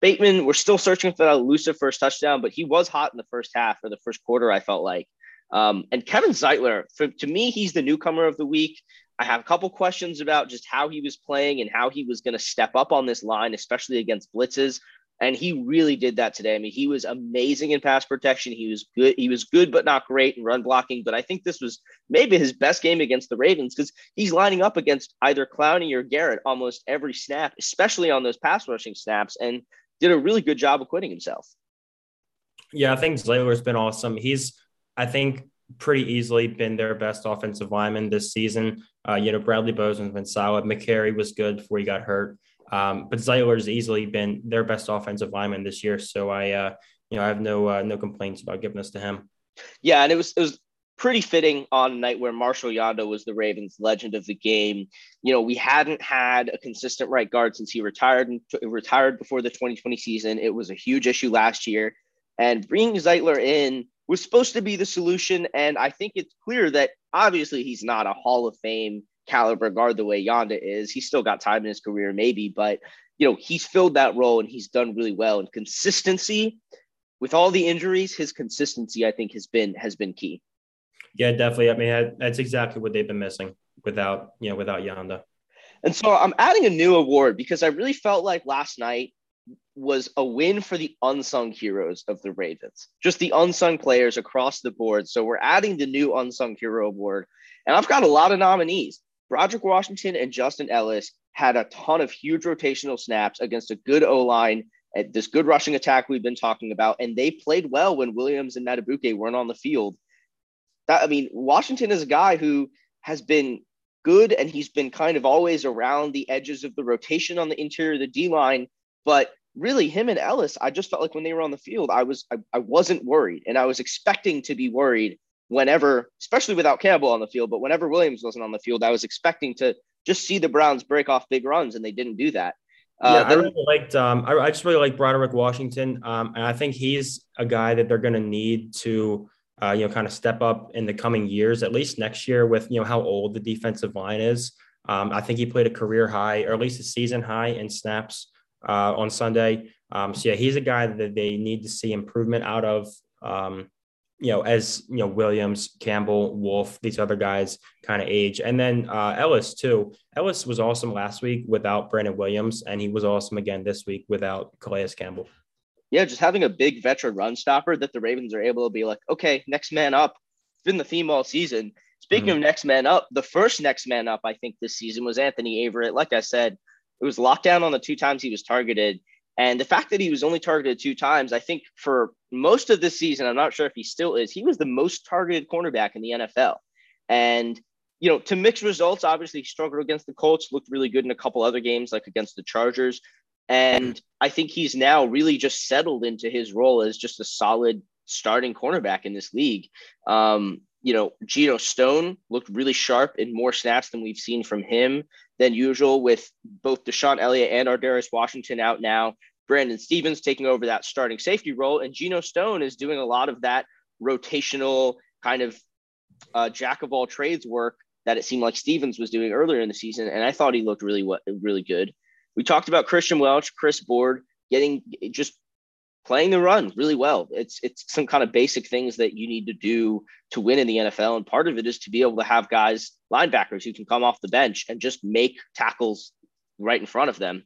Bateman, 0.00 0.44
we're 0.44 0.52
still 0.52 0.78
searching 0.78 1.12
for 1.12 1.24
that 1.24 1.32
elusive 1.32 1.78
first 1.78 2.00
touchdown, 2.00 2.42
but 2.42 2.52
he 2.52 2.64
was 2.64 2.88
hot 2.88 3.12
in 3.12 3.16
the 3.16 3.26
first 3.30 3.52
half 3.54 3.78
or 3.82 3.90
the 3.90 3.98
first 4.04 4.22
quarter, 4.24 4.52
I 4.52 4.60
felt 4.60 4.82
like. 4.82 5.08
Um, 5.50 5.84
and 5.92 6.04
Kevin 6.04 6.30
Zeitler, 6.30 6.84
for, 6.94 7.06
to 7.06 7.26
me, 7.26 7.50
he's 7.50 7.72
the 7.72 7.82
newcomer 7.82 8.26
of 8.26 8.36
the 8.36 8.46
week. 8.46 8.80
I 9.18 9.24
have 9.24 9.40
a 9.40 9.44
couple 9.44 9.70
questions 9.70 10.20
about 10.20 10.48
just 10.48 10.66
how 10.68 10.88
he 10.88 11.00
was 11.00 11.16
playing 11.16 11.60
and 11.60 11.70
how 11.72 11.88
he 11.88 12.04
was 12.04 12.20
going 12.20 12.32
to 12.32 12.38
step 12.38 12.72
up 12.74 12.90
on 12.90 13.06
this 13.06 13.22
line, 13.22 13.54
especially 13.54 13.98
against 13.98 14.32
blitzes. 14.34 14.80
And 15.20 15.36
he 15.36 15.64
really 15.64 15.96
did 15.96 16.16
that 16.16 16.34
today. 16.34 16.54
I 16.54 16.58
mean, 16.58 16.72
he 16.72 16.86
was 16.88 17.04
amazing 17.04 17.70
in 17.70 17.80
pass 17.80 18.04
protection. 18.04 18.52
He 18.52 18.68
was 18.68 18.86
good. 18.96 19.14
He 19.16 19.28
was 19.28 19.44
good, 19.44 19.70
but 19.70 19.84
not 19.84 20.06
great 20.06 20.36
in 20.36 20.42
run 20.42 20.62
blocking. 20.62 21.02
But 21.04 21.14
I 21.14 21.22
think 21.22 21.44
this 21.44 21.60
was 21.60 21.80
maybe 22.10 22.36
his 22.36 22.52
best 22.52 22.82
game 22.82 23.00
against 23.00 23.30
the 23.30 23.36
Ravens 23.36 23.74
because 23.74 23.92
he's 24.16 24.32
lining 24.32 24.60
up 24.60 24.76
against 24.76 25.14
either 25.22 25.46
Clowney 25.46 25.94
or 25.94 26.02
Garrett 26.02 26.40
almost 26.44 26.82
every 26.88 27.14
snap, 27.14 27.54
especially 27.58 28.10
on 28.10 28.22
those 28.22 28.36
pass 28.36 28.66
rushing 28.66 28.94
snaps, 28.94 29.36
and 29.40 29.62
did 30.00 30.10
a 30.10 30.18
really 30.18 30.42
good 30.42 30.58
job 30.58 30.82
acquitting 30.82 31.10
himself. 31.10 31.46
Yeah, 32.72 32.92
I 32.92 32.96
think 32.96 33.16
Zeitler's 33.16 33.62
been 33.62 33.76
awesome. 33.76 34.16
He's, 34.16 34.60
I 34.96 35.06
think, 35.06 35.44
pretty 35.78 36.12
easily 36.12 36.48
been 36.48 36.76
their 36.76 36.94
best 36.94 37.22
offensive 37.24 37.70
lineman 37.70 38.10
this 38.10 38.32
season. 38.32 38.82
Uh, 39.08 39.14
you 39.14 39.32
know, 39.32 39.38
Bradley 39.38 39.72
Bozeman's 39.72 40.12
been 40.12 40.26
solid. 40.26 40.64
Mekari 40.64 41.14
was 41.14 41.32
good 41.32 41.58
before 41.58 41.78
he 41.78 41.84
got 41.84 42.02
hurt. 42.02 42.36
Um, 42.74 43.06
but 43.08 43.20
Zeitler's 43.20 43.68
easily 43.68 44.04
been 44.04 44.42
their 44.44 44.64
best 44.64 44.88
offensive 44.88 45.30
lineman 45.30 45.62
this 45.62 45.84
year. 45.84 45.96
So 46.00 46.28
I, 46.28 46.50
uh, 46.50 46.74
you 47.08 47.18
know, 47.18 47.24
I 47.24 47.28
have 47.28 47.40
no 47.40 47.68
uh, 47.68 47.82
no 47.82 47.96
complaints 47.96 48.42
about 48.42 48.60
giving 48.60 48.76
this 48.76 48.90
to 48.90 48.98
him. 48.98 49.28
Yeah, 49.80 50.02
and 50.02 50.10
it 50.10 50.16
was 50.16 50.32
it 50.36 50.40
was 50.40 50.58
pretty 50.96 51.20
fitting 51.20 51.66
on 51.70 51.92
a 51.92 51.94
night 51.94 52.18
where 52.18 52.32
Marshall 52.32 52.70
Yanda 52.70 53.06
was 53.06 53.24
the 53.24 53.34
Ravens' 53.34 53.76
legend 53.78 54.16
of 54.16 54.26
the 54.26 54.34
game. 54.34 54.88
You 55.22 55.32
know, 55.32 55.40
we 55.40 55.54
hadn't 55.54 56.02
had 56.02 56.48
a 56.48 56.58
consistent 56.58 57.10
right 57.10 57.30
guard 57.30 57.54
since 57.54 57.70
he 57.70 57.80
retired 57.80 58.28
retired 58.60 59.20
before 59.20 59.40
the 59.40 59.50
2020 59.50 59.96
season. 59.96 60.40
It 60.40 60.52
was 60.52 60.70
a 60.70 60.74
huge 60.74 61.06
issue 61.06 61.30
last 61.30 61.68
year, 61.68 61.94
and 62.40 62.66
bringing 62.66 62.96
Zeitler 62.96 63.38
in 63.38 63.86
was 64.08 64.20
supposed 64.20 64.54
to 64.54 64.62
be 64.62 64.74
the 64.74 64.84
solution. 64.84 65.46
And 65.54 65.78
I 65.78 65.90
think 65.90 66.14
it's 66.16 66.34
clear 66.42 66.72
that 66.72 66.90
obviously 67.12 67.62
he's 67.62 67.84
not 67.84 68.08
a 68.08 68.14
Hall 68.14 68.48
of 68.48 68.58
Fame 68.62 69.04
caliber 69.26 69.70
guard 69.70 69.96
the 69.96 70.04
way 70.04 70.24
Yanda 70.24 70.58
is. 70.60 70.90
He's 70.90 71.06
still 71.06 71.22
got 71.22 71.40
time 71.40 71.62
in 71.62 71.68
his 71.68 71.80
career, 71.80 72.12
maybe, 72.12 72.52
but 72.54 72.80
you 73.18 73.28
know, 73.28 73.36
he's 73.38 73.66
filled 73.66 73.94
that 73.94 74.16
role 74.16 74.40
and 74.40 74.48
he's 74.48 74.68
done 74.68 74.94
really 74.94 75.12
well. 75.12 75.38
And 75.38 75.50
consistency 75.52 76.58
with 77.20 77.34
all 77.34 77.50
the 77.50 77.66
injuries, 77.66 78.14
his 78.14 78.32
consistency, 78.32 79.06
I 79.06 79.12
think, 79.12 79.32
has 79.32 79.46
been 79.46 79.74
has 79.74 79.96
been 79.96 80.12
key. 80.12 80.42
Yeah, 81.14 81.32
definitely. 81.32 81.70
I 81.70 81.76
mean, 81.76 82.16
that's 82.18 82.38
exactly 82.38 82.82
what 82.82 82.92
they've 82.92 83.06
been 83.06 83.20
missing 83.20 83.54
without, 83.84 84.32
you 84.40 84.50
know, 84.50 84.56
without 84.56 84.80
Yanda. 84.80 85.22
And 85.84 85.94
so 85.94 86.14
I'm 86.14 86.34
adding 86.38 86.66
a 86.66 86.70
new 86.70 86.96
award 86.96 87.36
because 87.36 87.62
I 87.62 87.68
really 87.68 87.92
felt 87.92 88.24
like 88.24 88.46
last 88.46 88.78
night 88.78 89.12
was 89.76 90.08
a 90.16 90.24
win 90.24 90.60
for 90.60 90.78
the 90.78 90.96
unsung 91.02 91.52
heroes 91.52 92.04
of 92.08 92.22
the 92.22 92.32
Ravens, 92.32 92.88
just 93.02 93.18
the 93.18 93.32
unsung 93.34 93.78
players 93.78 94.16
across 94.16 94.60
the 94.60 94.70
board. 94.70 95.08
So 95.08 95.24
we're 95.24 95.38
adding 95.38 95.76
the 95.76 95.86
new 95.86 96.16
unsung 96.16 96.56
hero 96.58 96.86
award. 96.86 97.26
And 97.66 97.76
I've 97.76 97.88
got 97.88 98.02
a 98.02 98.08
lot 98.08 98.32
of 98.32 98.38
nominees. 98.38 99.00
Broderick 99.28 99.64
Washington 99.64 100.16
and 100.16 100.32
Justin 100.32 100.70
Ellis 100.70 101.12
had 101.32 101.56
a 101.56 101.64
ton 101.64 102.00
of 102.00 102.10
huge 102.10 102.44
rotational 102.44 102.98
snaps 102.98 103.40
against 103.40 103.70
a 103.70 103.76
good 103.76 104.02
O 104.02 104.24
line, 104.24 104.64
at 104.96 105.06
uh, 105.06 105.08
this 105.12 105.26
good 105.26 105.46
rushing 105.46 105.74
attack 105.74 106.08
we've 106.08 106.22
been 106.22 106.36
talking 106.36 106.72
about, 106.72 106.96
and 107.00 107.16
they 107.16 107.30
played 107.30 107.70
well 107.70 107.96
when 107.96 108.14
Williams 108.14 108.56
and 108.56 108.66
Madubuike 108.66 109.16
weren't 109.16 109.36
on 109.36 109.48
the 109.48 109.54
field. 109.54 109.96
That 110.88 111.02
I 111.02 111.06
mean, 111.06 111.28
Washington 111.32 111.90
is 111.90 112.02
a 112.02 112.06
guy 112.06 112.36
who 112.36 112.70
has 113.00 113.20
been 113.20 113.62
good 114.04 114.32
and 114.32 114.48
he's 114.48 114.68
been 114.68 114.90
kind 114.90 115.16
of 115.16 115.24
always 115.24 115.64
around 115.64 116.12
the 116.12 116.28
edges 116.28 116.62
of 116.62 116.74
the 116.76 116.84
rotation 116.84 117.38
on 117.38 117.48
the 117.48 117.60
interior 117.60 117.94
of 117.94 118.00
the 118.00 118.06
D 118.06 118.28
line. 118.28 118.68
But 119.04 119.32
really, 119.56 119.88
him 119.88 120.08
and 120.08 120.18
Ellis, 120.18 120.58
I 120.60 120.70
just 120.70 120.90
felt 120.90 121.02
like 121.02 121.14
when 121.14 121.24
they 121.24 121.32
were 121.32 121.42
on 121.42 121.50
the 121.50 121.58
field, 121.58 121.90
I 121.90 122.04
was 122.04 122.24
I, 122.30 122.36
I 122.52 122.58
wasn't 122.58 123.04
worried, 123.04 123.44
and 123.46 123.58
I 123.58 123.66
was 123.66 123.80
expecting 123.80 124.42
to 124.42 124.54
be 124.54 124.68
worried 124.68 125.18
whenever, 125.48 126.10
especially 126.20 126.54
without 126.54 126.80
Campbell 126.80 127.10
on 127.10 127.20
the 127.20 127.26
field, 127.26 127.50
but 127.50 127.60
whenever 127.60 127.88
Williams 127.88 128.22
wasn't 128.22 128.44
on 128.44 128.52
the 128.52 128.58
field, 128.58 128.82
I 128.82 128.90
was 128.90 129.04
expecting 129.04 129.54
to 129.56 129.74
just 130.06 130.26
see 130.26 130.38
the 130.38 130.48
Browns 130.48 130.82
break 130.82 131.08
off 131.08 131.28
big 131.28 131.44
runs, 131.44 131.74
and 131.74 131.84
they 131.84 131.92
didn't 131.92 132.16
do 132.16 132.30
that. 132.32 132.54
Uh, 133.00 133.24
yeah, 133.26 133.34
I 133.34 133.34
really 133.34 133.64
liked. 133.66 133.94
Um, 133.94 134.24
I, 134.26 134.34
I, 134.34 134.50
just 134.50 134.64
really 134.64 134.78
like 134.78 134.96
Broderick 134.96 135.32
Washington, 135.32 136.00
um, 136.04 136.32
and 136.36 136.44
I 136.44 136.52
think 136.52 136.74
he's 136.74 137.24
a 137.38 137.44
guy 137.44 137.74
that 137.74 137.88
they're 137.88 137.98
going 137.98 138.14
to 138.14 138.20
need 138.20 138.74
to 138.76 139.28
uh, 139.62 139.72
you 139.72 139.86
know, 139.86 139.92
kind 139.92 140.06
of 140.06 140.12
step 140.12 140.42
up 140.42 140.72
in 140.74 140.86
the 140.86 140.94
coming 140.94 141.26
years, 141.26 141.62
at 141.62 141.72
least 141.72 141.98
next 141.98 142.26
year 142.26 142.46
with, 142.46 142.70
you 142.70 142.80
know, 142.80 142.86
how 142.86 143.00
old 143.00 143.34
the 143.34 143.40
defensive 143.40 143.94
line 143.94 144.20
is. 144.20 144.52
Um, 144.88 145.12
I 145.12 145.20
think 145.20 145.38
he 145.38 145.46
played 145.46 145.66
a 145.66 145.70
career 145.70 146.08
high, 146.08 146.42
or 146.42 146.52
at 146.52 146.60
least 146.60 146.80
a 146.80 146.82
season 146.82 147.22
high 147.22 147.48
in 147.48 147.70
snaps 147.70 148.30
uh, 148.68 148.94
on 148.94 149.10
Sunday. 149.10 149.70
Um, 149.92 150.12
so 150.12 150.30
yeah, 150.30 150.34
he's 150.34 150.56
a 150.56 150.60
guy 150.60 150.86
that 150.86 151.14
they 151.14 151.36
need 151.36 151.62
to 151.62 151.68
see 151.68 151.92
improvement 151.92 152.44
out 152.44 152.64
of. 152.64 152.88
Um, 153.22 153.70
you 154.20 154.30
know, 154.30 154.42
as 154.42 154.84
you 154.88 154.96
know, 154.96 155.06
Williams, 155.06 155.76
Campbell, 155.80 156.36
Wolfe, 156.36 156.78
these 156.80 156.98
other 156.98 157.16
guys 157.16 157.58
kind 157.82 158.00
of 158.00 158.08
age, 158.08 158.40
and 158.40 158.58
then 158.58 158.88
uh, 158.88 159.16
Ellis 159.18 159.54
too. 159.54 159.92
Ellis 160.16 160.46
was 160.46 160.60
awesome 160.60 160.92
last 160.92 161.22
week 161.22 161.44
without 161.46 161.90
Brandon 161.90 162.16
Williams, 162.16 162.62
and 162.62 162.80
he 162.80 162.88
was 162.88 163.04
awesome 163.04 163.38
again 163.38 163.64
this 163.64 163.84
week 163.86 164.04
without 164.08 164.58
Calais 164.60 164.88
Campbell 164.96 165.28
yeah, 165.94 166.04
just 166.04 166.20
having 166.20 166.42
a 166.42 166.48
big 166.48 166.82
veteran 166.82 167.14
run 167.14 167.36
stopper 167.36 167.76
that 167.76 167.92
the 167.92 168.00
Ravens 168.00 168.34
are 168.34 168.42
able 168.42 168.66
to 168.66 168.72
be 168.72 168.84
like, 168.84 168.98
okay, 169.08 169.44
next 169.46 169.70
man 169.70 169.94
up. 169.94 170.16
It's 170.56 170.64
been 170.64 170.76
the 170.76 170.82
theme 170.82 171.08
all 171.08 171.22
season. 171.22 171.70
Speaking 172.00 172.30
mm-hmm. 172.30 172.38
of 172.38 172.42
next 172.42 172.64
man 172.64 172.84
up, 172.84 173.06
the 173.12 173.22
first 173.22 173.60
next 173.60 173.86
man 173.86 174.08
up, 174.08 174.20
I 174.24 174.34
think, 174.34 174.56
this 174.60 174.76
season 174.76 175.04
was 175.04 175.18
Anthony 175.18 175.68
Averett. 175.68 175.94
Like 175.94 176.12
I 176.12 176.18
said, 176.18 176.58
it 177.00 177.04
was 177.04 177.16
lockdown 177.16 177.62
on 177.62 177.70
the 177.70 177.78
two 177.78 177.94
times 177.94 178.22
he 178.22 178.30
was 178.32 178.42
targeted. 178.42 178.98
And 179.36 179.58
the 179.58 179.64
fact 179.64 179.90
that 179.90 180.00
he 180.00 180.10
was 180.10 180.22
only 180.22 180.38
targeted 180.38 180.78
two 180.78 180.94
times, 180.94 181.32
I 181.32 181.40
think 181.40 181.62
for 181.74 182.12
most 182.30 182.70
of 182.70 182.80
the 182.80 182.90
season, 182.90 183.26
I'm 183.26 183.36
not 183.36 183.52
sure 183.52 183.66
if 183.66 183.72
he 183.74 183.82
still 183.82 184.14
is, 184.14 184.30
he 184.30 184.44
was 184.44 184.58
the 184.58 184.66
most 184.66 185.06
targeted 185.06 185.48
cornerback 185.48 185.90
in 185.96 186.02
the 186.02 186.10
NFL. 186.10 186.56
And, 187.08 187.60
you 187.98 188.10
know, 188.10 188.20
to 188.20 188.36
mix 188.36 188.62
results, 188.62 189.02
obviously 189.02 189.40
he 189.40 189.44
struggled 189.44 189.82
against 189.82 190.06
the 190.06 190.14
Colts, 190.14 190.48
looked 190.52 190.68
really 190.70 190.88
good 190.88 191.04
in 191.04 191.10
a 191.10 191.16
couple 191.16 191.42
other 191.42 191.60
games, 191.60 191.92
like 191.92 192.06
against 192.06 192.36
the 192.36 192.44
Chargers. 192.44 193.00
And 193.48 194.00
I 194.20 194.28
think 194.28 194.50
he's 194.50 194.74
now 194.74 195.04
really 195.04 195.36
just 195.36 195.66
settled 195.66 196.04
into 196.04 196.30
his 196.30 196.52
role 196.52 196.82
as 196.82 196.96
just 196.96 197.20
a 197.20 197.24
solid 197.24 197.82
starting 198.06 198.54
cornerback 198.54 199.00
in 199.02 199.14
this 199.14 199.34
league. 199.34 199.68
Um, 200.06 200.60
you 200.82 200.92
know, 200.92 201.12
Geno 201.24 201.56
Stone 201.56 202.18
looked 202.30 202.48
really 202.50 202.72
sharp 202.72 203.16
in 203.18 203.34
more 203.34 203.52
snaps 203.52 203.90
than 203.90 204.02
we've 204.02 204.16
seen 204.16 204.44
from 204.44 204.62
him 204.62 205.04
than 205.38 205.54
usual, 205.54 206.02
with 206.02 206.30
both 206.62 206.84
DeShon 206.84 207.18
Elliott 207.18 207.50
and 207.52 207.68
Ar'Darius 207.68 208.06
Washington 208.12 208.60
out 208.60 208.80
now. 208.80 209.14
Brandon 209.46 209.78
Stephens 209.78 210.20
taking 210.20 210.46
over 210.46 210.66
that 210.66 210.84
starting 210.84 211.18
safety 211.18 211.52
role, 211.52 211.80
and 211.80 211.92
Geno 211.92 212.20
Stone 212.20 212.62
is 212.62 212.76
doing 212.76 212.98
a 212.98 213.04
lot 213.04 213.28
of 213.28 213.42
that 213.42 213.66
rotational 214.02 214.94
kind 215.22 215.42
of 215.42 215.58
uh, 216.34 216.48
jack 216.48 216.82
of 216.82 216.92
all 216.92 217.06
trades 217.06 217.46
work 217.46 217.76
that 218.06 218.16
it 218.16 218.24
seemed 218.24 218.42
like 218.42 218.56
Stephens 218.56 218.98
was 218.98 219.10
doing 219.10 219.32
earlier 219.32 219.60
in 219.60 219.68
the 219.68 219.74
season. 219.74 220.08
And 220.08 220.22
I 220.22 220.32
thought 220.32 220.54
he 220.54 220.62
looked 220.62 220.82
really, 220.82 221.06
really 221.42 221.62
good. 221.62 221.92
We 222.36 222.42
talked 222.42 222.68
about 222.68 222.86
Kristian 222.86 223.18
Welch, 223.18 223.54
Chris 223.54 223.80
Board 223.80 224.22
getting 224.50 224.82
just 225.10 225.34
playing 226.06 226.30
the 226.30 226.40
run 226.40 226.72
really 226.76 226.94
well. 226.94 227.28
It's 227.30 227.60
it's 227.62 227.84
some 227.88 228.06
kind 228.06 228.22
of 228.22 228.32
basic 228.32 228.68
things 228.68 228.96
that 228.96 229.14
you 229.14 229.26
need 229.26 229.46
to 229.46 229.52
do 229.52 230.04
to 230.32 230.40
win 230.40 230.58
in 230.58 230.66
the 230.66 230.76
NFL, 230.76 231.16
and 231.16 231.26
part 231.26 231.48
of 231.48 231.58
it 231.58 231.66
is 231.66 231.78
to 231.80 231.90
be 231.90 232.02
able 232.02 232.16
to 232.16 232.24
have 232.24 232.48
guys 232.48 232.92
linebackers 233.12 233.64
who 233.64 233.72
can 233.72 233.84
come 233.84 234.04
off 234.04 234.20
the 234.20 234.28
bench 234.28 234.66
and 234.68 234.80
just 234.80 235.04
make 235.04 235.38
tackles 235.54 236.12
right 236.58 236.80
in 236.80 236.86
front 236.86 237.10
of 237.10 237.18
them. 237.18 237.44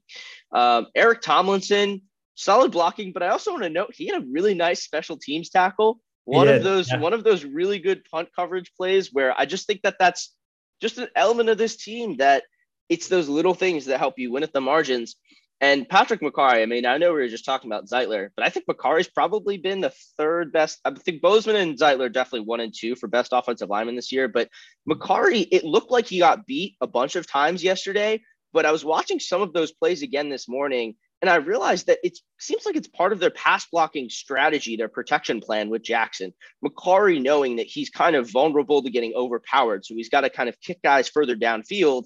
Um, 0.53 0.87
Eric 0.94 1.23
Tomlinson, 1.23 2.03
solid 2.35 2.73
blocking, 2.73 3.12
but 3.12 3.23
I 3.23 3.29
also 3.29 3.53
want 3.53 3.64
to 3.64 3.71
note 3.71 3.94
he 3.94 4.07
had 4.07 4.23
a 4.23 4.27
really 4.31 4.55
nice 4.55 4.83
special 4.83 5.16
teams 5.16 5.51
tackle. 5.51 6.01
One 6.25 6.49
of 6.49 6.62
those 6.62 6.90
yeah. 6.90 7.01
one 7.01 7.14
of 7.14 7.25
those 7.25 7.44
really 7.44 7.79
good 7.79 8.05
punt 8.05 8.29
coverage 8.37 8.73
plays 8.77 9.12
where 9.12 9.33
I 9.38 9.47
just 9.47 9.66
think 9.66 9.81
that 9.83 9.97
that's 9.99 10.35
just 10.81 10.99
an 10.99 11.09
element 11.16 11.49
of 11.49 11.57
this 11.57 11.77
team 11.77 12.18
that 12.18 12.44
it's 12.88 13.09
those 13.09 13.29
little 13.29 13.55
things 13.55 13.87
that 13.87 13.99
help 13.99 14.18
you 14.18 14.33
win 14.33 14.42
at 14.42 14.53
the 14.53 14.61
margins. 14.61 15.16
And 15.61 15.88
Patrick 15.88 16.21
Mekari, 16.21 16.62
I 16.62 16.66
mean, 16.66 16.87
I 16.87 16.99
know 16.99 17.12
we 17.12 17.21
were 17.21 17.29
just 17.29 17.44
talking 17.44 17.68
about 17.68 17.88
Zeitler, 17.88 18.29
but 18.37 18.47
I 18.47 18.49
think 18.49 18.66
Mekari's 18.66 19.09
probably 19.09 19.57
been 19.57 19.81
the 19.81 19.92
third 20.16 20.53
best. 20.53 20.79
I 20.85 20.92
think 20.92 21.21
Bozeman 21.21 21.57
and 21.57 21.77
Zeitler 21.77 22.12
definitely 22.12 22.47
one 22.47 22.61
and 22.61 22.73
two 22.73 22.94
for 22.94 23.09
best 23.09 23.33
offensive 23.33 23.68
lineman 23.68 23.97
this 23.97 24.12
year. 24.12 24.29
But 24.29 24.49
Mekari, 24.88 25.49
it 25.51 25.64
looked 25.64 25.90
like 25.90 26.07
he 26.07 26.21
got 26.21 26.47
beat 26.47 26.77
a 26.81 26.87
bunch 26.87 27.16
of 27.16 27.27
times 27.27 27.64
yesterday. 27.64 28.23
But 28.53 28.66
I 28.66 28.73
was 28.73 28.85
watching 28.85 29.18
some 29.18 29.42
of 29.42 29.53
those 29.53 29.73
plays 29.73 30.03
again 30.03 30.29
this 30.29 30.49
morning, 30.49 30.94
and 31.21 31.29
I 31.29 31.37
realized 31.37 31.88
that 31.88 31.99
it 32.05 32.18
seems 32.38 32.64
like 32.64 32.77
it's 32.77 32.88
part 32.88 33.12
of 33.12 33.18
their 33.18 33.31
pass 33.31 33.66
blocking 33.66 34.09
strategy, 34.09 34.77
their 34.77 34.88
protection 34.88 35.40
plan 35.40 35.71
with 35.71 35.83
Jackson. 35.83 36.33
Mekari 36.64 37.21
knowing 37.21 37.57
that 37.57 37.66
he's 37.66 37.90
kind 37.90 38.14
of 38.14 38.31
vulnerable 38.31 38.83
to 38.83 38.90
getting 38.90 39.12
overpowered. 39.14 39.85
So 39.85 39.94
he's 39.97 40.09
got 40.09 40.21
to 40.21 40.31
kind 40.31 40.49
of 40.49 40.59
kick 40.61 40.83
guys 40.83 41.09
further 41.09 41.35
downfield 41.35 42.05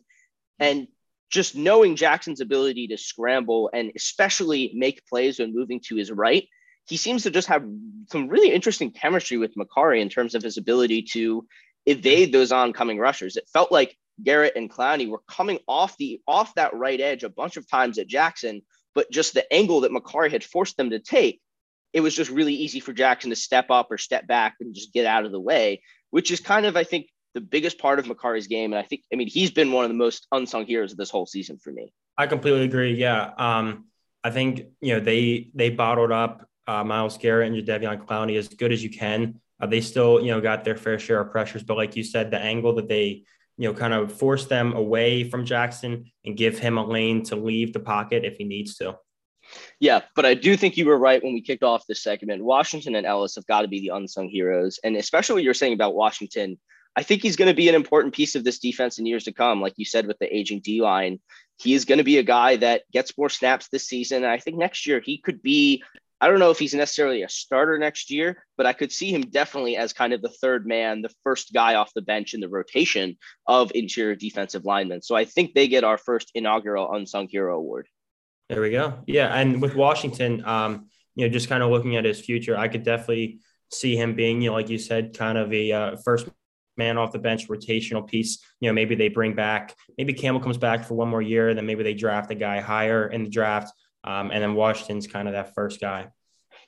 and 0.59 0.89
just 1.33 1.57
knowing 1.57 1.97
Jackson's 1.97 2.43
ability 2.43 2.87
to 2.89 2.99
scramble 2.99 3.71
and 3.73 3.91
especially 3.97 4.71
make 4.75 5.05
plays 5.07 5.39
when 5.39 5.55
moving 5.55 5.81
to 5.81 5.97
his 5.97 6.13
right, 6.13 6.47
he 6.87 6.99
seems 6.99 7.23
to 7.23 7.31
just 7.31 7.49
have 7.49 7.65
some 8.11 8.29
really 8.29 8.53
interesting 8.53 8.91
chemistry 8.91 9.39
with 9.39 9.55
Mekari 9.57 10.01
in 10.01 10.11
terms 10.11 10.35
of 10.35 10.43
his 10.43 10.59
ability 10.59 11.03
to 11.13 11.47
evade 11.87 12.33
those 12.33 12.53
oncoming 12.53 12.99
rushers. 12.99 13.37
It 13.37 13.49
felt 13.51 13.73
like 13.73 13.97
Garrett 14.23 14.57
and 14.57 14.71
Clowney 14.71 15.09
were 15.09 15.23
coming 15.27 15.59
off 15.67 15.97
the 15.97 16.21
off 16.29 16.55
that 16.57 16.75
right 16.75 17.01
edge 17.01 17.25
a 17.25 17.31
bunch 17.31 17.57
of 17.57 17.69
times 17.69 17.99
at 17.99 18.09
Jackson, 18.09 18.61
but 18.95 19.11
just 19.11 19.33
the 19.33 19.51
angle 19.53 19.81
that 19.81 19.91
Mekari 19.91 20.31
had 20.31 20.45
forced 20.45 20.77
them 20.77 20.91
to 20.91 20.99
take, 20.99 21.41
it 21.95 22.03
was 22.03 22.15
just 22.15 22.31
really 22.31 22.55
easy 22.55 22.79
for 22.79 22.93
Jackson 22.93 23.31
to 23.31 23.37
step 23.37 23.71
up 23.71 23.91
or 23.91 23.97
step 23.97 24.27
back 24.27 24.57
and 24.61 24.75
just 24.75 24.93
get 24.93 25.07
out 25.07 25.25
of 25.25 25.33
the 25.33 25.41
way, 25.41 25.83
which 26.11 26.31
is 26.31 26.41
kind 26.41 26.67
of 26.67 26.77
I 26.77 26.85
think 26.85 27.07
the 27.35 27.41
biggest 27.41 27.79
part 27.79 27.99
of 27.99 28.07
Mekari's 28.07 28.47
game. 28.47 28.73
And 28.73 28.79
I 28.79 28.83
think, 28.83 29.03
I 29.13 29.17
mean, 29.17 29.29
he's 29.29 29.51
been 29.51 29.73
one 29.73 29.85
of 29.85 29.91
the 29.91 29.97
most 29.97 30.27
unsung 30.33 30.67
heroes 30.67 30.93
of 30.93 30.99
this 30.99 31.11
whole 31.11 31.27
season 31.27 31.59
for 31.59 31.73
me. 31.73 31.93
I 32.19 32.27
completely 32.27 32.65
agree. 32.65 32.95
Yeah. 32.95 33.31
Um, 33.37 33.87
I 34.23 34.31
think, 34.31 34.67
you 34.81 34.95
know, 34.95 35.01
they, 35.01 35.51
they 35.55 35.71
bottled 35.71 36.13
up 36.13 36.47
uh, 36.67 36.85
Myles 36.85 37.19
Garrett 37.19 37.53
and 37.53 37.67
Jadeveon 37.67 38.05
Clowney 38.05 38.39
as 38.39 38.49
good 38.49 38.73
as 38.73 38.83
you 38.83 38.91
can. 38.91 39.41
Uh, 39.61 39.67
they 39.67 39.81
still, 39.81 40.21
you 40.21 40.31
know, 40.31 40.41
got 40.41 40.65
their 40.65 40.77
fair 40.77 40.99
share 40.99 41.21
of 41.21 41.31
pressures, 41.31 41.63
but 41.63 41.77
like 41.77 41.97
you 41.97 42.05
said, 42.05 42.31
the 42.31 42.39
angle 42.39 42.75
that 42.75 42.89
they, 42.89 43.25
you 43.57 43.69
know, 43.69 43.75
kind 43.75 43.95
of 43.95 44.13
force 44.13 44.47
them 44.47 44.75
away 44.75 45.29
from 45.29 45.45
Jackson 45.45 46.11
and 46.25 46.37
give 46.37 46.59
him 46.59 46.79
a 46.79 46.85
lane 46.85 47.23
to 47.25 47.37
leave 47.37 47.73
the 47.73 47.81
pocket 47.81 48.25
if 48.25 48.37
he 48.37 48.45
needs 48.45 48.77
to. 48.77 48.97
Yeah, 49.81 50.03
but 50.15 50.25
I 50.25 50.35
do 50.35 50.57
think 50.57 50.77
you 50.77 50.87
were 50.87 50.99
right 50.99 51.23
when 51.23 51.35
we 51.35 51.41
kicked 51.41 51.63
off 51.63 51.87
this 51.87 52.03
segment. 52.03 52.45
Washington 52.45 52.95
and 52.95 53.07
Ellis 53.07 53.35
have 53.35 53.47
got 53.47 53.63
to 53.63 53.69
be 53.69 53.81
the 53.81 53.95
unsung 53.95 54.29
heroes. 54.29 54.79
And 54.83 54.97
especially 54.97 55.35
what 55.35 55.45
you're 55.45 55.55
saying 55.55 55.75
about 55.75 55.95
Washington, 55.95 56.59
I 56.95 57.03
think 57.03 57.23
he's 57.23 57.37
going 57.37 57.49
to 57.49 57.55
be 57.55 57.69
an 57.69 57.75
important 57.75 58.15
piece 58.15 58.35
of 58.35 58.45
this 58.45 58.59
defense 58.59 58.99
in 58.99 59.07
years 59.07 59.25
to 59.25 59.33
come. 59.33 59.61
Like 59.61 59.75
you 59.77 59.85
said, 59.85 60.07
with 60.07 60.19
the 60.19 60.35
aging 60.35 60.61
D 60.61 60.83
line, 60.83 61.21
he 61.59 61.75
is 61.75 61.85
going 61.85 61.99
to 61.99 62.05
be 62.05 62.19
a 62.19 62.23
guy 62.23 62.57
that 62.57 62.83
gets 62.93 63.17
more 63.17 63.31
snaps 63.31 63.69
this 63.69 63.87
season. 63.87 64.25
And 64.25 64.33
I 64.33 64.39
think 64.39 64.59
next 64.59 64.87
year 64.87 65.01
he 65.01 65.19
could 65.19 65.43
be, 65.43 65.83
I 66.21 66.29
don't 66.29 66.39
know 66.39 66.51
if 66.51 66.59
he's 66.59 66.75
necessarily 66.75 67.23
a 67.23 67.29
starter 67.29 67.79
next 67.79 68.11
year, 68.11 68.45
but 68.57 68.67
I 68.67 68.75
could 68.75 68.93
see 68.93 69.13
him 69.13 69.23
definitely 69.23 69.77
as 69.77 69.93
kind 69.93 70.13
of 70.13 70.23
the 70.23 70.29
third 70.29 70.67
man, 70.67 71.03
the 71.03 71.13
first 71.25 71.53
guy 71.53 71.77
off 71.77 71.95
the 71.95 72.03
bench 72.03 72.35
in 72.35 72.41
the 72.41 72.49
rotation 72.49 73.17
of 73.47 73.73
interior 73.75 74.15
defensive 74.15 74.65
linemen. 74.65 75.03
So 75.03 75.17
I 75.17 75.25
think 75.25 75.55
they 75.55 75.69
get 75.69 75.85
our 75.85 75.99
first 75.99 76.31
inaugural 76.35 76.93
unsung 76.93 77.29
hero 77.29 77.57
award. 77.57 77.89
There 78.49 78.61
we 78.61 78.71
go. 78.71 78.99
Yeah. 79.07 79.35
And 79.35 79.63
with 79.63 79.75
Washington, 79.75 80.45
um, 80.45 80.89
you 81.15 81.27
know, 81.27 81.33
just 81.33 81.49
kind 81.49 81.63
of 81.63 81.71
looking 81.71 81.97
at 81.97 82.05
his 82.05 82.21
future, 82.21 82.57
I 82.57 82.69
could 82.69 82.83
definitely 82.83 83.41
see 83.71 83.97
him 83.97 84.15
being, 84.15 84.43
you 84.43 84.51
know, 84.51 84.55
like 84.55 84.69
you 84.69 84.79
said, 84.79 85.17
kind 85.17 85.39
of 85.39 85.53
a 85.53 85.73
uh, 85.73 85.97
first 86.05 86.29
man 86.77 86.99
off 86.99 87.13
the 87.13 87.19
bench 87.19 87.49
rotational 87.49 88.07
piece. 88.07 88.45
You 88.61 88.69
know, 88.69 88.73
maybe 88.73 88.95
they 88.95 89.09
bring 89.09 89.35
back, 89.35 89.77
maybe 89.99 90.13
Campbell 90.13 90.41
comes 90.41 90.59
back 90.59 90.85
for 90.85 90.95
one 90.95 91.09
more 91.09 91.23
year, 91.23 91.49
and 91.49 91.59
then 91.59 91.67
maybe 91.67 91.83
they 91.83 91.95
draft 91.95 92.31
a 92.31 92.35
guy 92.35 92.61
higher 92.61 93.09
in 93.09 93.25
the 93.25 93.31
draft. 93.31 93.73
Um, 94.05 94.31
and 94.31 94.43
then 94.43 94.55
Washington's 94.55 95.07
kind 95.07 95.29
of 95.29 95.35
that 95.35 95.55
first 95.55 95.81
guy. 95.81 96.09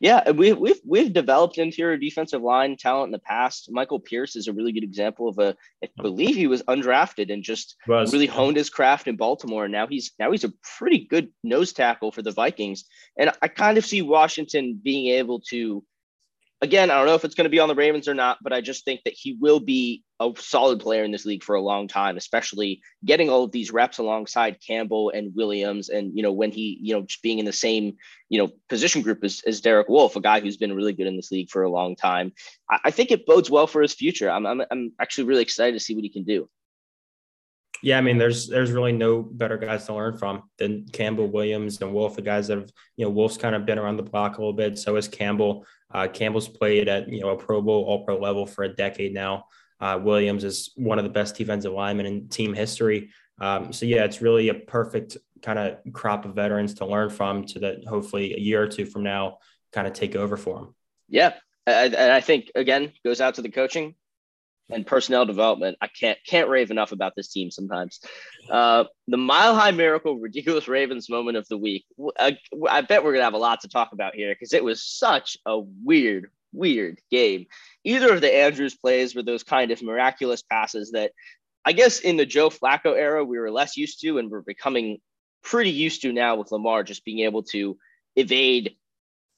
Yeah, 0.00 0.30
we, 0.32 0.52
we've 0.52 0.80
we've 0.84 1.12
developed 1.12 1.59
interior 1.59 1.96
defensive 1.96 2.42
line 2.42 2.76
talent 2.76 3.09
in 3.09 3.12
the 3.12 3.18
past. 3.18 3.70
Michael 3.70 4.00
Pierce 4.00 4.36
is 4.36 4.48
a 4.48 4.52
really 4.52 4.72
good 4.72 4.82
example 4.82 5.28
of 5.28 5.38
a. 5.38 5.57
I 5.82 5.88
believe 6.02 6.34
he 6.34 6.46
was 6.46 6.62
undrafted 6.64 7.32
and 7.32 7.42
just 7.42 7.76
was. 7.86 8.12
really 8.12 8.26
honed 8.26 8.57
his 8.57 8.70
craft 8.70 9.09
in 9.09 9.16
Baltimore. 9.16 9.64
And 9.64 9.72
now 9.72 9.86
he's 9.86 10.12
now 10.18 10.32
he's 10.32 10.44
a 10.44 10.52
pretty 10.78 11.07
good 11.07 11.28
nose 11.42 11.72
tackle 11.72 12.12
for 12.12 12.22
the 12.22 12.32
Vikings. 12.32 12.84
And 13.18 13.30
I 13.40 13.48
kind 13.48 13.78
of 13.78 13.86
see 13.86 14.02
Washington 14.02 14.80
being 14.82 15.14
able 15.14 15.40
to 15.50 15.84
again, 16.64 16.90
I 16.90 16.96
don't 16.96 17.06
know 17.06 17.14
if 17.14 17.24
it's 17.24 17.34
going 17.34 17.44
to 17.44 17.50
be 17.50 17.60
on 17.60 17.68
the 17.68 17.74
Ravens 17.74 18.08
or 18.08 18.14
not, 18.14 18.38
but 18.42 18.52
I 18.52 18.60
just 18.60 18.84
think 18.84 19.02
that 19.04 19.12
he 19.14 19.36
will 19.38 19.60
be 19.60 20.02
a 20.18 20.32
solid 20.38 20.80
player 20.80 21.04
in 21.04 21.12
this 21.12 21.26
league 21.26 21.44
for 21.44 21.54
a 21.54 21.60
long 21.60 21.86
time, 21.86 22.16
especially 22.16 22.80
getting 23.04 23.28
all 23.28 23.44
of 23.44 23.52
these 23.52 23.70
reps 23.70 23.98
alongside 23.98 24.62
Campbell 24.66 25.10
and 25.10 25.34
Williams. 25.36 25.90
And, 25.90 26.16
you 26.16 26.22
know, 26.22 26.32
when 26.32 26.50
he, 26.50 26.78
you 26.80 26.94
know, 26.94 27.02
just 27.02 27.22
being 27.22 27.38
in 27.38 27.44
the 27.44 27.52
same, 27.52 27.96
you 28.30 28.38
know, 28.38 28.50
position 28.68 29.02
group 29.02 29.22
as, 29.22 29.42
as 29.46 29.60
Derek 29.60 29.88
Wolfe, 29.88 30.16
a 30.16 30.20
guy 30.20 30.40
who's 30.40 30.56
been 30.56 30.74
really 30.74 30.94
good 30.94 31.06
in 31.06 31.16
this 31.16 31.30
league 31.30 31.50
for 31.50 31.62
a 31.62 31.70
long 31.70 31.96
time. 31.96 32.32
I, 32.70 32.78
I 32.86 32.90
think 32.90 33.10
it 33.10 33.26
bodes 33.26 33.50
well 33.50 33.66
for 33.66 33.82
his 33.82 33.92
future. 33.92 34.30
I'm, 34.30 34.46
I'm, 34.46 34.62
I'm 34.70 34.92
actually 34.98 35.24
really 35.24 35.42
excited 35.42 35.74
to 35.74 35.84
see 35.84 35.94
what 35.94 36.04
he 36.04 36.10
can 36.10 36.24
do. 36.24 36.48
Yeah, 37.85 37.99
I 37.99 38.01
mean, 38.01 38.16
there's 38.16 38.49
there's 38.49 38.70
really 38.72 38.93
no 38.93 39.20
better 39.20 39.59
guys 39.59 39.85
to 39.87 39.95
learn 39.95 40.16
from 40.16 40.45
than 40.57 40.87
Campbell 40.91 41.28
Williams 41.28 41.82
and 41.82 41.93
Wolfe, 41.93 42.16
the 42.16 42.22
guys 42.22 42.49
that 42.49 42.57
have, 42.57 42.72
you 42.97 43.05
know, 43.05 43.11
Wolfe's 43.11 43.37
kind 43.37 43.55
of 43.55 43.66
been 43.66 43.78
around 43.78 43.99
the 43.99 44.03
block 44.03 44.39
a 44.39 44.41
little 44.41 44.55
bit. 44.55 44.78
So 44.78 44.97
is 44.97 45.07
Campbell. 45.07 45.66
Uh, 45.93 46.09
Campbell's 46.09 46.49
played 46.49 46.89
at 46.89 47.11
you 47.11 47.20
know 47.20 47.28
a 47.28 47.37
Pro 47.37 47.61
Bowl, 47.61 47.85
All 47.85 48.03
Pro 48.03 48.18
level 48.18 48.47
for 48.47 48.64
a 48.64 48.74
decade 48.74 49.12
now. 49.12 49.45
Uh, 49.80 50.01
Williams 50.03 50.45
is 50.45 50.72
one 50.76 50.99
of 50.99 51.05
the 51.05 51.11
best 51.11 51.37
defensive 51.37 51.74
linemen 51.74 52.07
in 52.07 52.28
team 52.30 52.55
history. 52.55 53.11
Um, 53.39 53.70
so 53.70 53.85
yeah, 53.85 54.05
it's 54.05 54.22
really 54.22 54.49
a 54.49 54.55
perfect 54.55 55.18
kind 55.43 55.59
of 55.59 55.76
crop 55.93 56.24
of 56.24 56.35
veterans 56.35 56.72
to 56.76 56.87
learn 56.87 57.11
from. 57.11 57.45
To 57.45 57.59
that, 57.59 57.85
hopefully 57.87 58.32
a 58.32 58.41
year 58.41 58.62
or 58.62 58.66
two 58.66 58.87
from 58.87 59.03
now, 59.03 59.41
kind 59.74 59.87
of 59.87 59.93
take 59.93 60.16
over 60.16 60.39
for 60.39 60.59
them. 60.59 60.74
Yeah, 61.11 61.35
and 61.66 61.95
I 61.95 62.22
think 62.22 62.51
again 62.55 62.93
goes 63.05 63.20
out 63.20 63.35
to 63.35 63.43
the 63.43 63.51
coaching 63.51 63.95
and 64.70 64.86
personnel 64.86 65.26
development. 65.26 65.76
I 65.80 65.88
can't 65.88 66.18
can't 66.26 66.48
rave 66.48 66.70
enough 66.70 66.92
about 66.92 67.14
this 67.16 67.28
team 67.28 67.50
sometimes. 67.50 68.00
Uh, 68.50 68.84
the 69.08 69.16
Mile 69.16 69.54
High 69.54 69.72
Miracle 69.72 70.18
ridiculous 70.18 70.68
Ravens 70.68 71.10
moment 71.10 71.36
of 71.36 71.46
the 71.48 71.58
week. 71.58 71.84
I, 72.18 72.38
I 72.68 72.80
bet 72.80 73.04
we're 73.04 73.12
gonna 73.12 73.24
have 73.24 73.34
a 73.34 73.38
lot 73.38 73.60
to 73.60 73.68
talk 73.68 73.92
about 73.92 74.14
here 74.14 74.34
because 74.34 74.52
it 74.52 74.64
was 74.64 74.82
such 74.82 75.36
a 75.46 75.58
weird, 75.58 76.30
weird 76.52 77.00
game. 77.10 77.46
Either 77.84 78.14
of 78.14 78.20
the 78.20 78.34
Andrews 78.34 78.74
plays 78.74 79.14
were 79.14 79.22
those 79.22 79.42
kind 79.42 79.70
of 79.70 79.82
miraculous 79.82 80.42
passes 80.42 80.92
that 80.92 81.12
I 81.64 81.72
guess 81.72 82.00
in 82.00 82.16
the 82.16 82.26
Joe 82.26 82.50
Flacco 82.50 82.96
era 82.96 83.24
we 83.24 83.38
were 83.38 83.50
less 83.50 83.76
used 83.76 84.00
to, 84.00 84.18
and 84.18 84.30
we're 84.30 84.40
becoming 84.40 84.98
pretty 85.42 85.70
used 85.70 86.02
to 86.02 86.12
now 86.12 86.36
with 86.36 86.52
Lamar 86.52 86.82
just 86.82 87.04
being 87.04 87.20
able 87.20 87.42
to 87.42 87.76
evade 88.16 88.76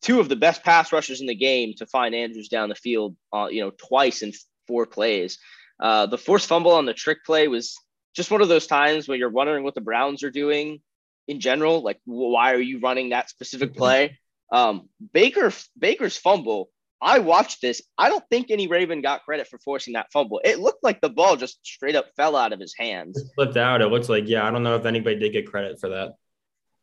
two 0.02 0.20
of 0.20 0.28
the 0.28 0.36
best 0.36 0.62
pass 0.62 0.92
rushers 0.92 1.20
in 1.20 1.26
the 1.26 1.34
game 1.34 1.74
to 1.74 1.86
find 1.86 2.14
Andrews 2.14 2.48
down 2.48 2.68
the 2.68 2.74
field, 2.74 3.16
uh, 3.32 3.48
you 3.50 3.60
know, 3.60 3.70
twice 3.70 4.22
in 4.22 4.32
four 4.66 4.86
plays. 4.86 5.38
Uh, 5.80 6.06
the 6.06 6.18
forced 6.18 6.48
fumble 6.48 6.72
on 6.72 6.86
the 6.86 6.94
trick 6.94 7.24
play 7.24 7.48
was 7.48 7.76
just 8.14 8.30
one 8.30 8.40
of 8.40 8.48
those 8.48 8.66
times 8.66 9.06
where 9.06 9.18
you're 9.18 9.28
wondering 9.28 9.62
what 9.62 9.74
the 9.74 9.80
Browns 9.80 10.22
are 10.22 10.30
doing 10.30 10.80
in 11.28 11.40
general. 11.40 11.82
Like, 11.82 12.00
why 12.04 12.52
are 12.52 12.60
you 12.60 12.80
running 12.80 13.10
that 13.10 13.28
specific 13.28 13.74
play? 13.76 14.18
Um, 14.50 14.88
Baker 15.12 15.52
Baker's 15.78 16.16
fumble. 16.16 16.70
I 17.00 17.18
watched 17.18 17.60
this. 17.60 17.82
I 17.98 18.08
don't 18.08 18.24
think 18.30 18.50
any 18.50 18.68
Raven 18.68 19.02
got 19.02 19.24
credit 19.24 19.48
for 19.48 19.58
forcing 19.58 19.94
that 19.94 20.10
fumble. 20.12 20.40
It 20.42 20.60
looked 20.60 20.82
like 20.82 21.02
the 21.02 21.10
ball 21.10 21.36
just 21.36 21.58
straight 21.64 21.94
up 21.94 22.06
fell 22.16 22.36
out 22.36 22.54
of 22.54 22.60
his 22.60 22.74
hands. 22.76 23.18
It 23.18 23.26
slipped 23.34 23.58
out. 23.58 23.82
It 23.82 23.88
looks 23.88 24.08
like, 24.08 24.24
yeah, 24.26 24.46
I 24.46 24.50
don't 24.50 24.62
know 24.62 24.76
if 24.76 24.86
anybody 24.86 25.18
did 25.18 25.32
get 25.32 25.50
credit 25.50 25.78
for 25.78 25.90
that. 25.90 26.14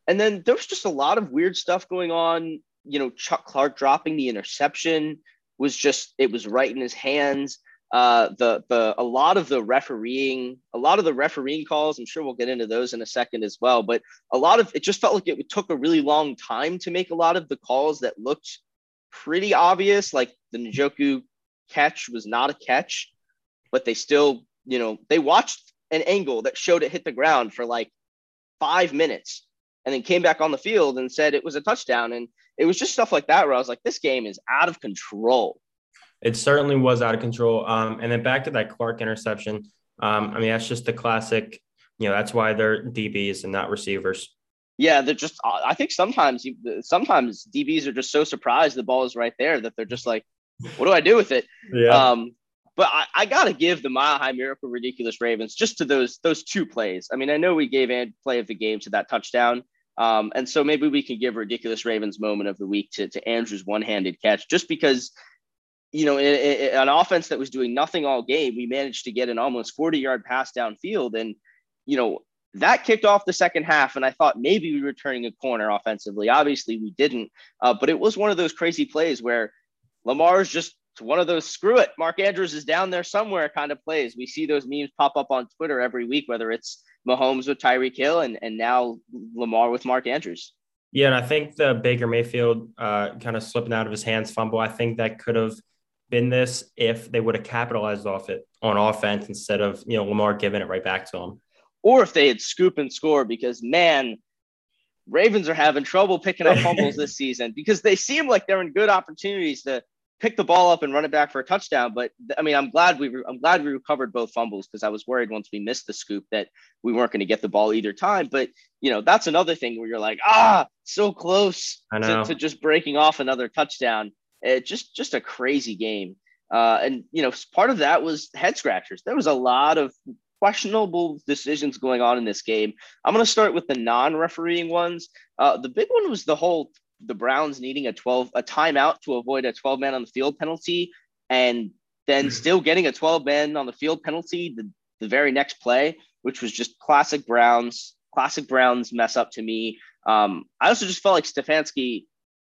And 0.07 0.19
then 0.19 0.43
there 0.45 0.53
was 0.53 0.67
just 0.67 0.85
a 0.85 0.89
lot 0.89 1.17
of 1.17 1.31
weird 1.31 1.55
stuff 1.55 1.87
going 1.87 2.11
on. 2.11 2.61
You 2.85 2.99
know, 2.99 3.09
Chuck 3.09 3.45
Clark 3.45 3.75
dropping 3.75 4.17
the 4.17 4.29
interception 4.29 5.19
was 5.57 5.75
just, 5.75 6.13
it 6.19 6.31
was 6.31 6.45
right 6.45 6.69
in 6.69 6.81
his 6.81 6.93
hands 6.93 7.59
uh, 7.93 8.29
the 8.39 8.63
the 8.69 8.95
a 8.97 9.03
lot 9.03 9.37
of 9.37 9.47
the 9.47 9.63
refereeing, 9.63 10.57
a 10.73 10.79
lot 10.79 10.97
of 10.97 11.05
the 11.05 11.13
refereeing 11.13 11.63
calls. 11.63 11.99
I'm 11.99 12.07
sure 12.07 12.23
we'll 12.23 12.33
get 12.33 12.49
into 12.49 12.65
those 12.65 12.93
in 12.93 13.03
a 13.03 13.05
second 13.05 13.43
as 13.43 13.59
well. 13.61 13.83
But 13.83 14.01
a 14.31 14.37
lot 14.37 14.59
of 14.59 14.71
it 14.73 14.81
just 14.81 14.99
felt 14.99 15.13
like 15.13 15.27
it 15.27 15.47
took 15.47 15.69
a 15.69 15.77
really 15.77 16.01
long 16.01 16.35
time 16.35 16.79
to 16.79 16.91
make 16.91 17.11
a 17.11 17.15
lot 17.15 17.37
of 17.37 17.47
the 17.47 17.55
calls 17.55 17.99
that 17.99 18.17
looked 18.17 18.57
pretty 19.11 19.53
obvious. 19.53 20.11
Like 20.11 20.33
the 20.51 20.57
Njoku 20.57 21.21
catch 21.69 22.09
was 22.09 22.25
not 22.25 22.49
a 22.49 22.55
catch, 22.55 23.13
but 23.71 23.85
they 23.85 23.93
still, 23.93 24.43
you 24.65 24.79
know, 24.79 24.97
they 25.07 25.19
watched 25.19 25.71
an 25.91 26.01
angle 26.01 26.41
that 26.41 26.57
showed 26.57 26.81
it 26.81 26.91
hit 26.91 27.05
the 27.05 27.11
ground 27.11 27.53
for 27.53 27.63
like 27.63 27.91
five 28.59 28.91
minutes 28.91 29.45
and 29.85 29.93
then 29.93 30.01
came 30.01 30.23
back 30.23 30.41
on 30.41 30.49
the 30.49 30.57
field 30.57 30.97
and 30.97 31.11
said 31.11 31.35
it 31.35 31.45
was 31.45 31.53
a 31.53 31.61
touchdown. 31.61 32.11
And 32.11 32.27
it 32.57 32.65
was 32.65 32.79
just 32.79 32.93
stuff 32.93 33.11
like 33.11 33.27
that 33.27 33.45
where 33.45 33.53
I 33.53 33.59
was 33.59 33.69
like, 33.69 33.83
this 33.83 33.99
game 33.99 34.25
is 34.25 34.39
out 34.49 34.67
of 34.67 34.81
control 34.81 35.59
it 36.23 36.37
certainly 36.37 36.75
was 36.75 37.01
out 37.01 37.13
of 37.13 37.21
control. 37.21 37.65
Um, 37.67 37.99
and 38.01 38.11
then 38.11 38.23
back 38.23 38.45
to 38.45 38.51
that 38.51 38.69
Clark 38.69 39.01
interception. 39.01 39.63
Um, 40.01 40.31
I 40.31 40.39
mean, 40.39 40.49
that's 40.49 40.67
just 40.67 40.85
the 40.85 40.93
classic. 40.93 41.61
You 41.99 42.09
know, 42.09 42.15
that's 42.15 42.33
why 42.33 42.53
they're 42.53 42.83
DBs 42.83 43.43
and 43.43 43.51
not 43.51 43.69
receivers. 43.69 44.33
Yeah, 44.77 45.01
they're 45.01 45.13
just. 45.13 45.39
I 45.43 45.75
think 45.75 45.91
sometimes, 45.91 46.47
sometimes 46.81 47.45
DBs 47.53 47.85
are 47.85 47.91
just 47.91 48.09
so 48.09 48.23
surprised 48.23 48.75
the 48.75 48.83
ball 48.83 49.03
is 49.03 49.15
right 49.15 49.33
there 49.37 49.61
that 49.61 49.73
they're 49.75 49.85
just 49.85 50.07
like, 50.07 50.25
"What 50.77 50.85
do 50.85 50.91
I 50.91 51.01
do 51.01 51.15
with 51.15 51.31
it?" 51.31 51.45
Yeah. 51.71 51.89
Um, 51.89 52.31
but 52.75 52.89
I, 52.91 53.05
I 53.13 53.25
got 53.27 53.43
to 53.43 53.53
give 53.53 53.83
the 53.83 53.89
Mile 53.89 54.17
High 54.17 54.31
Miracle 54.31 54.69
Ridiculous 54.69 55.21
Ravens 55.21 55.53
just 55.53 55.77
to 55.77 55.85
those 55.85 56.17
those 56.23 56.43
two 56.43 56.65
plays. 56.65 57.09
I 57.13 57.17
mean, 57.17 57.29
I 57.29 57.37
know 57.37 57.53
we 57.53 57.67
gave 57.67 57.91
and 57.91 58.13
play 58.23 58.39
of 58.39 58.47
the 58.47 58.55
game 58.55 58.79
to 58.79 58.89
that 58.91 59.09
touchdown, 59.09 59.63
um, 59.99 60.31
and 60.33 60.49
so 60.49 60.63
maybe 60.63 60.87
we 60.87 61.03
can 61.03 61.19
give 61.19 61.35
Ridiculous 61.35 61.85
Ravens 61.85 62.19
moment 62.19 62.49
of 62.49 62.57
the 62.57 62.65
week 62.65 62.89
to 62.93 63.07
to 63.09 63.29
Andrews' 63.29 63.65
one 63.65 63.83
handed 63.83 64.19
catch, 64.23 64.49
just 64.49 64.67
because 64.67 65.11
you 65.93 66.05
know, 66.05 66.17
in, 66.17 66.25
in, 66.25 66.75
an 66.75 66.89
offense 66.89 67.27
that 67.29 67.39
was 67.39 67.51
doing 67.51 67.73
nothing 67.73 68.03
all 68.03 68.23
game, 68.23 68.55
we 68.57 68.65
managed 68.65 69.05
to 69.05 69.11
get 69.11 69.29
an 69.29 69.37
almost 69.37 69.75
40 69.75 69.99
yard 69.99 70.25
pass 70.25 70.51
downfield. 70.51 71.17
And, 71.17 71.35
you 71.85 71.95
know, 71.95 72.19
that 72.55 72.83
kicked 72.83 73.05
off 73.05 73.25
the 73.25 73.31
second 73.33 73.63
half. 73.63 73.95
And 73.95 74.03
I 74.03 74.09
thought 74.09 74.39
maybe 74.39 74.73
we 74.73 74.81
were 74.81 74.93
turning 74.93 75.27
a 75.27 75.31
corner 75.31 75.69
offensively. 75.69 76.29
Obviously, 76.29 76.79
we 76.79 76.91
didn't. 76.97 77.31
Uh, 77.61 77.75
but 77.79 77.89
it 77.89 77.99
was 77.99 78.17
one 78.17 78.31
of 78.31 78.37
those 78.37 78.53
crazy 78.53 78.85
plays 78.85 79.21
where 79.21 79.53
Lamar's 80.03 80.49
just 80.49 80.75
one 80.99 81.19
of 81.19 81.27
those 81.27 81.45
screw 81.45 81.77
it. 81.77 81.91
Mark 81.97 82.19
Andrews 82.19 82.55
is 82.55 82.65
down 82.65 82.89
there 82.89 83.03
somewhere 83.03 83.49
kind 83.49 83.71
of 83.71 83.83
plays. 83.83 84.15
We 84.17 84.25
see 84.25 84.47
those 84.47 84.65
memes 84.67 84.91
pop 84.97 85.13
up 85.15 85.27
on 85.29 85.47
Twitter 85.57 85.79
every 85.79 86.05
week, 86.05 86.25
whether 86.27 86.51
it's 86.51 86.83
Mahomes 87.07 87.47
with 87.47 87.59
Tyreek 87.59 87.95
Hill 87.95 88.21
and, 88.21 88.39
and 88.41 88.57
now 88.57 88.97
Lamar 89.35 89.69
with 89.69 89.85
Mark 89.85 90.07
Andrews. 90.07 90.53
Yeah, 90.91 91.07
and 91.07 91.15
I 91.15 91.21
think 91.21 91.55
the 91.55 91.73
Baker 91.75 92.05
Mayfield 92.05 92.69
uh, 92.77 93.15
kind 93.19 93.35
of 93.35 93.41
slipping 93.41 93.73
out 93.73 93.87
of 93.87 93.91
his 93.91 94.03
hands 94.03 94.31
fumble, 94.31 94.59
I 94.59 94.67
think 94.67 94.97
that 94.97 95.19
could 95.19 95.35
have– 95.35 95.53
been 96.09 96.29
this 96.29 96.65
if 96.77 97.11
they 97.11 97.19
would 97.19 97.35
have 97.35 97.43
capitalized 97.43 98.05
off 98.05 98.29
it 98.29 98.47
on 98.61 98.77
offense 98.77 99.27
instead 99.27 99.61
of 99.61 99.83
you 99.87 99.97
know 99.97 100.05
Lamar 100.05 100.33
giving 100.33 100.61
it 100.61 100.67
right 100.67 100.83
back 100.83 101.09
to 101.11 101.17
them. 101.17 101.41
Or 101.81 102.01
if 102.01 102.13
they 102.13 102.27
had 102.27 102.39
scoop 102.39 102.77
and 102.77 102.91
score, 102.91 103.25
because 103.25 103.61
man, 103.61 104.17
Ravens 105.09 105.49
are 105.49 105.53
having 105.53 105.83
trouble 105.83 106.19
picking 106.19 106.47
up 106.47 106.57
fumbles 106.59 106.95
this 106.95 107.15
season 107.17 107.53
because 107.55 107.81
they 107.81 107.95
seem 107.95 108.27
like 108.27 108.47
they're 108.47 108.61
in 108.61 108.71
good 108.71 108.89
opportunities 108.89 109.63
to 109.63 109.83
pick 110.23 110.37
the 110.37 110.43
ball 110.43 110.71
up 110.71 110.83
and 110.83 110.93
run 110.93 111.03
it 111.03 111.11
back 111.11 111.33
for 111.33 111.41
a 111.41 111.43
touchdown. 111.43 111.93
But 111.93 112.11
I 112.37 112.41
mean, 112.41 112.55
I'm 112.55 112.69
glad 112.69 112.97
we 112.97 113.09
re- 113.09 113.25
I'm 113.27 113.39
glad 113.39 113.63
we 113.63 113.71
recovered 113.71 114.13
both 114.13 114.31
fumbles 114.31 114.67
because 114.67 114.81
I 114.81 114.89
was 114.89 115.05
worried 115.05 115.29
once 115.29 115.49
we 115.51 115.59
missed 115.59 115.85
the 115.85 115.93
scoop 115.93 116.23
that 116.31 116.47
we 116.81 116.93
weren't 116.93 117.11
going 117.11 117.19
to 117.19 117.25
get 117.25 117.41
the 117.41 117.49
ball 117.49 117.73
either 117.73 117.91
time. 117.91 118.29
But 118.31 118.49
you 118.79 118.89
know, 118.89 119.01
that's 119.01 119.27
another 119.27 119.53
thing 119.53 119.77
where 119.77 119.87
you're 119.87 119.99
like, 119.99 120.19
ah, 120.25 120.67
so 120.85 121.11
close 121.11 121.83
to, 121.93 122.23
to, 122.25 122.35
just 122.35 122.61
breaking 122.61 122.95
off 122.95 123.19
another 123.19 123.49
touchdown. 123.49 124.13
It 124.43 124.65
just 124.65 124.95
just 124.95 125.13
a 125.13 125.21
crazy 125.21 125.75
game. 125.75 126.15
Uh, 126.53 126.79
and 126.83 127.03
you 127.11 127.23
know, 127.23 127.31
part 127.53 127.69
of 127.69 127.79
that 127.79 128.03
was 128.03 128.29
head 128.35 128.57
scratchers. 128.57 129.01
There 129.03 129.15
was 129.15 129.27
a 129.27 129.33
lot 129.33 129.77
of 129.77 129.93
questionable 130.39 131.21
decisions 131.25 131.77
going 131.77 132.01
on 132.01 132.17
in 132.17 132.25
this 132.25 132.41
game. 132.41 132.73
I'm 133.05 133.13
going 133.13 133.25
to 133.25 133.31
start 133.31 133.53
with 133.53 133.65
the 133.65 133.75
non-refereeing 133.75 134.69
ones. 134.69 135.07
Uh, 135.39 135.55
the 135.55 135.69
big 135.69 135.87
one 135.89 136.09
was 136.09 136.25
the 136.25 136.35
whole 136.35 136.69
the 137.05 137.15
Browns 137.15 137.59
needing 137.59 137.87
a 137.87 137.93
12 137.93 138.31
a 138.35 138.43
timeout 138.43 138.99
to 139.01 139.15
avoid 139.15 139.45
a 139.45 139.53
12 139.53 139.79
man 139.79 139.93
on 139.93 140.01
the 140.01 140.11
field 140.11 140.37
penalty, 140.37 140.91
and 141.29 141.71
then 142.07 142.25
mm-hmm. 142.25 142.31
still 142.31 142.61
getting 142.61 142.87
a 142.87 142.91
12 142.91 143.25
man 143.25 143.57
on 143.57 143.65
the 143.65 143.73
field 143.73 144.03
penalty 144.03 144.53
the, 144.55 144.69
the 144.99 145.07
very 145.07 145.31
next 145.31 145.61
play, 145.61 145.97
which 146.21 146.41
was 146.41 146.51
just 146.51 146.77
classic 146.77 147.25
Browns, 147.25 147.95
classic 148.13 148.47
Browns 148.47 148.93
mess 148.93 149.17
up 149.17 149.31
to 149.31 149.41
me. 149.41 149.79
Um, 150.05 150.43
I 150.59 150.69
also 150.69 150.85
just 150.85 151.01
felt 151.01 151.15
like 151.15 151.23
Stefanski 151.23 152.05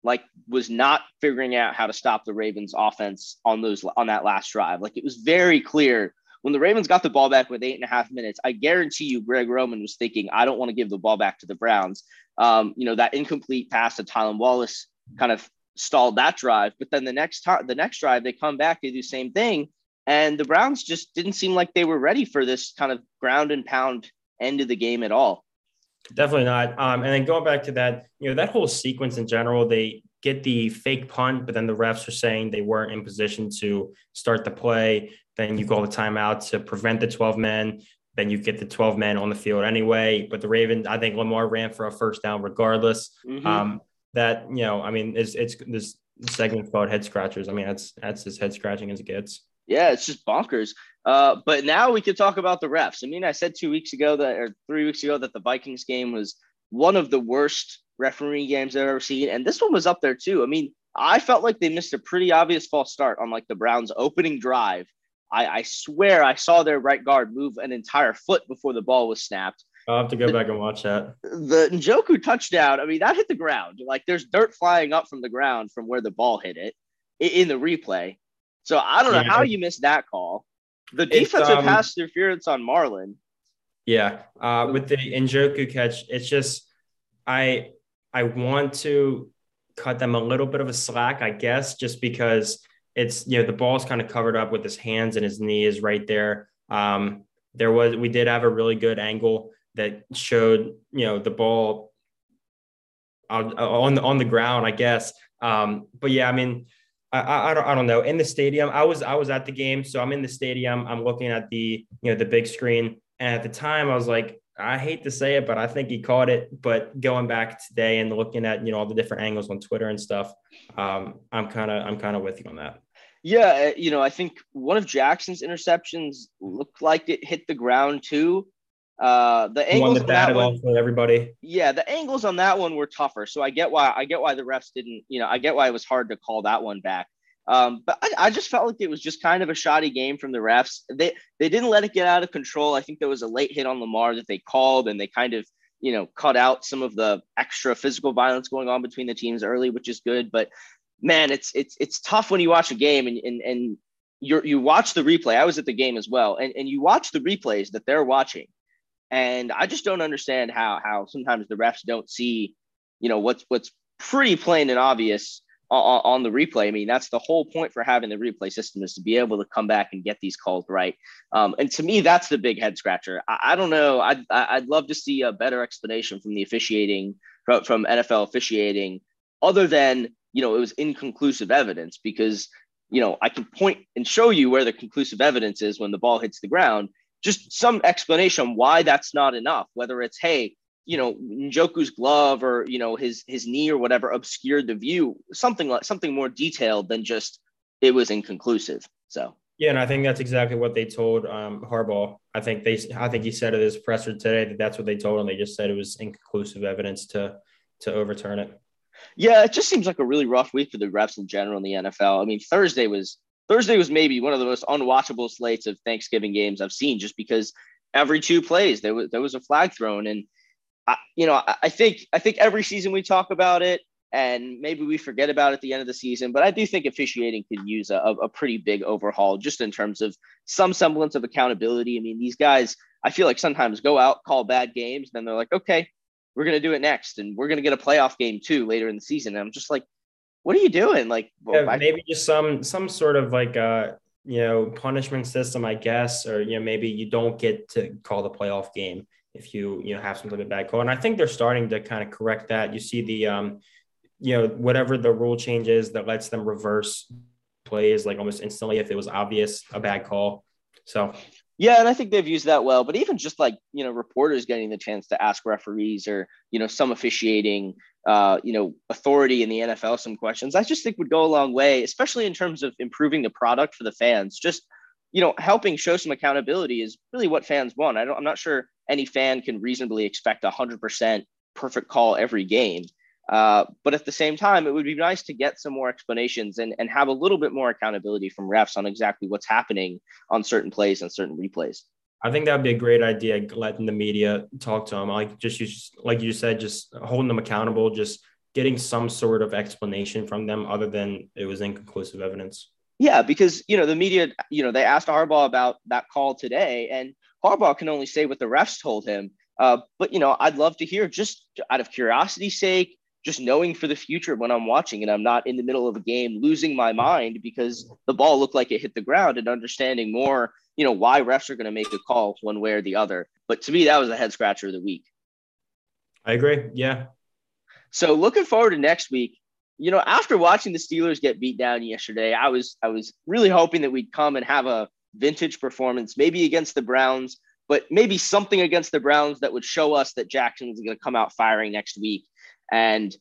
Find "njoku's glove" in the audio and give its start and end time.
191.14-192.44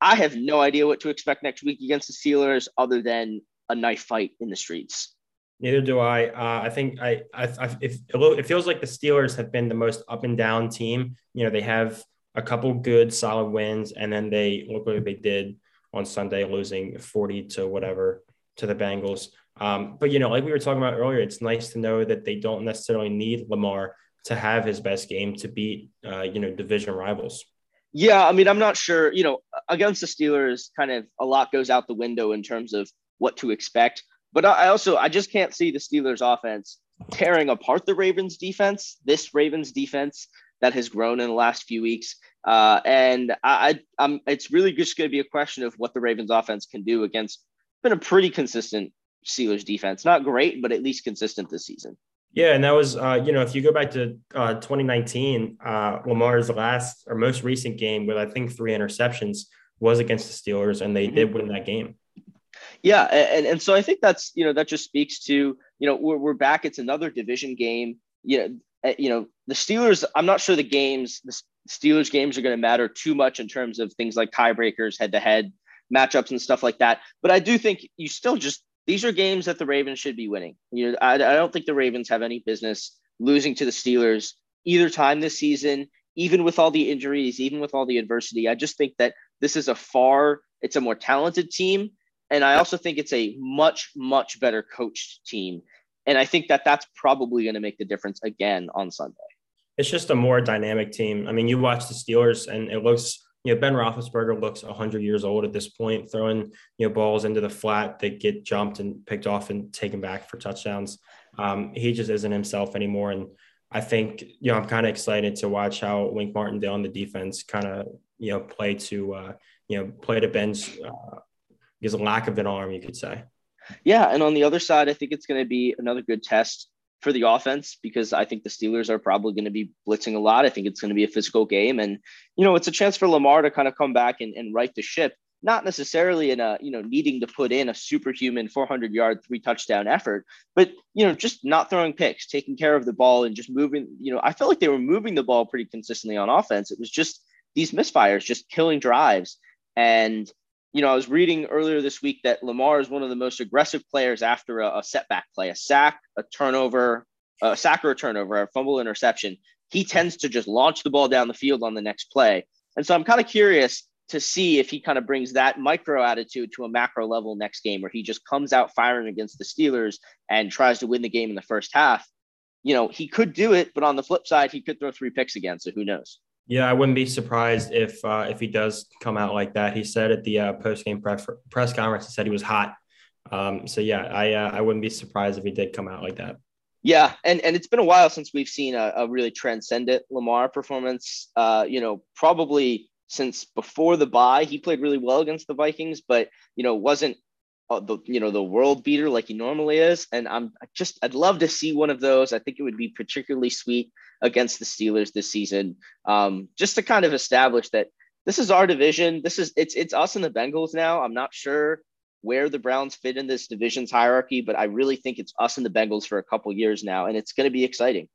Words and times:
I 0.00 0.14
have 0.14 0.36
no 0.36 0.60
idea 0.60 0.86
what 0.86 1.00
to 1.00 1.08
expect 1.08 1.42
next 1.42 1.62
week 1.62 1.80
against 1.80 2.08
the 2.08 2.14
Steelers, 2.14 2.68
other 2.76 3.02
than 3.02 3.40
a 3.68 3.74
knife 3.74 4.02
fight 4.02 4.32
in 4.40 4.48
the 4.48 4.56
streets. 4.56 5.14
Neither 5.60 5.80
do 5.80 5.98
I. 5.98 6.26
Uh, 6.28 6.62
I 6.64 6.70
think 6.70 7.00
I, 7.00 7.22
I, 7.34 7.44
I 7.44 7.76
if, 7.80 7.98
it 8.08 8.46
feels 8.46 8.66
like 8.66 8.80
the 8.80 8.86
Steelers 8.86 9.36
have 9.36 9.50
been 9.50 9.68
the 9.68 9.74
most 9.74 10.02
up 10.08 10.24
and 10.24 10.38
down 10.38 10.68
team. 10.68 11.16
You 11.34 11.44
know, 11.44 11.50
they 11.50 11.62
have 11.62 12.02
a 12.34 12.42
couple 12.42 12.72
good 12.74 13.12
solid 13.12 13.50
wins, 13.50 13.92
and 13.92 14.12
then 14.12 14.30
they 14.30 14.66
look 14.70 14.86
like 14.86 15.04
they 15.04 15.14
did 15.14 15.56
on 15.92 16.04
Sunday, 16.04 16.44
losing 16.44 16.98
40 16.98 17.44
to 17.48 17.66
whatever 17.66 18.22
to 18.58 18.66
the 18.66 18.74
Bengals. 18.74 19.28
Um, 19.60 19.96
but, 19.98 20.10
you 20.10 20.18
know, 20.18 20.30
like 20.30 20.44
we 20.44 20.52
were 20.52 20.58
talking 20.58 20.80
about 20.80 20.94
earlier, 20.94 21.20
it's 21.20 21.42
nice 21.42 21.70
to 21.72 21.78
know 21.78 22.04
that 22.04 22.24
they 22.24 22.36
don't 22.36 22.64
necessarily 22.64 23.08
need 23.08 23.48
Lamar 23.48 23.96
to 24.24 24.36
have 24.36 24.64
his 24.64 24.80
best 24.80 25.08
game 25.08 25.34
to 25.36 25.48
beat, 25.48 25.90
uh, 26.06 26.22
you 26.22 26.38
know, 26.38 26.54
division 26.54 26.94
rivals. 26.94 27.44
Yeah, 27.92 28.26
I 28.26 28.32
mean, 28.32 28.48
I'm 28.48 28.58
not 28.58 28.76
sure, 28.76 29.12
you 29.12 29.24
know, 29.24 29.38
against 29.68 30.00
the 30.00 30.06
Steelers, 30.06 30.70
kind 30.78 30.90
of 30.90 31.06
a 31.18 31.24
lot 31.24 31.52
goes 31.52 31.70
out 31.70 31.86
the 31.86 31.94
window 31.94 32.32
in 32.32 32.42
terms 32.42 32.74
of 32.74 32.90
what 33.18 33.38
to 33.38 33.50
expect. 33.50 34.02
But 34.32 34.44
I 34.44 34.68
also, 34.68 34.96
I 34.96 35.08
just 35.08 35.32
can't 35.32 35.54
see 35.54 35.70
the 35.70 35.78
Steelers 35.78 36.20
offense 36.20 36.78
tearing 37.10 37.48
apart 37.48 37.86
the 37.86 37.94
Ravens 37.94 38.36
defense, 38.36 38.98
this 39.04 39.32
Ravens 39.34 39.72
defense 39.72 40.28
that 40.60 40.74
has 40.74 40.88
grown 40.88 41.20
in 41.20 41.28
the 41.28 41.34
last 41.34 41.64
few 41.64 41.82
weeks. 41.82 42.16
Uh, 42.44 42.80
and 42.84 43.32
I, 43.42 43.80
I, 43.98 44.04
am 44.04 44.20
it's 44.26 44.50
really 44.50 44.72
just 44.72 44.96
going 44.96 45.08
to 45.08 45.12
be 45.12 45.20
a 45.20 45.24
question 45.24 45.64
of 45.64 45.74
what 45.74 45.94
the 45.94 46.00
Ravens 46.00 46.30
offense 46.30 46.66
can 46.66 46.82
do 46.82 47.04
against 47.04 47.42
been 47.82 47.92
a 47.92 47.96
pretty 47.96 48.30
consistent 48.30 48.92
Steelers 49.24 49.64
defense. 49.64 50.04
Not 50.04 50.24
great, 50.24 50.60
but 50.62 50.72
at 50.72 50.82
least 50.82 51.04
consistent 51.04 51.50
this 51.50 51.66
season. 51.66 51.96
Yeah, 52.32 52.54
and 52.54 52.62
that 52.62 52.72
was 52.72 52.96
uh, 52.96 53.22
you 53.24 53.32
know 53.32 53.42
if 53.42 53.54
you 53.54 53.62
go 53.62 53.72
back 53.72 53.90
to 53.92 54.18
uh, 54.34 54.54
2019, 54.54 55.58
uh, 55.64 56.00
Lamar's 56.06 56.50
last 56.50 57.04
or 57.06 57.16
most 57.16 57.42
recent 57.42 57.78
game 57.78 58.06
with 58.06 58.16
I 58.16 58.26
think 58.26 58.54
three 58.54 58.72
interceptions 58.72 59.46
was 59.80 59.98
against 59.98 60.28
the 60.28 60.52
Steelers, 60.52 60.80
and 60.80 60.94
they 60.94 61.06
mm-hmm. 61.06 61.16
did 61.16 61.34
win 61.34 61.48
that 61.48 61.66
game. 61.66 61.96
Yeah, 62.82 63.04
and 63.04 63.46
and 63.46 63.62
so 63.62 63.74
I 63.74 63.82
think 63.82 64.00
that's 64.00 64.32
you 64.34 64.44
know 64.44 64.52
that 64.52 64.68
just 64.68 64.84
speaks 64.84 65.24
to 65.24 65.34
you 65.78 65.88
know 65.88 65.96
we're 65.96 66.16
we're 66.16 66.34
back. 66.34 66.64
It's 66.64 66.78
another 66.78 67.10
division 67.10 67.54
game. 67.54 67.96
You 68.22 68.38
know, 68.38 68.58
uh, 68.90 68.94
you 68.98 69.08
know 69.08 69.26
the 69.46 69.54
Steelers. 69.54 70.04
I'm 70.14 70.26
not 70.26 70.40
sure 70.40 70.54
the 70.54 70.62
games 70.62 71.20
the 71.24 71.40
Steelers 71.68 72.10
games 72.10 72.38
are 72.38 72.42
going 72.42 72.56
to 72.56 72.60
matter 72.60 72.88
too 72.88 73.14
much 73.14 73.40
in 73.40 73.48
terms 73.48 73.78
of 73.78 73.92
things 73.94 74.16
like 74.16 74.30
tiebreakers, 74.30 74.98
head 74.98 75.12
to 75.12 75.18
head 75.18 75.52
matchups, 75.94 76.30
and 76.30 76.40
stuff 76.40 76.62
like 76.62 76.78
that. 76.78 77.00
But 77.22 77.30
I 77.30 77.38
do 77.38 77.58
think 77.58 77.88
you 77.96 78.08
still 78.08 78.36
just 78.36 78.62
these 78.88 79.04
are 79.04 79.12
games 79.12 79.44
that 79.44 79.58
the 79.58 79.66
Ravens 79.66 79.98
should 79.98 80.16
be 80.16 80.28
winning. 80.28 80.56
You 80.72 80.92
know, 80.92 80.98
I, 81.02 81.14
I 81.14 81.18
don't 81.18 81.52
think 81.52 81.66
the 81.66 81.74
Ravens 81.74 82.08
have 82.08 82.22
any 82.22 82.42
business 82.44 82.98
losing 83.20 83.54
to 83.56 83.66
the 83.66 83.70
Steelers 83.70 84.32
either 84.64 84.88
time 84.88 85.20
this 85.20 85.38
season, 85.38 85.88
even 86.16 86.42
with 86.42 86.58
all 86.58 86.70
the 86.70 86.90
injuries, 86.90 87.38
even 87.38 87.60
with 87.60 87.74
all 87.74 87.84
the 87.84 87.98
adversity. 87.98 88.48
I 88.48 88.54
just 88.54 88.78
think 88.78 88.94
that 88.98 89.12
this 89.42 89.56
is 89.56 89.68
a 89.68 89.74
far, 89.74 90.40
it's 90.62 90.76
a 90.76 90.80
more 90.80 90.94
talented 90.94 91.50
team. 91.50 91.90
And 92.30 92.42
I 92.42 92.56
also 92.56 92.78
think 92.78 92.96
it's 92.96 93.12
a 93.12 93.36
much, 93.38 93.90
much 93.94 94.40
better 94.40 94.62
coached 94.62 95.20
team. 95.26 95.60
And 96.06 96.16
I 96.16 96.24
think 96.24 96.48
that 96.48 96.64
that's 96.64 96.86
probably 96.96 97.44
going 97.44 97.54
to 97.54 97.60
make 97.60 97.76
the 97.76 97.84
difference 97.84 98.20
again 98.22 98.70
on 98.74 98.90
Sunday. 98.90 99.16
It's 99.76 99.90
just 99.90 100.08
a 100.08 100.14
more 100.14 100.40
dynamic 100.40 100.92
team. 100.92 101.28
I 101.28 101.32
mean, 101.32 101.46
you 101.46 101.58
watch 101.58 101.88
the 101.88 101.94
Steelers 101.94 102.48
and 102.48 102.70
it 102.70 102.82
looks 102.82 103.22
you 103.44 103.54
know, 103.54 103.60
Ben 103.60 103.74
Roethlisberger 103.74 104.40
looks 104.40 104.62
100 104.62 105.02
years 105.02 105.24
old 105.24 105.44
at 105.44 105.52
this 105.52 105.68
point, 105.68 106.10
throwing 106.10 106.52
you 106.76 106.88
know 106.88 106.92
balls 106.92 107.24
into 107.24 107.40
the 107.40 107.50
flat 107.50 107.98
that 108.00 108.20
get 108.20 108.44
jumped 108.44 108.80
and 108.80 109.04
picked 109.06 109.26
off 109.26 109.50
and 109.50 109.72
taken 109.72 110.00
back 110.00 110.28
for 110.28 110.38
touchdowns. 110.38 110.98
Um, 111.38 111.72
he 111.74 111.92
just 111.92 112.10
isn't 112.10 112.32
himself 112.32 112.74
anymore, 112.74 113.12
and 113.12 113.28
I 113.70 113.80
think 113.80 114.22
you 114.22 114.52
know 114.52 114.58
I'm 114.58 114.66
kind 114.66 114.86
of 114.86 114.90
excited 114.90 115.36
to 115.36 115.48
watch 115.48 115.80
how 115.80 116.08
Wink 116.08 116.34
Martindale 116.34 116.74
on 116.74 116.82
the 116.82 116.88
defense 116.88 117.42
kind 117.42 117.66
of 117.66 117.86
you 118.18 118.32
know 118.32 118.40
play 118.40 118.74
to 118.74 119.14
uh, 119.14 119.32
you 119.68 119.78
know 119.78 119.92
play 120.02 120.20
to 120.20 120.28
Ben's 120.28 120.68
uh, 120.84 121.18
his 121.80 121.94
lack 121.94 122.28
of 122.28 122.38
an 122.38 122.46
arm, 122.46 122.72
you 122.72 122.80
could 122.80 122.96
say. 122.96 123.22
Yeah, 123.84 124.06
and 124.06 124.22
on 124.22 124.34
the 124.34 124.44
other 124.44 124.58
side, 124.58 124.88
I 124.88 124.94
think 124.94 125.12
it's 125.12 125.26
going 125.26 125.42
to 125.42 125.48
be 125.48 125.74
another 125.78 126.02
good 126.02 126.22
test 126.22 126.68
for 127.00 127.12
the 127.12 127.22
offense 127.22 127.78
because 127.82 128.12
I 128.12 128.24
think 128.24 128.42
the 128.42 128.50
Steelers 128.50 128.90
are 128.90 128.98
probably 128.98 129.34
going 129.34 129.44
to 129.44 129.50
be 129.50 129.70
blitzing 129.86 130.16
a 130.16 130.18
lot. 130.18 130.44
I 130.44 130.50
think 130.50 130.66
it's 130.66 130.80
going 130.80 130.90
to 130.90 130.94
be 130.94 131.04
a 131.04 131.08
physical 131.08 131.46
game. 131.46 131.78
And, 131.78 131.98
you 132.36 132.44
know, 132.44 132.56
it's 132.56 132.68
a 132.68 132.72
chance 132.72 132.96
for 132.96 133.08
Lamar 133.08 133.42
to 133.42 133.50
kind 133.50 133.68
of 133.68 133.76
come 133.76 133.92
back 133.92 134.20
and, 134.20 134.34
and 134.34 134.54
right 134.54 134.74
the 134.74 134.82
ship, 134.82 135.14
not 135.42 135.64
necessarily 135.64 136.32
in 136.32 136.40
a, 136.40 136.58
you 136.60 136.72
know, 136.72 136.82
needing 136.82 137.20
to 137.20 137.26
put 137.28 137.52
in 137.52 137.68
a 137.68 137.74
superhuman 137.74 138.48
400 138.48 138.92
yard, 138.92 139.20
three 139.24 139.38
touchdown 139.38 139.86
effort, 139.86 140.26
but, 140.56 140.72
you 140.94 141.06
know, 141.06 141.14
just 141.14 141.44
not 141.44 141.70
throwing 141.70 141.92
picks, 141.92 142.26
taking 142.26 142.56
care 142.56 142.74
of 142.74 142.84
the 142.84 142.92
ball 142.92 143.24
and 143.24 143.36
just 143.36 143.50
moving, 143.50 143.86
you 144.00 144.12
know, 144.12 144.20
I 144.22 144.32
felt 144.32 144.48
like 144.48 144.60
they 144.60 144.68
were 144.68 144.78
moving 144.78 145.14
the 145.14 145.22
ball 145.22 145.46
pretty 145.46 145.66
consistently 145.66 146.16
on 146.16 146.28
offense. 146.28 146.72
It 146.72 146.80
was 146.80 146.90
just 146.90 147.22
these 147.54 147.70
misfires, 147.70 148.24
just 148.24 148.50
killing 148.50 148.80
drives. 148.80 149.38
And, 149.76 150.30
you 150.72 150.82
know, 150.82 150.88
I 150.88 150.94
was 150.94 151.08
reading 151.08 151.46
earlier 151.46 151.80
this 151.80 152.02
week 152.02 152.20
that 152.24 152.42
Lamar 152.42 152.80
is 152.80 152.90
one 152.90 153.02
of 153.02 153.08
the 153.08 153.16
most 153.16 153.40
aggressive 153.40 153.82
players 153.90 154.22
after 154.22 154.60
a, 154.60 154.78
a 154.78 154.82
setback 154.82 155.24
play, 155.34 155.48
a 155.48 155.56
sack, 155.56 156.00
a 156.16 156.22
turnover, 156.22 157.06
a 157.42 157.56
sack 157.56 157.84
or 157.84 157.90
a 157.90 157.96
turnover, 157.96 158.42
a 158.42 158.48
fumble 158.48 158.80
interception. 158.80 159.36
He 159.70 159.84
tends 159.84 160.18
to 160.18 160.28
just 160.28 160.48
launch 160.48 160.82
the 160.82 160.90
ball 160.90 161.08
down 161.08 161.28
the 161.28 161.34
field 161.34 161.62
on 161.62 161.74
the 161.74 161.82
next 161.82 162.06
play. 162.12 162.46
And 162.76 162.86
so 162.86 162.94
I'm 162.94 163.04
kind 163.04 163.20
of 163.20 163.26
curious 163.26 163.88
to 164.08 164.20
see 164.20 164.58
if 164.58 164.70
he 164.70 164.80
kind 164.80 164.98
of 164.98 165.06
brings 165.06 165.34
that 165.34 165.58
micro 165.58 166.02
attitude 166.02 166.50
to 166.56 166.64
a 166.64 166.68
macro 166.68 167.06
level 167.06 167.36
next 167.36 167.62
game 167.62 167.82
where 167.82 167.90
he 167.90 168.02
just 168.02 168.24
comes 168.24 168.52
out 168.52 168.74
firing 168.74 169.08
against 169.08 169.38
the 169.38 169.44
Steelers 169.44 169.96
and 170.30 170.50
tries 170.50 170.78
to 170.78 170.86
win 170.86 171.02
the 171.02 171.08
game 171.08 171.28
in 171.28 171.36
the 171.36 171.42
first 171.42 171.70
half. 171.74 172.06
You 172.62 172.74
know, 172.74 172.88
he 172.88 173.08
could 173.08 173.34
do 173.34 173.52
it, 173.52 173.72
but 173.74 173.84
on 173.84 173.96
the 173.96 174.02
flip 174.02 174.26
side, 174.26 174.50
he 174.50 174.62
could 174.62 174.80
throw 174.80 174.90
three 174.90 175.10
picks 175.10 175.36
again. 175.36 175.60
So 175.60 175.70
who 175.70 175.84
knows? 175.84 176.18
Yeah, 176.48 176.68
I 176.68 176.72
wouldn't 176.72 176.96
be 176.96 177.04
surprised 177.04 177.72
if 177.72 178.02
uh, 178.04 178.26
if 178.30 178.40
he 178.40 178.46
does 178.46 178.88
come 179.02 179.18
out 179.18 179.34
like 179.34 179.52
that. 179.52 179.76
He 179.76 179.84
said 179.84 180.10
at 180.10 180.24
the 180.24 180.40
uh, 180.40 180.52
post 180.54 180.84
game 180.84 181.02
press 181.02 181.26
press 181.50 181.74
conference, 181.74 182.06
he 182.06 182.12
said 182.12 182.24
he 182.24 182.32
was 182.32 182.42
hot. 182.42 182.74
Um, 183.30 183.66
so 183.68 183.82
yeah, 183.82 184.04
I 184.06 184.32
uh, 184.32 184.50
I 184.52 184.62
wouldn't 184.62 184.82
be 184.82 184.88
surprised 184.88 185.38
if 185.38 185.44
he 185.44 185.50
did 185.50 185.74
come 185.74 185.88
out 185.88 186.02
like 186.02 186.16
that. 186.16 186.36
Yeah, 186.82 187.12
and 187.22 187.42
and 187.42 187.54
it's 187.54 187.66
been 187.66 187.80
a 187.80 187.84
while 187.84 188.08
since 188.08 188.32
we've 188.32 188.48
seen 188.48 188.74
a, 188.74 188.92
a 188.96 189.08
really 189.08 189.30
transcendent 189.30 190.04
Lamar 190.10 190.48
performance. 190.48 191.30
Uh, 191.36 191.66
you 191.68 191.82
know, 191.82 192.02
probably 192.16 192.88
since 193.08 193.44
before 193.44 193.98
the 193.98 194.06
bye, 194.06 194.44
he 194.44 194.56
played 194.58 194.80
really 194.80 194.98
well 194.98 195.20
against 195.20 195.48
the 195.48 195.54
Vikings, 195.54 196.00
but 196.00 196.30
you 196.56 196.64
know 196.64 196.76
wasn't 196.76 197.18
uh, 197.70 197.80
the 197.80 197.98
you 198.04 198.20
know 198.20 198.30
the 198.30 198.42
world 198.42 198.84
beater 198.84 199.08
like 199.10 199.26
he 199.26 199.34
normally 199.34 199.78
is. 199.78 200.06
And 200.12 200.28
I'm 200.28 200.52
just 200.74 200.98
I'd 201.02 201.14
love 201.14 201.40
to 201.40 201.48
see 201.48 201.72
one 201.72 201.90
of 201.90 202.00
those. 202.00 202.32
I 202.32 202.38
think 202.38 202.58
it 202.58 202.62
would 202.62 202.76
be 202.76 202.88
particularly 202.88 203.50
sweet 203.50 203.92
against 204.22 204.58
the 204.58 204.64
Steelers 204.64 205.12
this 205.12 205.30
season, 205.30 205.76
um, 206.04 206.48
just 206.56 206.76
to 206.76 206.82
kind 206.82 207.04
of 207.04 207.14
establish 207.14 207.68
that 207.70 207.88
this 208.26 208.38
is 208.38 208.50
our 208.50 208.66
division. 208.66 209.22
This 209.22 209.38
is 209.38 209.52
it's 209.56 209.74
it's 209.74 209.94
us 209.94 210.16
and 210.16 210.24
the 210.24 210.30
Bengals 210.30 210.74
now. 210.74 211.02
I'm 211.02 211.14
not 211.14 211.34
sure 211.34 211.80
where 212.22 212.48
the 212.48 212.58
Browns 212.58 212.96
fit 212.96 213.16
in 213.16 213.26
this 213.26 213.46
division's 213.46 213.90
hierarchy, 213.90 214.40
but 214.40 214.58
I 214.58 214.64
really 214.64 214.96
think 214.96 215.18
it's 215.18 215.32
us 215.38 215.56
and 215.56 215.64
the 215.64 215.70
Bengals 215.70 216.06
for 216.06 216.18
a 216.18 216.22
couple 216.24 216.52
years 216.52 216.82
now, 216.82 217.06
and 217.06 217.16
it's 217.16 217.32
going 217.32 217.46
to 217.46 217.50
be 217.50 217.64
exciting. 217.64 218.08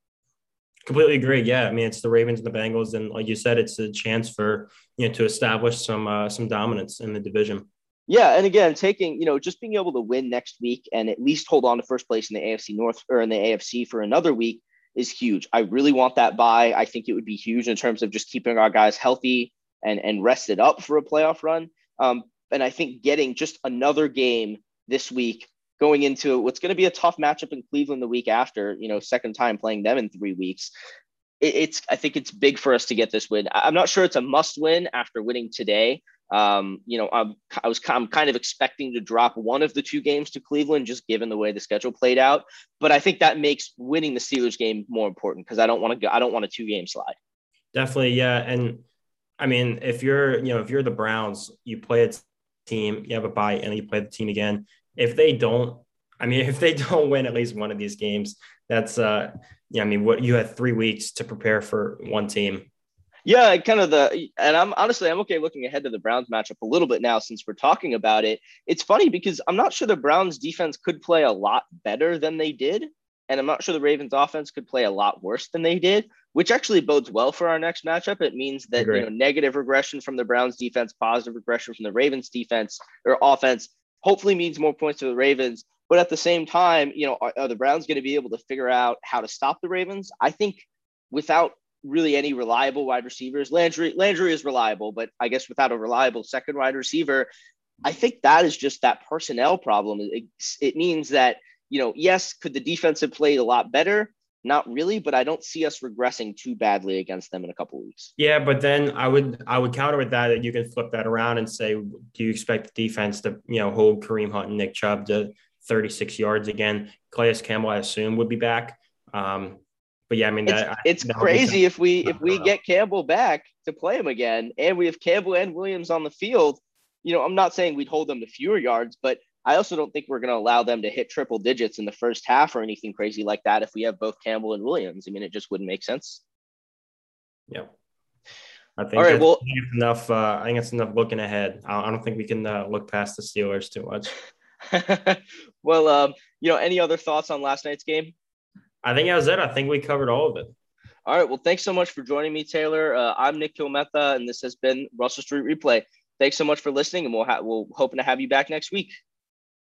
Completely 0.85 1.15
agree. 1.15 1.41
Yeah, 1.41 1.67
I 1.67 1.71
mean 1.71 1.87
it's 1.87 2.01
the 2.01 2.09
Ravens 2.09 2.39
and 2.39 2.45
the 2.45 2.57
Bengals, 2.57 2.93
and 2.93 3.09
like 3.09 3.27
you 3.27 3.35
said, 3.35 3.57
it's 3.57 3.79
a 3.79 3.91
chance 3.91 4.29
for 4.29 4.69
you 4.97 5.07
know 5.07 5.13
to 5.13 5.25
establish 5.25 5.85
some 5.85 6.07
uh, 6.07 6.27
some 6.27 6.47
dominance 6.47 6.99
in 6.99 7.13
the 7.13 7.19
division. 7.19 7.69
Yeah, 8.07 8.35
and 8.35 8.45
again, 8.45 8.73
taking 8.73 9.19
you 9.19 9.25
know 9.25 9.39
just 9.39 9.61
being 9.61 9.75
able 9.75 9.93
to 9.93 10.01
win 10.01 10.29
next 10.29 10.57
week 10.61 10.87
and 10.91 11.09
at 11.09 11.21
least 11.21 11.47
hold 11.47 11.65
on 11.65 11.77
to 11.77 11.83
first 11.83 12.07
place 12.07 12.29
in 12.29 12.35
the 12.35 12.41
AFC 12.41 12.75
North 12.75 13.01
or 13.09 13.21
in 13.21 13.29
the 13.29 13.35
AFC 13.35 13.87
for 13.87 14.01
another 14.01 14.33
week 14.33 14.61
is 14.95 15.09
huge. 15.09 15.47
I 15.53 15.59
really 15.59 15.91
want 15.91 16.15
that 16.15 16.37
bye. 16.37 16.73
I 16.73 16.85
think 16.85 17.07
it 17.07 17.13
would 17.13 17.25
be 17.25 17.35
huge 17.35 17.67
in 17.67 17.75
terms 17.75 18.03
of 18.03 18.11
just 18.11 18.29
keeping 18.29 18.57
our 18.57 18.69
guys 18.69 18.97
healthy 18.97 19.53
and 19.83 19.99
and 19.99 20.23
rested 20.23 20.59
up 20.59 20.83
for 20.83 20.97
a 20.97 21.03
playoff 21.03 21.43
run. 21.43 21.69
Um, 21.99 22.23
and 22.51 22.61
I 22.61 22.69
think 22.69 23.01
getting 23.01 23.35
just 23.35 23.57
another 23.63 24.07
game 24.07 24.57
this 24.87 25.11
week 25.11 25.47
going 25.79 26.03
into 26.03 26.39
what's 26.39 26.59
going 26.59 26.69
to 26.69 26.75
be 26.75 26.85
a 26.85 26.91
tough 26.91 27.17
matchup 27.17 27.51
in 27.51 27.63
Cleveland 27.69 28.01
the 28.01 28.07
week 28.07 28.27
after, 28.27 28.75
you 28.79 28.87
know, 28.87 28.99
second 28.99 29.33
time 29.33 29.57
playing 29.57 29.83
them 29.83 29.97
in 29.97 30.09
three 30.09 30.33
weeks. 30.33 30.71
It, 31.41 31.55
it's 31.55 31.81
I 31.89 31.95
think 31.95 32.15
it's 32.15 32.31
big 32.31 32.57
for 32.57 32.73
us 32.73 32.85
to 32.85 32.95
get 32.95 33.11
this 33.11 33.29
win. 33.29 33.47
I'm 33.51 33.73
not 33.73 33.89
sure 33.89 34.03
it's 34.03 34.15
a 34.15 34.21
must 34.21 34.57
win 34.57 34.89
after 34.93 35.21
winning 35.21 35.49
today. 35.53 36.01
Um, 36.31 36.79
you 36.85 36.97
know, 36.97 37.09
I'm, 37.11 37.35
I 37.63 37.67
was 37.67 37.79
I'm 37.87 38.07
kind 38.07 38.29
of 38.29 38.35
expecting 38.35 38.93
to 38.93 39.01
drop 39.01 39.37
one 39.37 39.61
of 39.61 39.73
the 39.73 39.81
two 39.81 40.01
games 40.01 40.31
to 40.31 40.39
Cleveland, 40.39 40.87
just 40.87 41.05
given 41.07 41.29
the 41.29 41.37
way 41.37 41.51
the 41.51 41.59
schedule 41.59 41.91
played 41.91 42.17
out. 42.17 42.43
But 42.79 42.91
I 42.91 42.99
think 42.99 43.19
that 43.19 43.39
makes 43.39 43.73
winning 43.77 44.13
the 44.13 44.19
Steelers 44.19 44.57
game 44.57 44.85
more 44.89 45.07
important 45.07 45.45
because 45.45 45.59
I 45.59 45.67
don't 45.67 45.81
want 45.81 45.93
to 45.93 45.99
go. 45.99 46.09
I 46.11 46.19
don't 46.19 46.33
want 46.33 46.45
a 46.45 46.47
two 46.47 46.67
game 46.67 46.87
slide. 46.87 47.15
Definitely, 47.73 48.13
yeah. 48.13 48.37
And 48.37 48.79
I 49.37 49.45
mean, 49.45 49.79
if 49.81 50.01
you're 50.01 50.37
you 50.39 50.53
know 50.53 50.61
if 50.61 50.69
you're 50.69 50.83
the 50.83 50.91
Browns, 50.91 51.51
you 51.63 51.77
play 51.77 52.05
a 52.05 52.11
team, 52.65 53.05
you 53.07 53.15
have 53.15 53.25
a 53.25 53.29
bye, 53.29 53.53
and 53.53 53.75
you 53.75 53.83
play 53.83 53.99
the 53.99 54.09
team 54.09 54.29
again 54.29 54.65
if 54.95 55.15
they 55.15 55.33
don't, 55.33 55.79
I 56.19 56.25
mean, 56.25 56.41
if 56.47 56.59
they 56.59 56.73
don't 56.73 57.09
win 57.09 57.25
at 57.25 57.33
least 57.33 57.55
one 57.55 57.71
of 57.71 57.77
these 57.77 57.95
games, 57.95 58.37
that's 58.69 58.97
uh, 58.97 59.31
yeah. 59.69 59.81
I 59.81 59.85
mean, 59.85 60.03
what 60.03 60.23
you 60.23 60.35
had 60.35 60.55
three 60.55 60.71
weeks 60.71 61.11
to 61.13 61.23
prepare 61.23 61.61
for 61.61 61.99
one 62.01 62.27
team. 62.27 62.69
Yeah, 63.25 63.55
kind 63.57 63.79
of 63.79 63.89
the, 63.89 64.27
and 64.37 64.57
I'm 64.57 64.73
honestly 64.75 65.09
I'm 65.09 65.19
okay 65.21 65.39
looking 65.39 65.65
ahead 65.65 65.85
to 65.85 65.89
the 65.89 65.99
Browns 65.99 66.27
matchup 66.29 66.57
a 66.61 66.65
little 66.65 66.87
bit 66.87 67.01
now 67.01 67.19
since 67.19 67.43
we're 67.47 67.53
talking 67.53 67.93
about 67.93 68.25
it. 68.25 68.39
It's 68.67 68.83
funny 68.83 69.09
because 69.09 69.39
I'm 69.47 69.55
not 69.55 69.71
sure 69.71 69.87
the 69.87 69.95
Browns 69.95 70.37
defense 70.37 70.75
could 70.77 71.01
play 71.01 71.23
a 71.23 71.31
lot 71.31 71.63
better 71.85 72.17
than 72.17 72.37
they 72.37 72.51
did, 72.51 72.85
and 73.29 73.39
I'm 73.39 73.45
not 73.45 73.63
sure 73.63 73.73
the 73.73 73.79
Ravens 73.79 74.11
offense 74.13 74.51
could 74.51 74.67
play 74.67 74.83
a 74.83 74.91
lot 74.91 75.23
worse 75.23 75.47
than 75.49 75.61
they 75.61 75.79
did, 75.79 76.09
which 76.33 76.51
actually 76.51 76.81
bodes 76.81 77.09
well 77.09 77.31
for 77.31 77.47
our 77.47 77.59
next 77.59 77.85
matchup. 77.85 78.21
It 78.21 78.35
means 78.35 78.65
that 78.71 78.85
you 78.87 79.01
know 79.01 79.09
negative 79.09 79.55
regression 79.55 80.01
from 80.01 80.17
the 80.17 80.25
Browns 80.25 80.57
defense, 80.57 80.93
positive 80.93 81.35
regression 81.35 81.73
from 81.75 81.83
the 81.83 81.93
Ravens 81.93 82.29
defense 82.29 82.77
or 83.05 83.17
offense 83.21 83.69
hopefully 84.01 84.35
means 84.35 84.59
more 84.59 84.73
points 84.73 84.99
to 84.99 85.05
the 85.05 85.15
Ravens. 85.15 85.63
But 85.89 85.99
at 85.99 86.09
the 86.09 86.17
same 86.17 86.45
time, 86.45 86.91
you 86.95 87.05
know, 87.05 87.17
are, 87.21 87.33
are 87.37 87.47
the 87.47 87.55
Browns 87.55 87.87
going 87.87 87.95
to 87.95 88.01
be 88.01 88.15
able 88.15 88.31
to 88.31 88.37
figure 88.49 88.69
out 88.69 88.97
how 89.03 89.21
to 89.21 89.27
stop 89.27 89.59
the 89.61 89.69
Ravens? 89.69 90.11
I 90.19 90.31
think 90.31 90.57
without 91.11 91.53
really 91.83 92.15
any 92.15 92.33
reliable 92.33 92.85
wide 92.85 93.05
receivers, 93.05 93.51
Landry 93.51 93.93
Landry 93.95 94.33
is 94.33 94.45
reliable, 94.45 94.91
but 94.91 95.09
I 95.19 95.27
guess 95.27 95.49
without 95.49 95.71
a 95.71 95.77
reliable 95.77 96.23
second 96.23 96.57
wide 96.57 96.75
receiver, 96.75 97.27
I 97.83 97.91
think 97.91 98.21
that 98.23 98.45
is 98.45 98.55
just 98.55 98.81
that 98.81 99.07
personnel 99.09 99.57
problem. 99.57 99.99
It, 100.01 100.25
it 100.61 100.75
means 100.75 101.09
that 101.09 101.37
you 101.69 101.79
know, 101.79 101.93
yes, 101.95 102.33
could 102.33 102.53
the 102.53 102.59
defense 102.59 103.01
have 103.01 103.13
played 103.13 103.39
a 103.39 103.43
lot 103.43 103.71
better? 103.71 104.13
Not 104.43 104.71
really, 104.71 104.99
but 104.99 105.15
I 105.15 105.23
don't 105.23 105.43
see 105.43 105.65
us 105.65 105.79
regressing 105.79 106.35
too 106.37 106.53
badly 106.55 106.99
against 106.99 107.31
them 107.31 107.43
in 107.43 107.49
a 107.49 107.53
couple 107.55 107.81
weeks. 107.81 108.13
Yeah, 108.17 108.39
but 108.39 108.61
then 108.61 108.91
I 108.91 109.07
would 109.07 109.41
I 109.47 109.57
would 109.57 109.73
counter 109.73 109.97
with 109.97 110.11
that 110.11 110.27
that 110.27 110.43
you 110.43 110.51
can 110.51 110.69
flip 110.69 110.91
that 110.91 111.07
around 111.07 111.39
and 111.39 111.49
say, 111.49 111.73
do 111.73 112.23
you 112.23 112.29
expect 112.29 112.75
the 112.75 112.87
defense 112.87 113.21
to 113.21 113.39
you 113.47 113.59
know 113.59 113.71
hold 113.71 114.03
Kareem 114.05 114.31
Hunt 114.31 114.49
and 114.49 114.57
Nick 114.57 114.73
Chubb 114.73 115.07
to 115.07 115.31
36 115.67 116.19
yards 116.19 116.47
again? 116.47 116.91
Calais 117.11 117.35
Campbell, 117.35 117.69
I 117.69 117.77
assume, 117.77 118.17
would 118.17 118.29
be 118.29 118.35
back. 118.35 118.77
Um, 119.13 119.57
but 120.09 120.17
yeah, 120.17 120.27
I 120.27 120.31
mean, 120.31 120.45
that, 120.45 120.79
it's, 120.85 121.05
it's 121.05 121.13
crazy 121.13 121.65
if 121.65 121.79
we 121.79 121.99
if 122.05 122.19
we 122.19 122.39
get 122.39 122.65
Campbell 122.65 123.03
back 123.03 123.45
to 123.65 123.73
play 123.73 123.97
him 123.97 124.07
again, 124.07 124.51
and 124.57 124.77
we 124.77 124.85
have 124.85 124.99
Campbell 124.99 125.35
and 125.35 125.53
Williams 125.53 125.89
on 125.89 126.03
the 126.03 126.11
field. 126.11 126.59
You 127.03 127.13
know, 127.13 127.23
I'm 127.23 127.35
not 127.35 127.53
saying 127.53 127.75
we'd 127.75 127.87
hold 127.87 128.07
them 128.07 128.21
to 128.21 128.27
fewer 128.27 128.57
yards, 128.57 128.97
but 129.01 129.19
I 129.45 129.55
also 129.55 129.75
don't 129.75 129.91
think 129.91 130.05
we're 130.07 130.19
going 130.19 130.29
to 130.29 130.37
allow 130.37 130.63
them 130.63 130.83
to 130.83 130.89
hit 130.89 131.09
triple 131.09 131.37
digits 131.37 131.77
in 131.77 131.85
the 131.85 131.91
first 131.91 132.23
half 132.25 132.55
or 132.55 132.61
anything 132.61 132.93
crazy 132.93 133.23
like 133.23 133.41
that 133.43 133.61
if 133.61 133.71
we 133.75 133.81
have 133.81 133.99
both 133.99 134.15
Campbell 134.23 134.53
and 134.53 134.63
Williams. 134.63 135.05
I 135.07 135.11
mean, 135.11 135.23
it 135.23 135.33
just 135.33 135.51
wouldn't 135.51 135.67
make 135.67 135.83
sense. 135.83 136.21
Yeah. 137.49 137.65
I 138.77 138.85
think, 138.85 138.95
All 138.95 139.03
right, 139.03 139.19
well, 139.19 139.39
enough. 139.75 140.09
Uh, 140.09 140.39
I 140.41 140.45
think 140.45 140.57
it's 140.57 140.71
enough 140.71 140.95
looking 140.95 141.19
ahead. 141.19 141.61
I 141.65 141.91
don't 141.91 142.03
think 142.03 142.17
we 142.17 142.23
can 142.23 142.45
uh, 142.47 142.65
look 142.67 142.89
past 142.89 143.17
the 143.17 143.21
Steelers 143.21 143.69
too 143.69 143.83
much. 143.83 144.07
well, 145.63 145.87
um, 145.87 146.13
you 146.39 146.49
know, 146.49 146.57
any 146.57 146.79
other 146.79 146.97
thoughts 146.97 147.29
on 147.29 147.41
last 147.41 147.65
night's 147.65 147.83
game? 147.83 148.13
I 148.83 148.93
think 148.93 149.07
that 149.07 149.15
was 149.15 149.27
it. 149.27 149.39
I 149.39 149.47
think 149.47 149.69
we 149.69 149.79
covered 149.79 150.09
all 150.09 150.29
of 150.29 150.37
it. 150.37 150.53
All 151.05 151.17
right. 151.17 151.27
Well, 151.27 151.37
thanks 151.43 151.63
so 151.63 151.73
much 151.73 151.91
for 151.91 152.01
joining 152.01 152.33
me, 152.33 152.43
Taylor. 152.43 152.95
Uh, 152.95 153.13
I'm 153.17 153.39
Nikhil 153.39 153.69
Mehta, 153.69 154.13
and 154.13 154.27
this 154.27 154.41
has 154.41 154.55
been 154.55 154.87
Russell 154.97 155.23
Street 155.23 155.43
Replay. 155.43 155.83
Thanks 156.19 156.37
so 156.37 156.45
much 156.45 156.61
for 156.61 156.71
listening, 156.71 157.05
and 157.05 157.13
we'll 157.13 157.25
ha- 157.25 157.41
we'll 157.41 157.67
hoping 157.73 157.97
to 157.97 158.03
have 158.03 158.21
you 158.21 158.29
back 158.29 158.49
next 158.49 158.71
week. 158.71 158.93